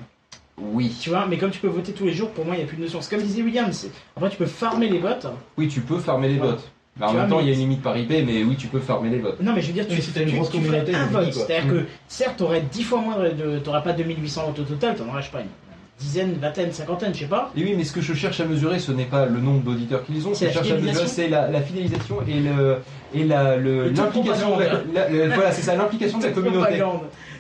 [0.61, 0.93] Oui.
[1.01, 2.67] Tu vois, mais comme tu peux voter tous les jours, pour moi, il n'y a
[2.67, 3.01] plus de notion.
[3.01, 3.71] C'est comme disait William.
[3.71, 5.25] c'est- Après, tu peux farmer les votes.
[5.57, 6.69] Oui, tu peux farmer les votes.
[6.99, 8.67] Mais en Tu même temps, il y a une limite par IP, mais oui, tu
[8.67, 9.39] peux farmer les votes.
[9.41, 11.05] Non, mais je veux dire, tu, Oui, si t'as une tu- grosse tu communauté, un
[11.05, 11.31] vote.
[11.31, 11.69] C'est-à-dire Mm.
[11.69, 13.59] que, certes, t'aurais 10 fois moins de.
[13.59, 15.39] T'aurais pas 2800 votes au total, t'en aurais, je sais pas,
[15.99, 17.51] une dizaine, vingtaine, cinquantaine, je sais pas.
[17.55, 20.03] Et oui, mais ce que je cherche à mesurer, ce n'est pas le nombre d'auditeurs
[20.05, 22.15] qu'ils ont, ce C'est que je la cherche à mesurer, fidélisation c'est la, la fidélisation
[22.27, 22.77] et le
[23.13, 26.83] et la l'implication voilà, c'est ça, l'implication de la communauté.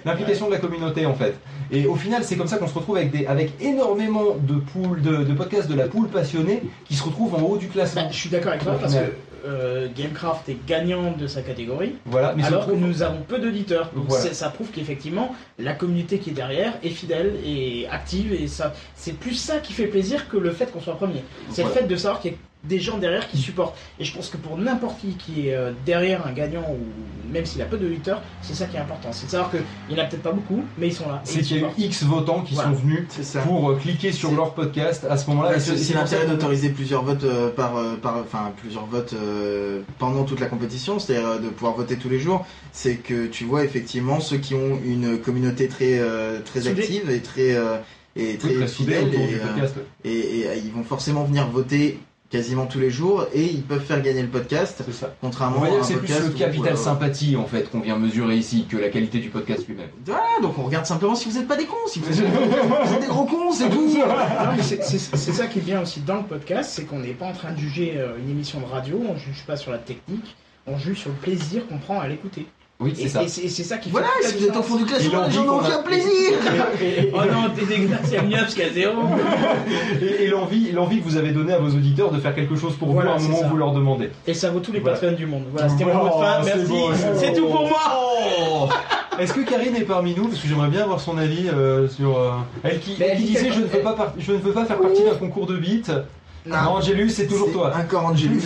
[0.05, 1.35] L'implication de la communauté en fait.
[1.71, 5.01] Et au final, c'est comme ça qu'on se retrouve avec des avec énormément de poules
[5.01, 8.03] de, de podcasts de la poule passionnée qui se retrouvent en haut du classement.
[8.03, 8.99] Bah, Je suis d'accord avec toi parce que.
[9.45, 11.95] Euh, Gamecraft est gagnant de sa catégorie.
[12.05, 13.91] Voilà, mais alors que nous avons peu d'auditeurs.
[13.95, 14.23] Donc Voilà.
[14.23, 18.73] c'est- ça prouve qu'effectivement la communauté qui est derrière est fidèle et active et ça
[18.95, 21.23] c'est plus ça qui fait plaisir que le fait qu'on soit premier.
[21.49, 21.75] C'est Voilà.
[21.75, 23.77] le fait de savoir qu'il y a des gens derrière qui supportent.
[23.99, 27.45] Et je pense que pour n'importe qui qui est euh, derrière un gagnant ou même
[27.45, 29.09] s'il a peu d'auditeurs, c'est ça qui est important.
[29.11, 31.21] C'est de savoir qu'il n'y en a peut-être pas beaucoup, mais ils sont là.
[31.23, 32.69] et c'est qu'il y a eu X votants qui Voilà.
[32.71, 33.03] sont venus
[33.45, 35.55] pour euh, cliquer sur leur podcast à ce moment-là.
[35.55, 40.39] Et c'est l'intérêt d'autoriser plusieurs votes euh, par, par, enfin plusieurs votes euh, pendant toute
[40.39, 42.45] la compétition, c'est-à-dire de pouvoir voter tous les jours.
[42.71, 47.21] C'est que tu vois effectivement ceux qui ont une communauté très euh, très active et
[47.21, 47.77] très euh,
[48.15, 51.99] et très, fidèle et, et, et, euh, ils vont forcément venir voter
[52.29, 54.81] quasiment tous les jours et ils peuvent faire gagner le podcast.
[54.85, 55.15] C'est ça.
[55.21, 58.35] Contrairement On va à c'est plus le capital euh, sympathie en fait qu'on vient mesurer
[58.37, 59.89] ici que la qualité du podcast lui-même.
[60.05, 62.27] Voilà, donc on regarde simplement si vous n'êtes pas des cons, si vous êtes,
[62.85, 63.87] vous êtes des gros cons, c'est tout.
[63.99, 66.99] Non, mais c'est- c'est c'est ça qui est bien aussi dans le podcast, c'est qu'on
[66.99, 69.71] n'est pas en train de juger euh, une émission de radio, on juge pas sur
[69.71, 70.35] la technique,
[70.67, 72.45] on juge sur le plaisir qu'on prend à l'écouter.
[72.81, 73.23] Oui, Et- c'est ça.
[73.23, 75.57] Et c'est ça qui Voilà, si vous êtes au fond du classement, les gens n'ont
[75.59, 76.31] aucun plaisir.
[77.13, 79.01] oh non, t'es dégueulasse, qui a zéro.
[80.01, 82.75] et, et l'envie, l'envie que vous avez donnée à vos auditeurs de faire quelque chose
[82.75, 84.11] pour Voilà, vous à un moment où vous leur demandez.
[84.27, 84.97] Et ça vaut tous les Voilà.
[84.97, 85.43] patrons du monde.
[85.51, 86.73] Voilà, c'était mon mot de fin, merci.
[87.17, 87.79] c'est tout pour moi.
[88.39, 88.69] Oh
[89.19, 92.17] Est-ce que Karine est parmi nous Parce que j'aimerais bien avoir son avis euh, sur.
[92.17, 92.31] euh,
[92.63, 95.15] Elle qui, disait je ne, veux pas par- je ne veux pas faire partie d'un
[95.15, 96.05] concours de beats.
[96.45, 96.55] Non.
[96.55, 97.73] Angelus, c'est toujours toi.
[97.77, 98.41] Encore Angelus.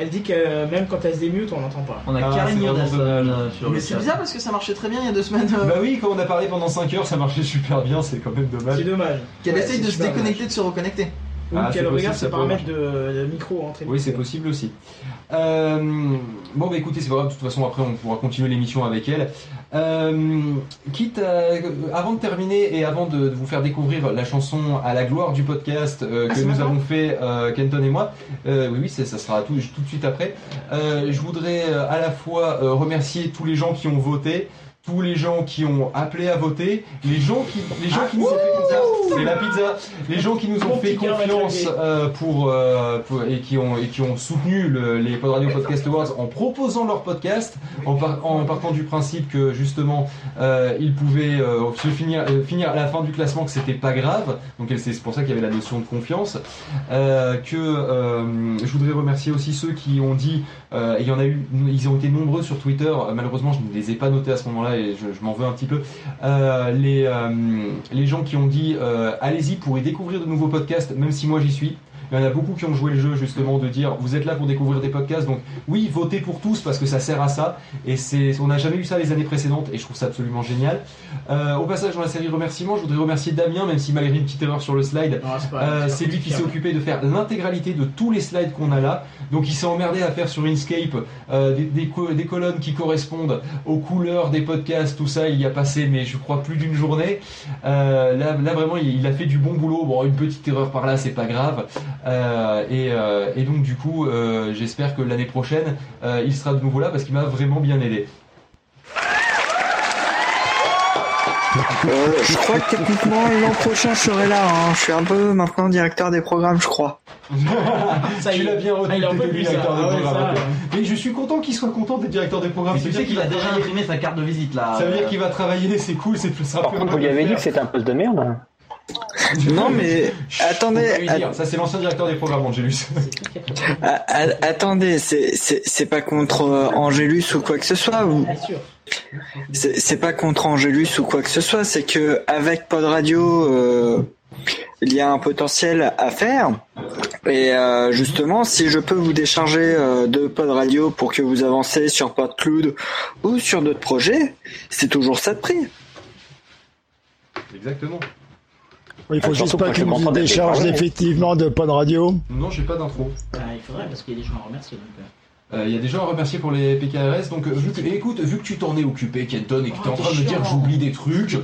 [0.00, 2.00] Elle dit que même quand elle se démute, on l'entend pas.
[2.06, 5.00] On a Ah, euh, sur Mais le c'est bizarre parce que ça marchait très bien
[5.00, 5.48] il y a deux semaines.
[5.58, 8.18] euh, Bah oui, quand on a parlé pendant 5 heures, ça marchait super bien, c'est
[8.18, 8.76] quand même dommage.
[8.78, 9.18] C'est dommage.
[9.42, 11.08] Qu'elle Ouais, essaye de se déconnecter, de se reconnecter.
[11.50, 13.84] Oui, Ah, qu'elle c'est regarde possible, ses paramètres de, de micro entrée.
[13.88, 14.70] Oui, c'est possible aussi.
[15.32, 16.16] Euh,
[16.54, 19.08] bon, bah écoutez, c'est pas grave, de toute façon, après, on pourra continuer l'émission avec
[19.08, 19.30] elle.
[19.74, 20.52] Euh,
[20.92, 24.94] quitte à, avant de terminer et avant de, de vous faire découvrir la chanson à
[24.94, 28.12] la gloire du podcast euh, Ah, que nous avons fait, euh, Kenton et moi,
[28.46, 30.34] euh, oui, oui, ça sera tout, tout de suite après.
[30.72, 34.48] Euh, je voudrais euh, à la fois euh, remercier tous les gens qui ont voté,
[34.88, 38.24] tous les gens qui ont appelé à voter, les gens qui, les gens qui nous
[38.26, 39.76] ont fait c'est la pizza,
[40.08, 43.86] les gens qui nous ont fait confiance euh, pour, euh, pour- et qui ont et
[43.88, 47.56] qui ont soutenu le- les Pod Radio Podcast Awards en proposant leur podcast,
[47.86, 50.08] en, par- en partant du principe que justement
[50.40, 53.72] euh, ils pouvaient euh, se finir euh, finir à la fin du classement que c'était
[53.74, 54.38] pas grave.
[54.58, 56.38] Donc c'est c'est pour ça qu'il y avait la notion de confiance.
[56.90, 61.18] Euh, que euh, je voudrais remercier aussi ceux qui ont dit, euh, il y en
[61.18, 62.92] a eu, ils ont été nombreux sur Twitter.
[63.14, 65.66] Malheureusement, je ne les ai pas notés à ce moment-là je m'en veux un petit
[65.66, 65.82] peu.
[66.22, 67.30] Euh, les euh,
[67.92, 71.26] les gens qui ont dit, euh, allez-y pour y découvrir de nouveaux podcasts, même si
[71.26, 71.76] moi j'y suis.
[72.10, 74.24] Il y en a beaucoup qui ont joué le jeu justement de dire vous êtes
[74.24, 77.28] là pour découvrir des podcasts donc oui votez pour tous parce que ça sert à
[77.28, 80.06] ça et c'est on n'a jamais eu ça les années précédentes et je trouve ça
[80.06, 80.80] absolument génial.
[81.30, 84.24] Euh, au passage dans la série remerciements je voudrais remercier Damien même si malgré une
[84.24, 87.74] petite erreur sur le slide c'est euh, c'est lui qui s'est occupé de faire l'intégralité
[87.74, 89.04] de tous les slides qu'on a là.
[89.32, 90.94] Donc il s'est emmerdé à faire sur Inkscape
[91.30, 95.28] euh, des, des co- des colonnes qui correspondent aux couleurs des podcasts, tout ça.
[95.28, 97.20] Il y a passé, mais je crois plus d'une journée.
[97.64, 99.84] Euh, là, là vraiment, il, il a fait du bon boulot.
[99.84, 101.66] Bon, une petite erreur par là, c'est pas grave.
[102.06, 106.54] Euh, et, euh, et donc du coup, euh, j'espère que l'année prochaine, euh, il sera
[106.54, 108.06] de nouveau là parce qu'il m'a vraiment bien aidé.
[111.86, 114.42] Euh, je crois que techniquement l'an prochain je serai là.
[114.46, 114.74] hein.
[114.74, 117.00] Je suis un peu maintenant directeur des programmes, je crois.
[118.20, 120.34] Ça, tu il- l'as bien retenu, directeur des Ah ouais, programmes.
[120.36, 120.42] ça,
[120.76, 122.76] Mais je suis content qu'il soit content d'être directeur des programmes.
[122.78, 124.74] Tu veut sais dire qu'il a déjà imprimé sa carte de visite là.
[124.78, 126.64] Ça veut dire qu'il va travailler, c'est cool, c'est plus simple.
[126.64, 128.36] Par contre, vous lui avez dit que c'était un poste de merde.
[129.50, 131.34] Non mais attendez, dire.
[131.34, 132.86] Ça c'est l'ancien directeur des programmes, Angelus.
[133.82, 138.04] a- a- attendez, c'est pas contre euh, Angelus ou quoi que ce soit.
[138.04, 138.58] Vous, Bien sûr.
[139.52, 141.64] c'est c'est pas contre Angelus ou quoi que ce soit.
[141.64, 144.02] C'est que avec Pod Radio, euh,
[144.80, 146.50] il y a un potentiel à faire.
[147.26, 151.42] Et euh, justement, si je peux vous décharger euh, de Pod Radio pour que vous
[151.42, 152.74] avancez sur PodCloud
[153.22, 154.34] ou sur d'autres projets,
[154.70, 155.68] c'est toujours ça de prix.
[157.54, 158.00] Exactement.
[159.12, 160.70] Il faut juste pas quand qu'il je nous m'entends d'être décharge parlé.
[160.70, 162.14] effectivement de pas de radio.
[162.30, 163.10] Non, j'ai pas d'intro.
[163.34, 164.76] Ah, il faudrait parce qu'il y a des gens à remercier.
[164.76, 165.02] Donc, euh.
[165.56, 167.80] Euh, Il y a des gens à remercier pour les PKRS, donc euh, vu que,
[167.80, 170.18] écoute, vu que tu t'en es occupé, Kenton, et que t'es en Oh, train de
[170.18, 171.38] me dire que j'oublie des trucs,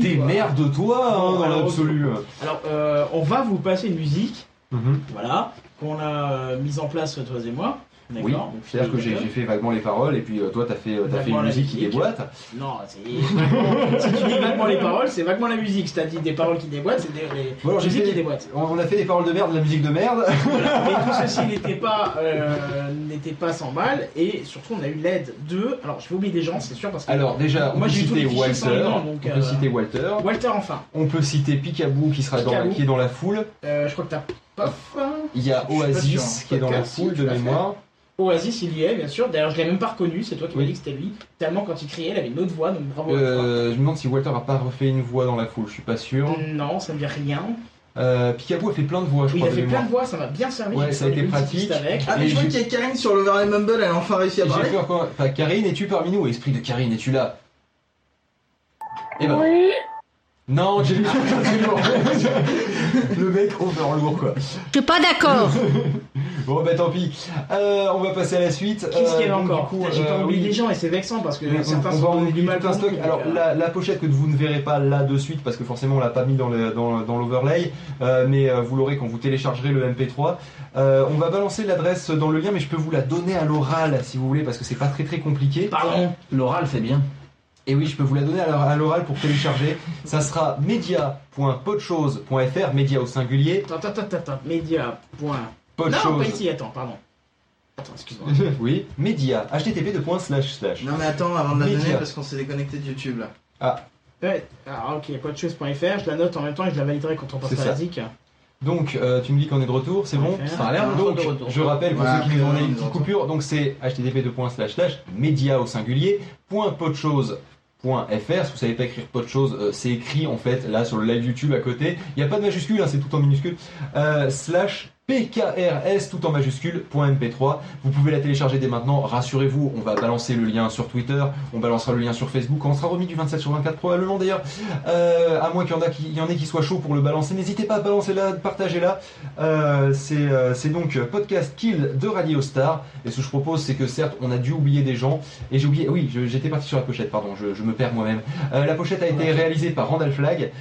[0.00, 2.06] démerde-toi hein, dans alors, l'absolu.
[2.42, 5.00] Alors, euh, on va vous passer une musique, Mhm.
[5.12, 7.78] voilà, qu'on a mise en place toi et moi.
[8.22, 8.34] Oui,
[8.66, 11.20] c'est-à-dire que j'ai fait vaguement les paroles, et puis euh, toi t'as fait, euh, t'as
[11.20, 12.20] fait une musique qui déboîte.
[12.58, 12.98] Non, c'est
[14.00, 15.88] si tu dis vaguement les paroles, c'est vaguement la musique.
[15.88, 18.48] Si t'as dit des paroles qui déboîtent, c'est des, les Bon, alors, fait- qui déboîtent.
[18.54, 20.24] On a fait des paroles de merde, de la musique de merde.
[20.26, 22.56] Mais tout ceci n'était pas, euh,
[23.38, 25.78] pas sans mal, et surtout on a eu l'aide de.
[25.84, 27.10] Alors je vais oublier des gens, c'est sûr, parce que.
[27.12, 30.82] Alors déjà, on moi peut citer Walter, noms, on peut citer Walter, Walter enfin.
[30.94, 33.46] on peut citer Picaboo qui sera dans la, qui est dans la foule.
[33.64, 34.22] Euh, je crois que t'as
[34.56, 34.72] pas.
[35.34, 37.40] Il y a Oasis qui est dans la foule de fait.
[38.24, 39.28] Oasis, il y est, bien sûr.
[39.28, 40.66] D'ailleurs, je l'ai même pas reconnu, c'est toi qui m'as Oui.
[40.68, 41.12] dit que c'était lui.
[41.38, 43.18] Tellement quand il criait, il avait une autre voix, donc bravo à.
[43.18, 45.72] Euh, je me demande si Walter a pas refait une voix dans la foule, je
[45.74, 46.34] suis pas sûr.
[46.54, 47.42] Non, ça me dit rien.
[47.98, 49.52] Euh, Picaboo a fait plein de voix, je Oui, il crois.
[49.52, 50.76] a fait plein de voix, ça m'a bien servi.
[50.76, 51.70] Ouais, j'ai ça a fait été pratique.
[51.70, 52.02] Avec.
[52.08, 53.94] Ah, mais Et je vois j'ai- qu'il y a Karine sur l'Overlay Mumble, elle a
[53.94, 54.70] enfin réussi à J'ai parler.
[54.70, 56.26] peur quoi Enfin, Karine, es-tu parmi nous?
[56.26, 57.36] Esprit de Karine, es-tu là?
[59.20, 59.38] Eh ben.
[60.48, 60.96] Non, j'ai
[63.18, 64.34] Le mec overlourd quoi.
[64.36, 65.48] Je suis pas d'accord.
[66.44, 67.12] Bon bah tant pis.
[67.52, 68.88] Euh, on va passer à la suite.
[68.90, 70.46] Qu'est-ce qu'il y Euh, a donc, encore du coup, Putain, J'ai pas euh, oublié oui.
[70.48, 72.30] des gens et c'est vexant parce que On- certains on va sont en donnés du
[72.32, 72.92] oublier mal tout un pour stock.
[73.00, 75.62] Alors euh, la, la pochette que vous ne verrez pas là de suite parce que
[75.62, 77.70] forcément on l'a pas mis dans le- dans, dans l'overlay,
[78.00, 80.34] euh, mais euh, vous l'aurez quand vous téléchargerez le MP3.
[80.76, 83.44] Euh, on va balancer l'adresse dans le lien, mais je peux vous la donner à
[83.44, 85.68] l'oral si vous voulez parce que c'est pas très très compliqué.
[85.68, 86.10] Pardon.
[86.32, 87.00] L'oral, c'est bien.
[87.66, 89.78] Et oui, je peux vous la donner à l'or- à l'oral pour télécharger.
[90.04, 93.62] Ça sera media.podchose.fr, média au singulier.
[93.64, 94.40] Attends, attends, attends, attends.
[94.44, 94.98] Média.
[95.20, 96.94] De non, pas ici, attends, pardon.
[97.78, 98.28] Attends, excuse-moi.
[98.60, 100.82] oui, média, http de slash slash.
[100.84, 103.30] Non, mais attends, avant de la donner, parce qu'on s'est déconnecté de YouTube là.
[103.60, 103.76] Ah,
[104.22, 107.34] Ouais, alors ok, podchose.fr, je la note en même temps et je la validerai quand
[107.34, 107.68] on C'est passera ça.
[107.70, 108.00] la ZIC.
[108.60, 110.96] donc euh, tu me dis qu'on est de retour, c'est bon Ça a l'air de
[110.96, 111.50] Donc, de retour.
[111.50, 114.24] je rappelle pour Ouais, ceux qui nous ont une de petite coupure, donc c'est http
[115.16, 116.70] média au singulier, point
[117.82, 118.46] podchose.fr.
[118.46, 121.24] Si vous savez pas écrire podchose, euh, c'est écrit en fait là sur le live
[121.24, 121.98] YouTube à côté.
[122.16, 123.56] Il n'y a pas de majuscule, hein, c'est tout en minuscule.
[123.96, 127.58] Euh, slash PKRS tout en majuscule .mp3.
[127.82, 129.00] Vous pouvez la télécharger dès maintenant.
[129.00, 132.64] Rassurez-vous, on va balancer le lien sur Twitter, on balancera le lien sur Facebook.
[132.64, 134.42] On sera remis du 27 sur 24 probablement d'ailleurs.
[134.86, 135.74] Euh, à moins qu'il
[136.14, 138.30] y en y ait qui soient chauds pour le balancer, n'hésitez pas à balancer là,
[138.32, 139.00] partagez là.
[139.40, 142.84] Euh, c'est euh, c'est donc podcast Kill de Radio Star.
[143.04, 145.20] Et ce que je propose, c'est que certes, on a dû oublier des gens.
[145.50, 148.20] Et j'ai oublié, oui, j'étais parti sur la pochette, pardon, je, je me perds moi-même.
[148.52, 150.52] La pochette a été réalisée par Randall Flagg.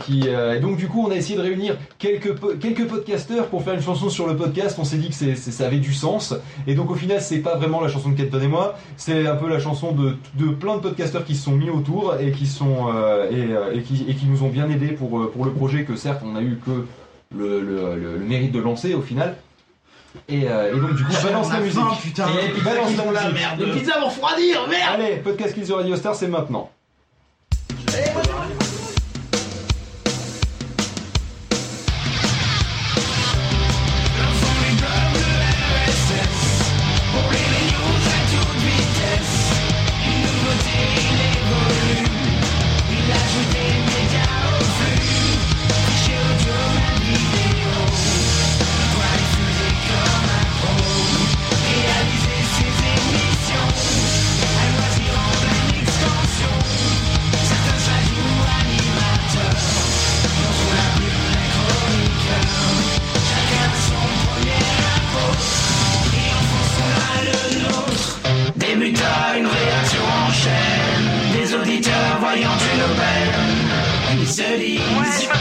[0.00, 3.74] qui, et donc du coup, on a essayé de réunir quelques, quelques podcasteurs pour faire
[3.74, 4.76] une chanson sur le podcast.
[4.80, 6.34] On s'est dit que c'est- ça avait du sens.
[6.66, 8.76] Et donc au final, c'est pas vraiment la chanson de Kenton et moi.
[8.96, 12.14] C'est un peu la chanson de, de plein de podcasteurs qui se sont mis autour
[12.20, 15.18] et qui, sont, euh, et, euh, et qui, et qui nous ont bien aidés pour,
[15.18, 16.86] euh, pour le projet que certes, on a eu que
[17.36, 19.36] le, le- le- le mérite de lancer au final.
[20.28, 21.78] Et, euh, et donc du coup, balance la musique.
[21.78, 22.26] faim, putain.
[22.28, 23.34] Et balance la la musique.
[23.34, 23.60] merde.
[23.60, 26.70] Les pizzas vont refroidir, merde Allez, podcast sur Radio Star, c'est maintenant.
[74.36, 75.35] cities.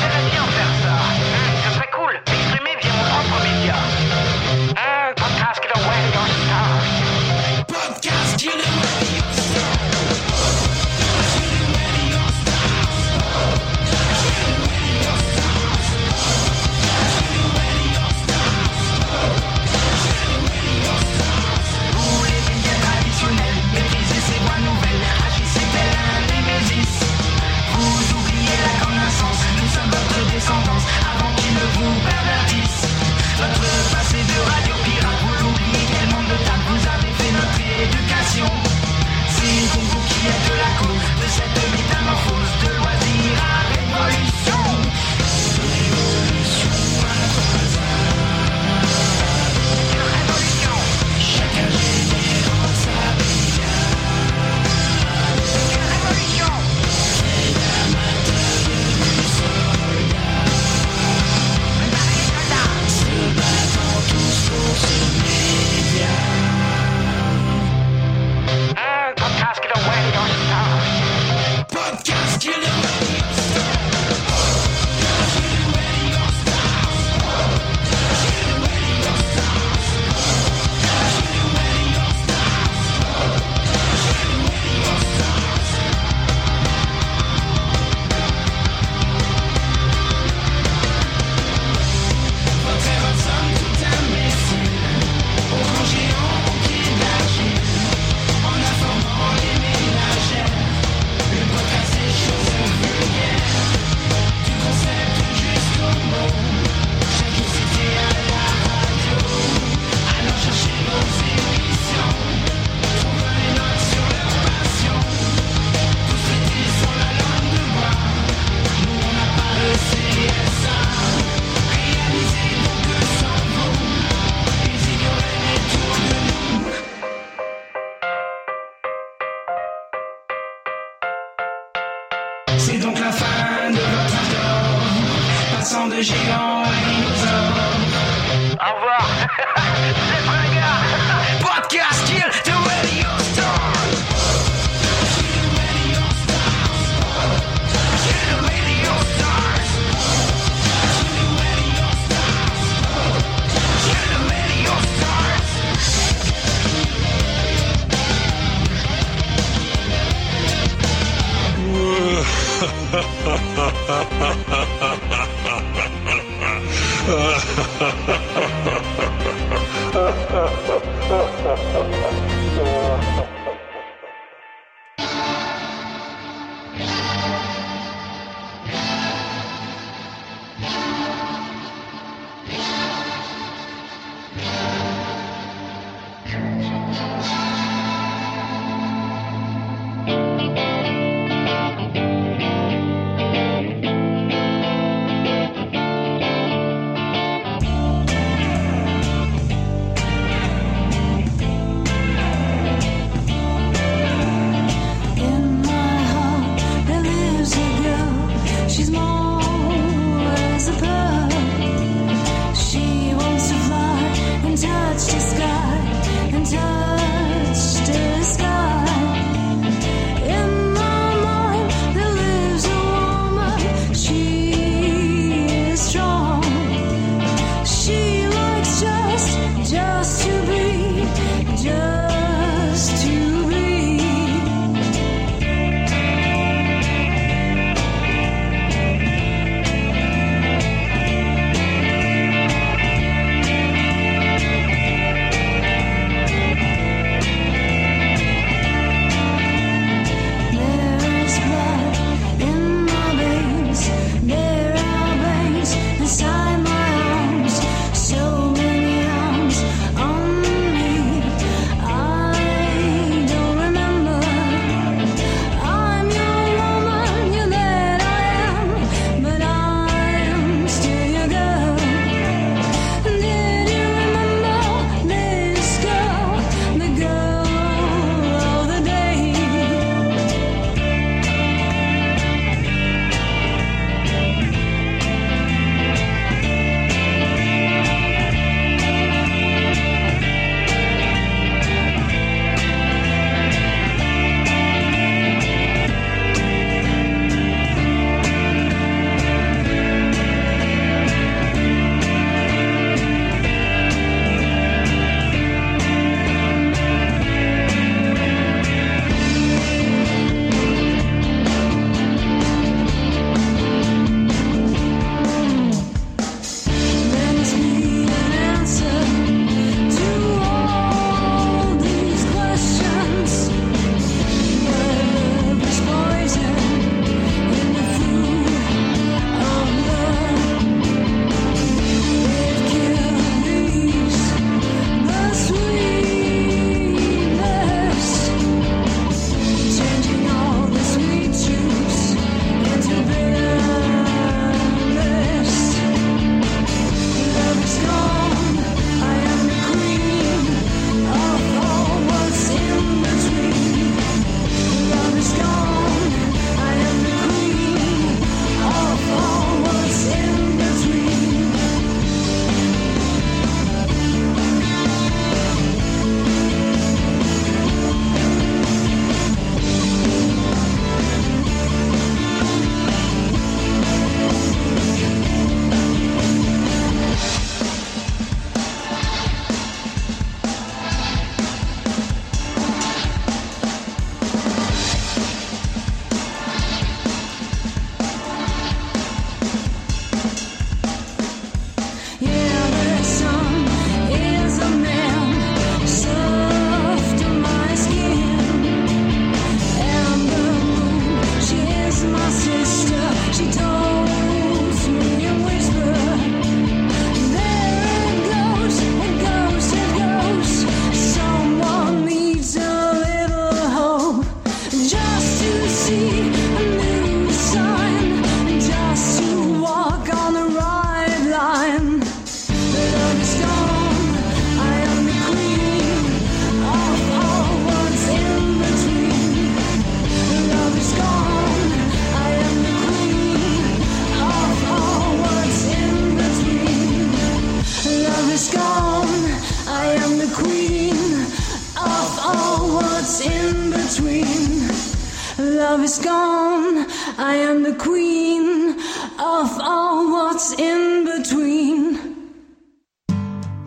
[445.75, 446.85] love is gone.
[447.17, 448.79] I am the queen
[449.19, 451.99] of all what's in between.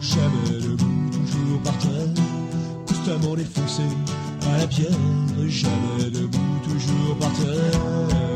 [0.00, 2.08] J'avais le goût toujours par terre,
[2.86, 3.82] constamment défoncé
[4.46, 4.96] à la pierre.
[5.48, 8.27] J'avais le goût toujours par terre.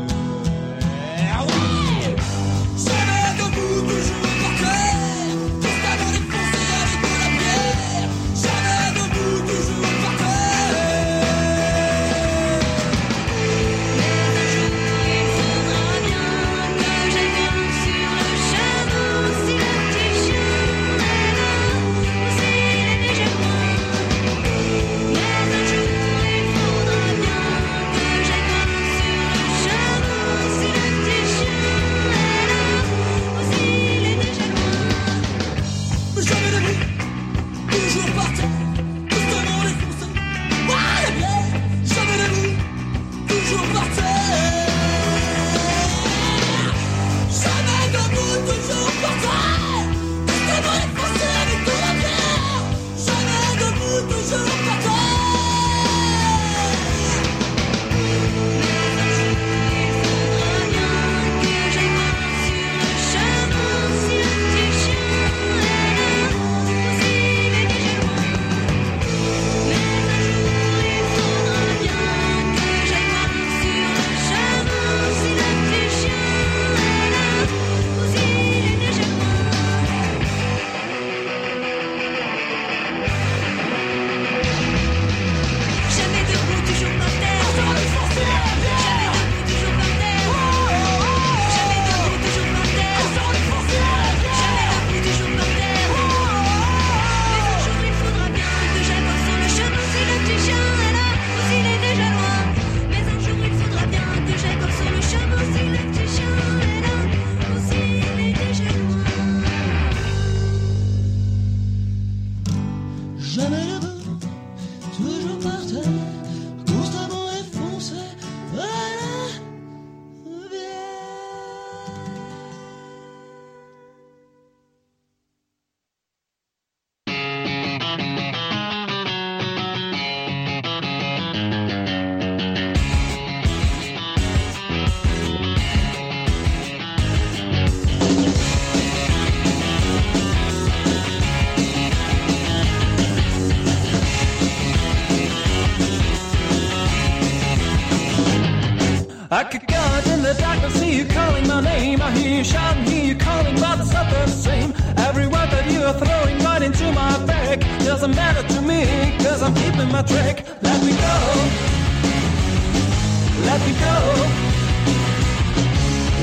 [163.65, 163.97] me go.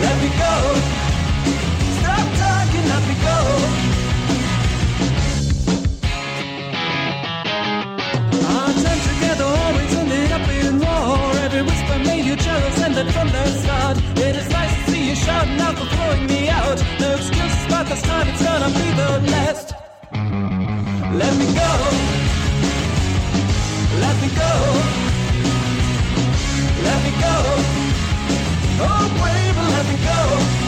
[0.05, 0.55] Let me go.
[1.99, 3.39] Stop talking, let me go.
[8.51, 11.37] Our time together always ended up in war.
[11.45, 15.15] Every whisper made you jealous, and from the start, it is nice to see you
[15.15, 16.79] shouting out for throwing me out.
[17.01, 19.75] No excuses, but this time it's gonna be the last.
[21.21, 21.71] Let me go.
[24.01, 25.10] Let me go
[26.83, 27.37] let me go.
[28.83, 30.60] Oh, baby, let me go.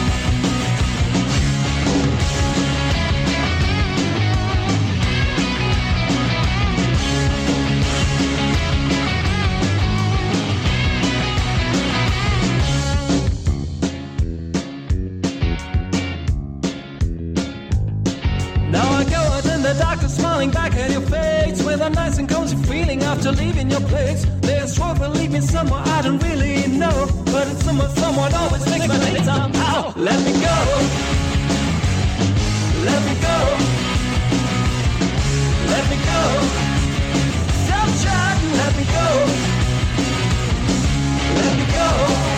[20.23, 24.25] smiling back at your face with a nice and cozy feeling after leaving your place.
[24.39, 28.87] There's sure for leaving somewhere I don't really know, but it's somewhere, someone always makes
[28.87, 29.93] my name somehow.
[29.97, 30.57] Let me go.
[32.89, 33.37] Let me go.
[35.73, 36.21] Let me go.
[37.65, 38.43] Stop trying.
[38.61, 39.07] Let me go.
[41.39, 42.32] Let me go.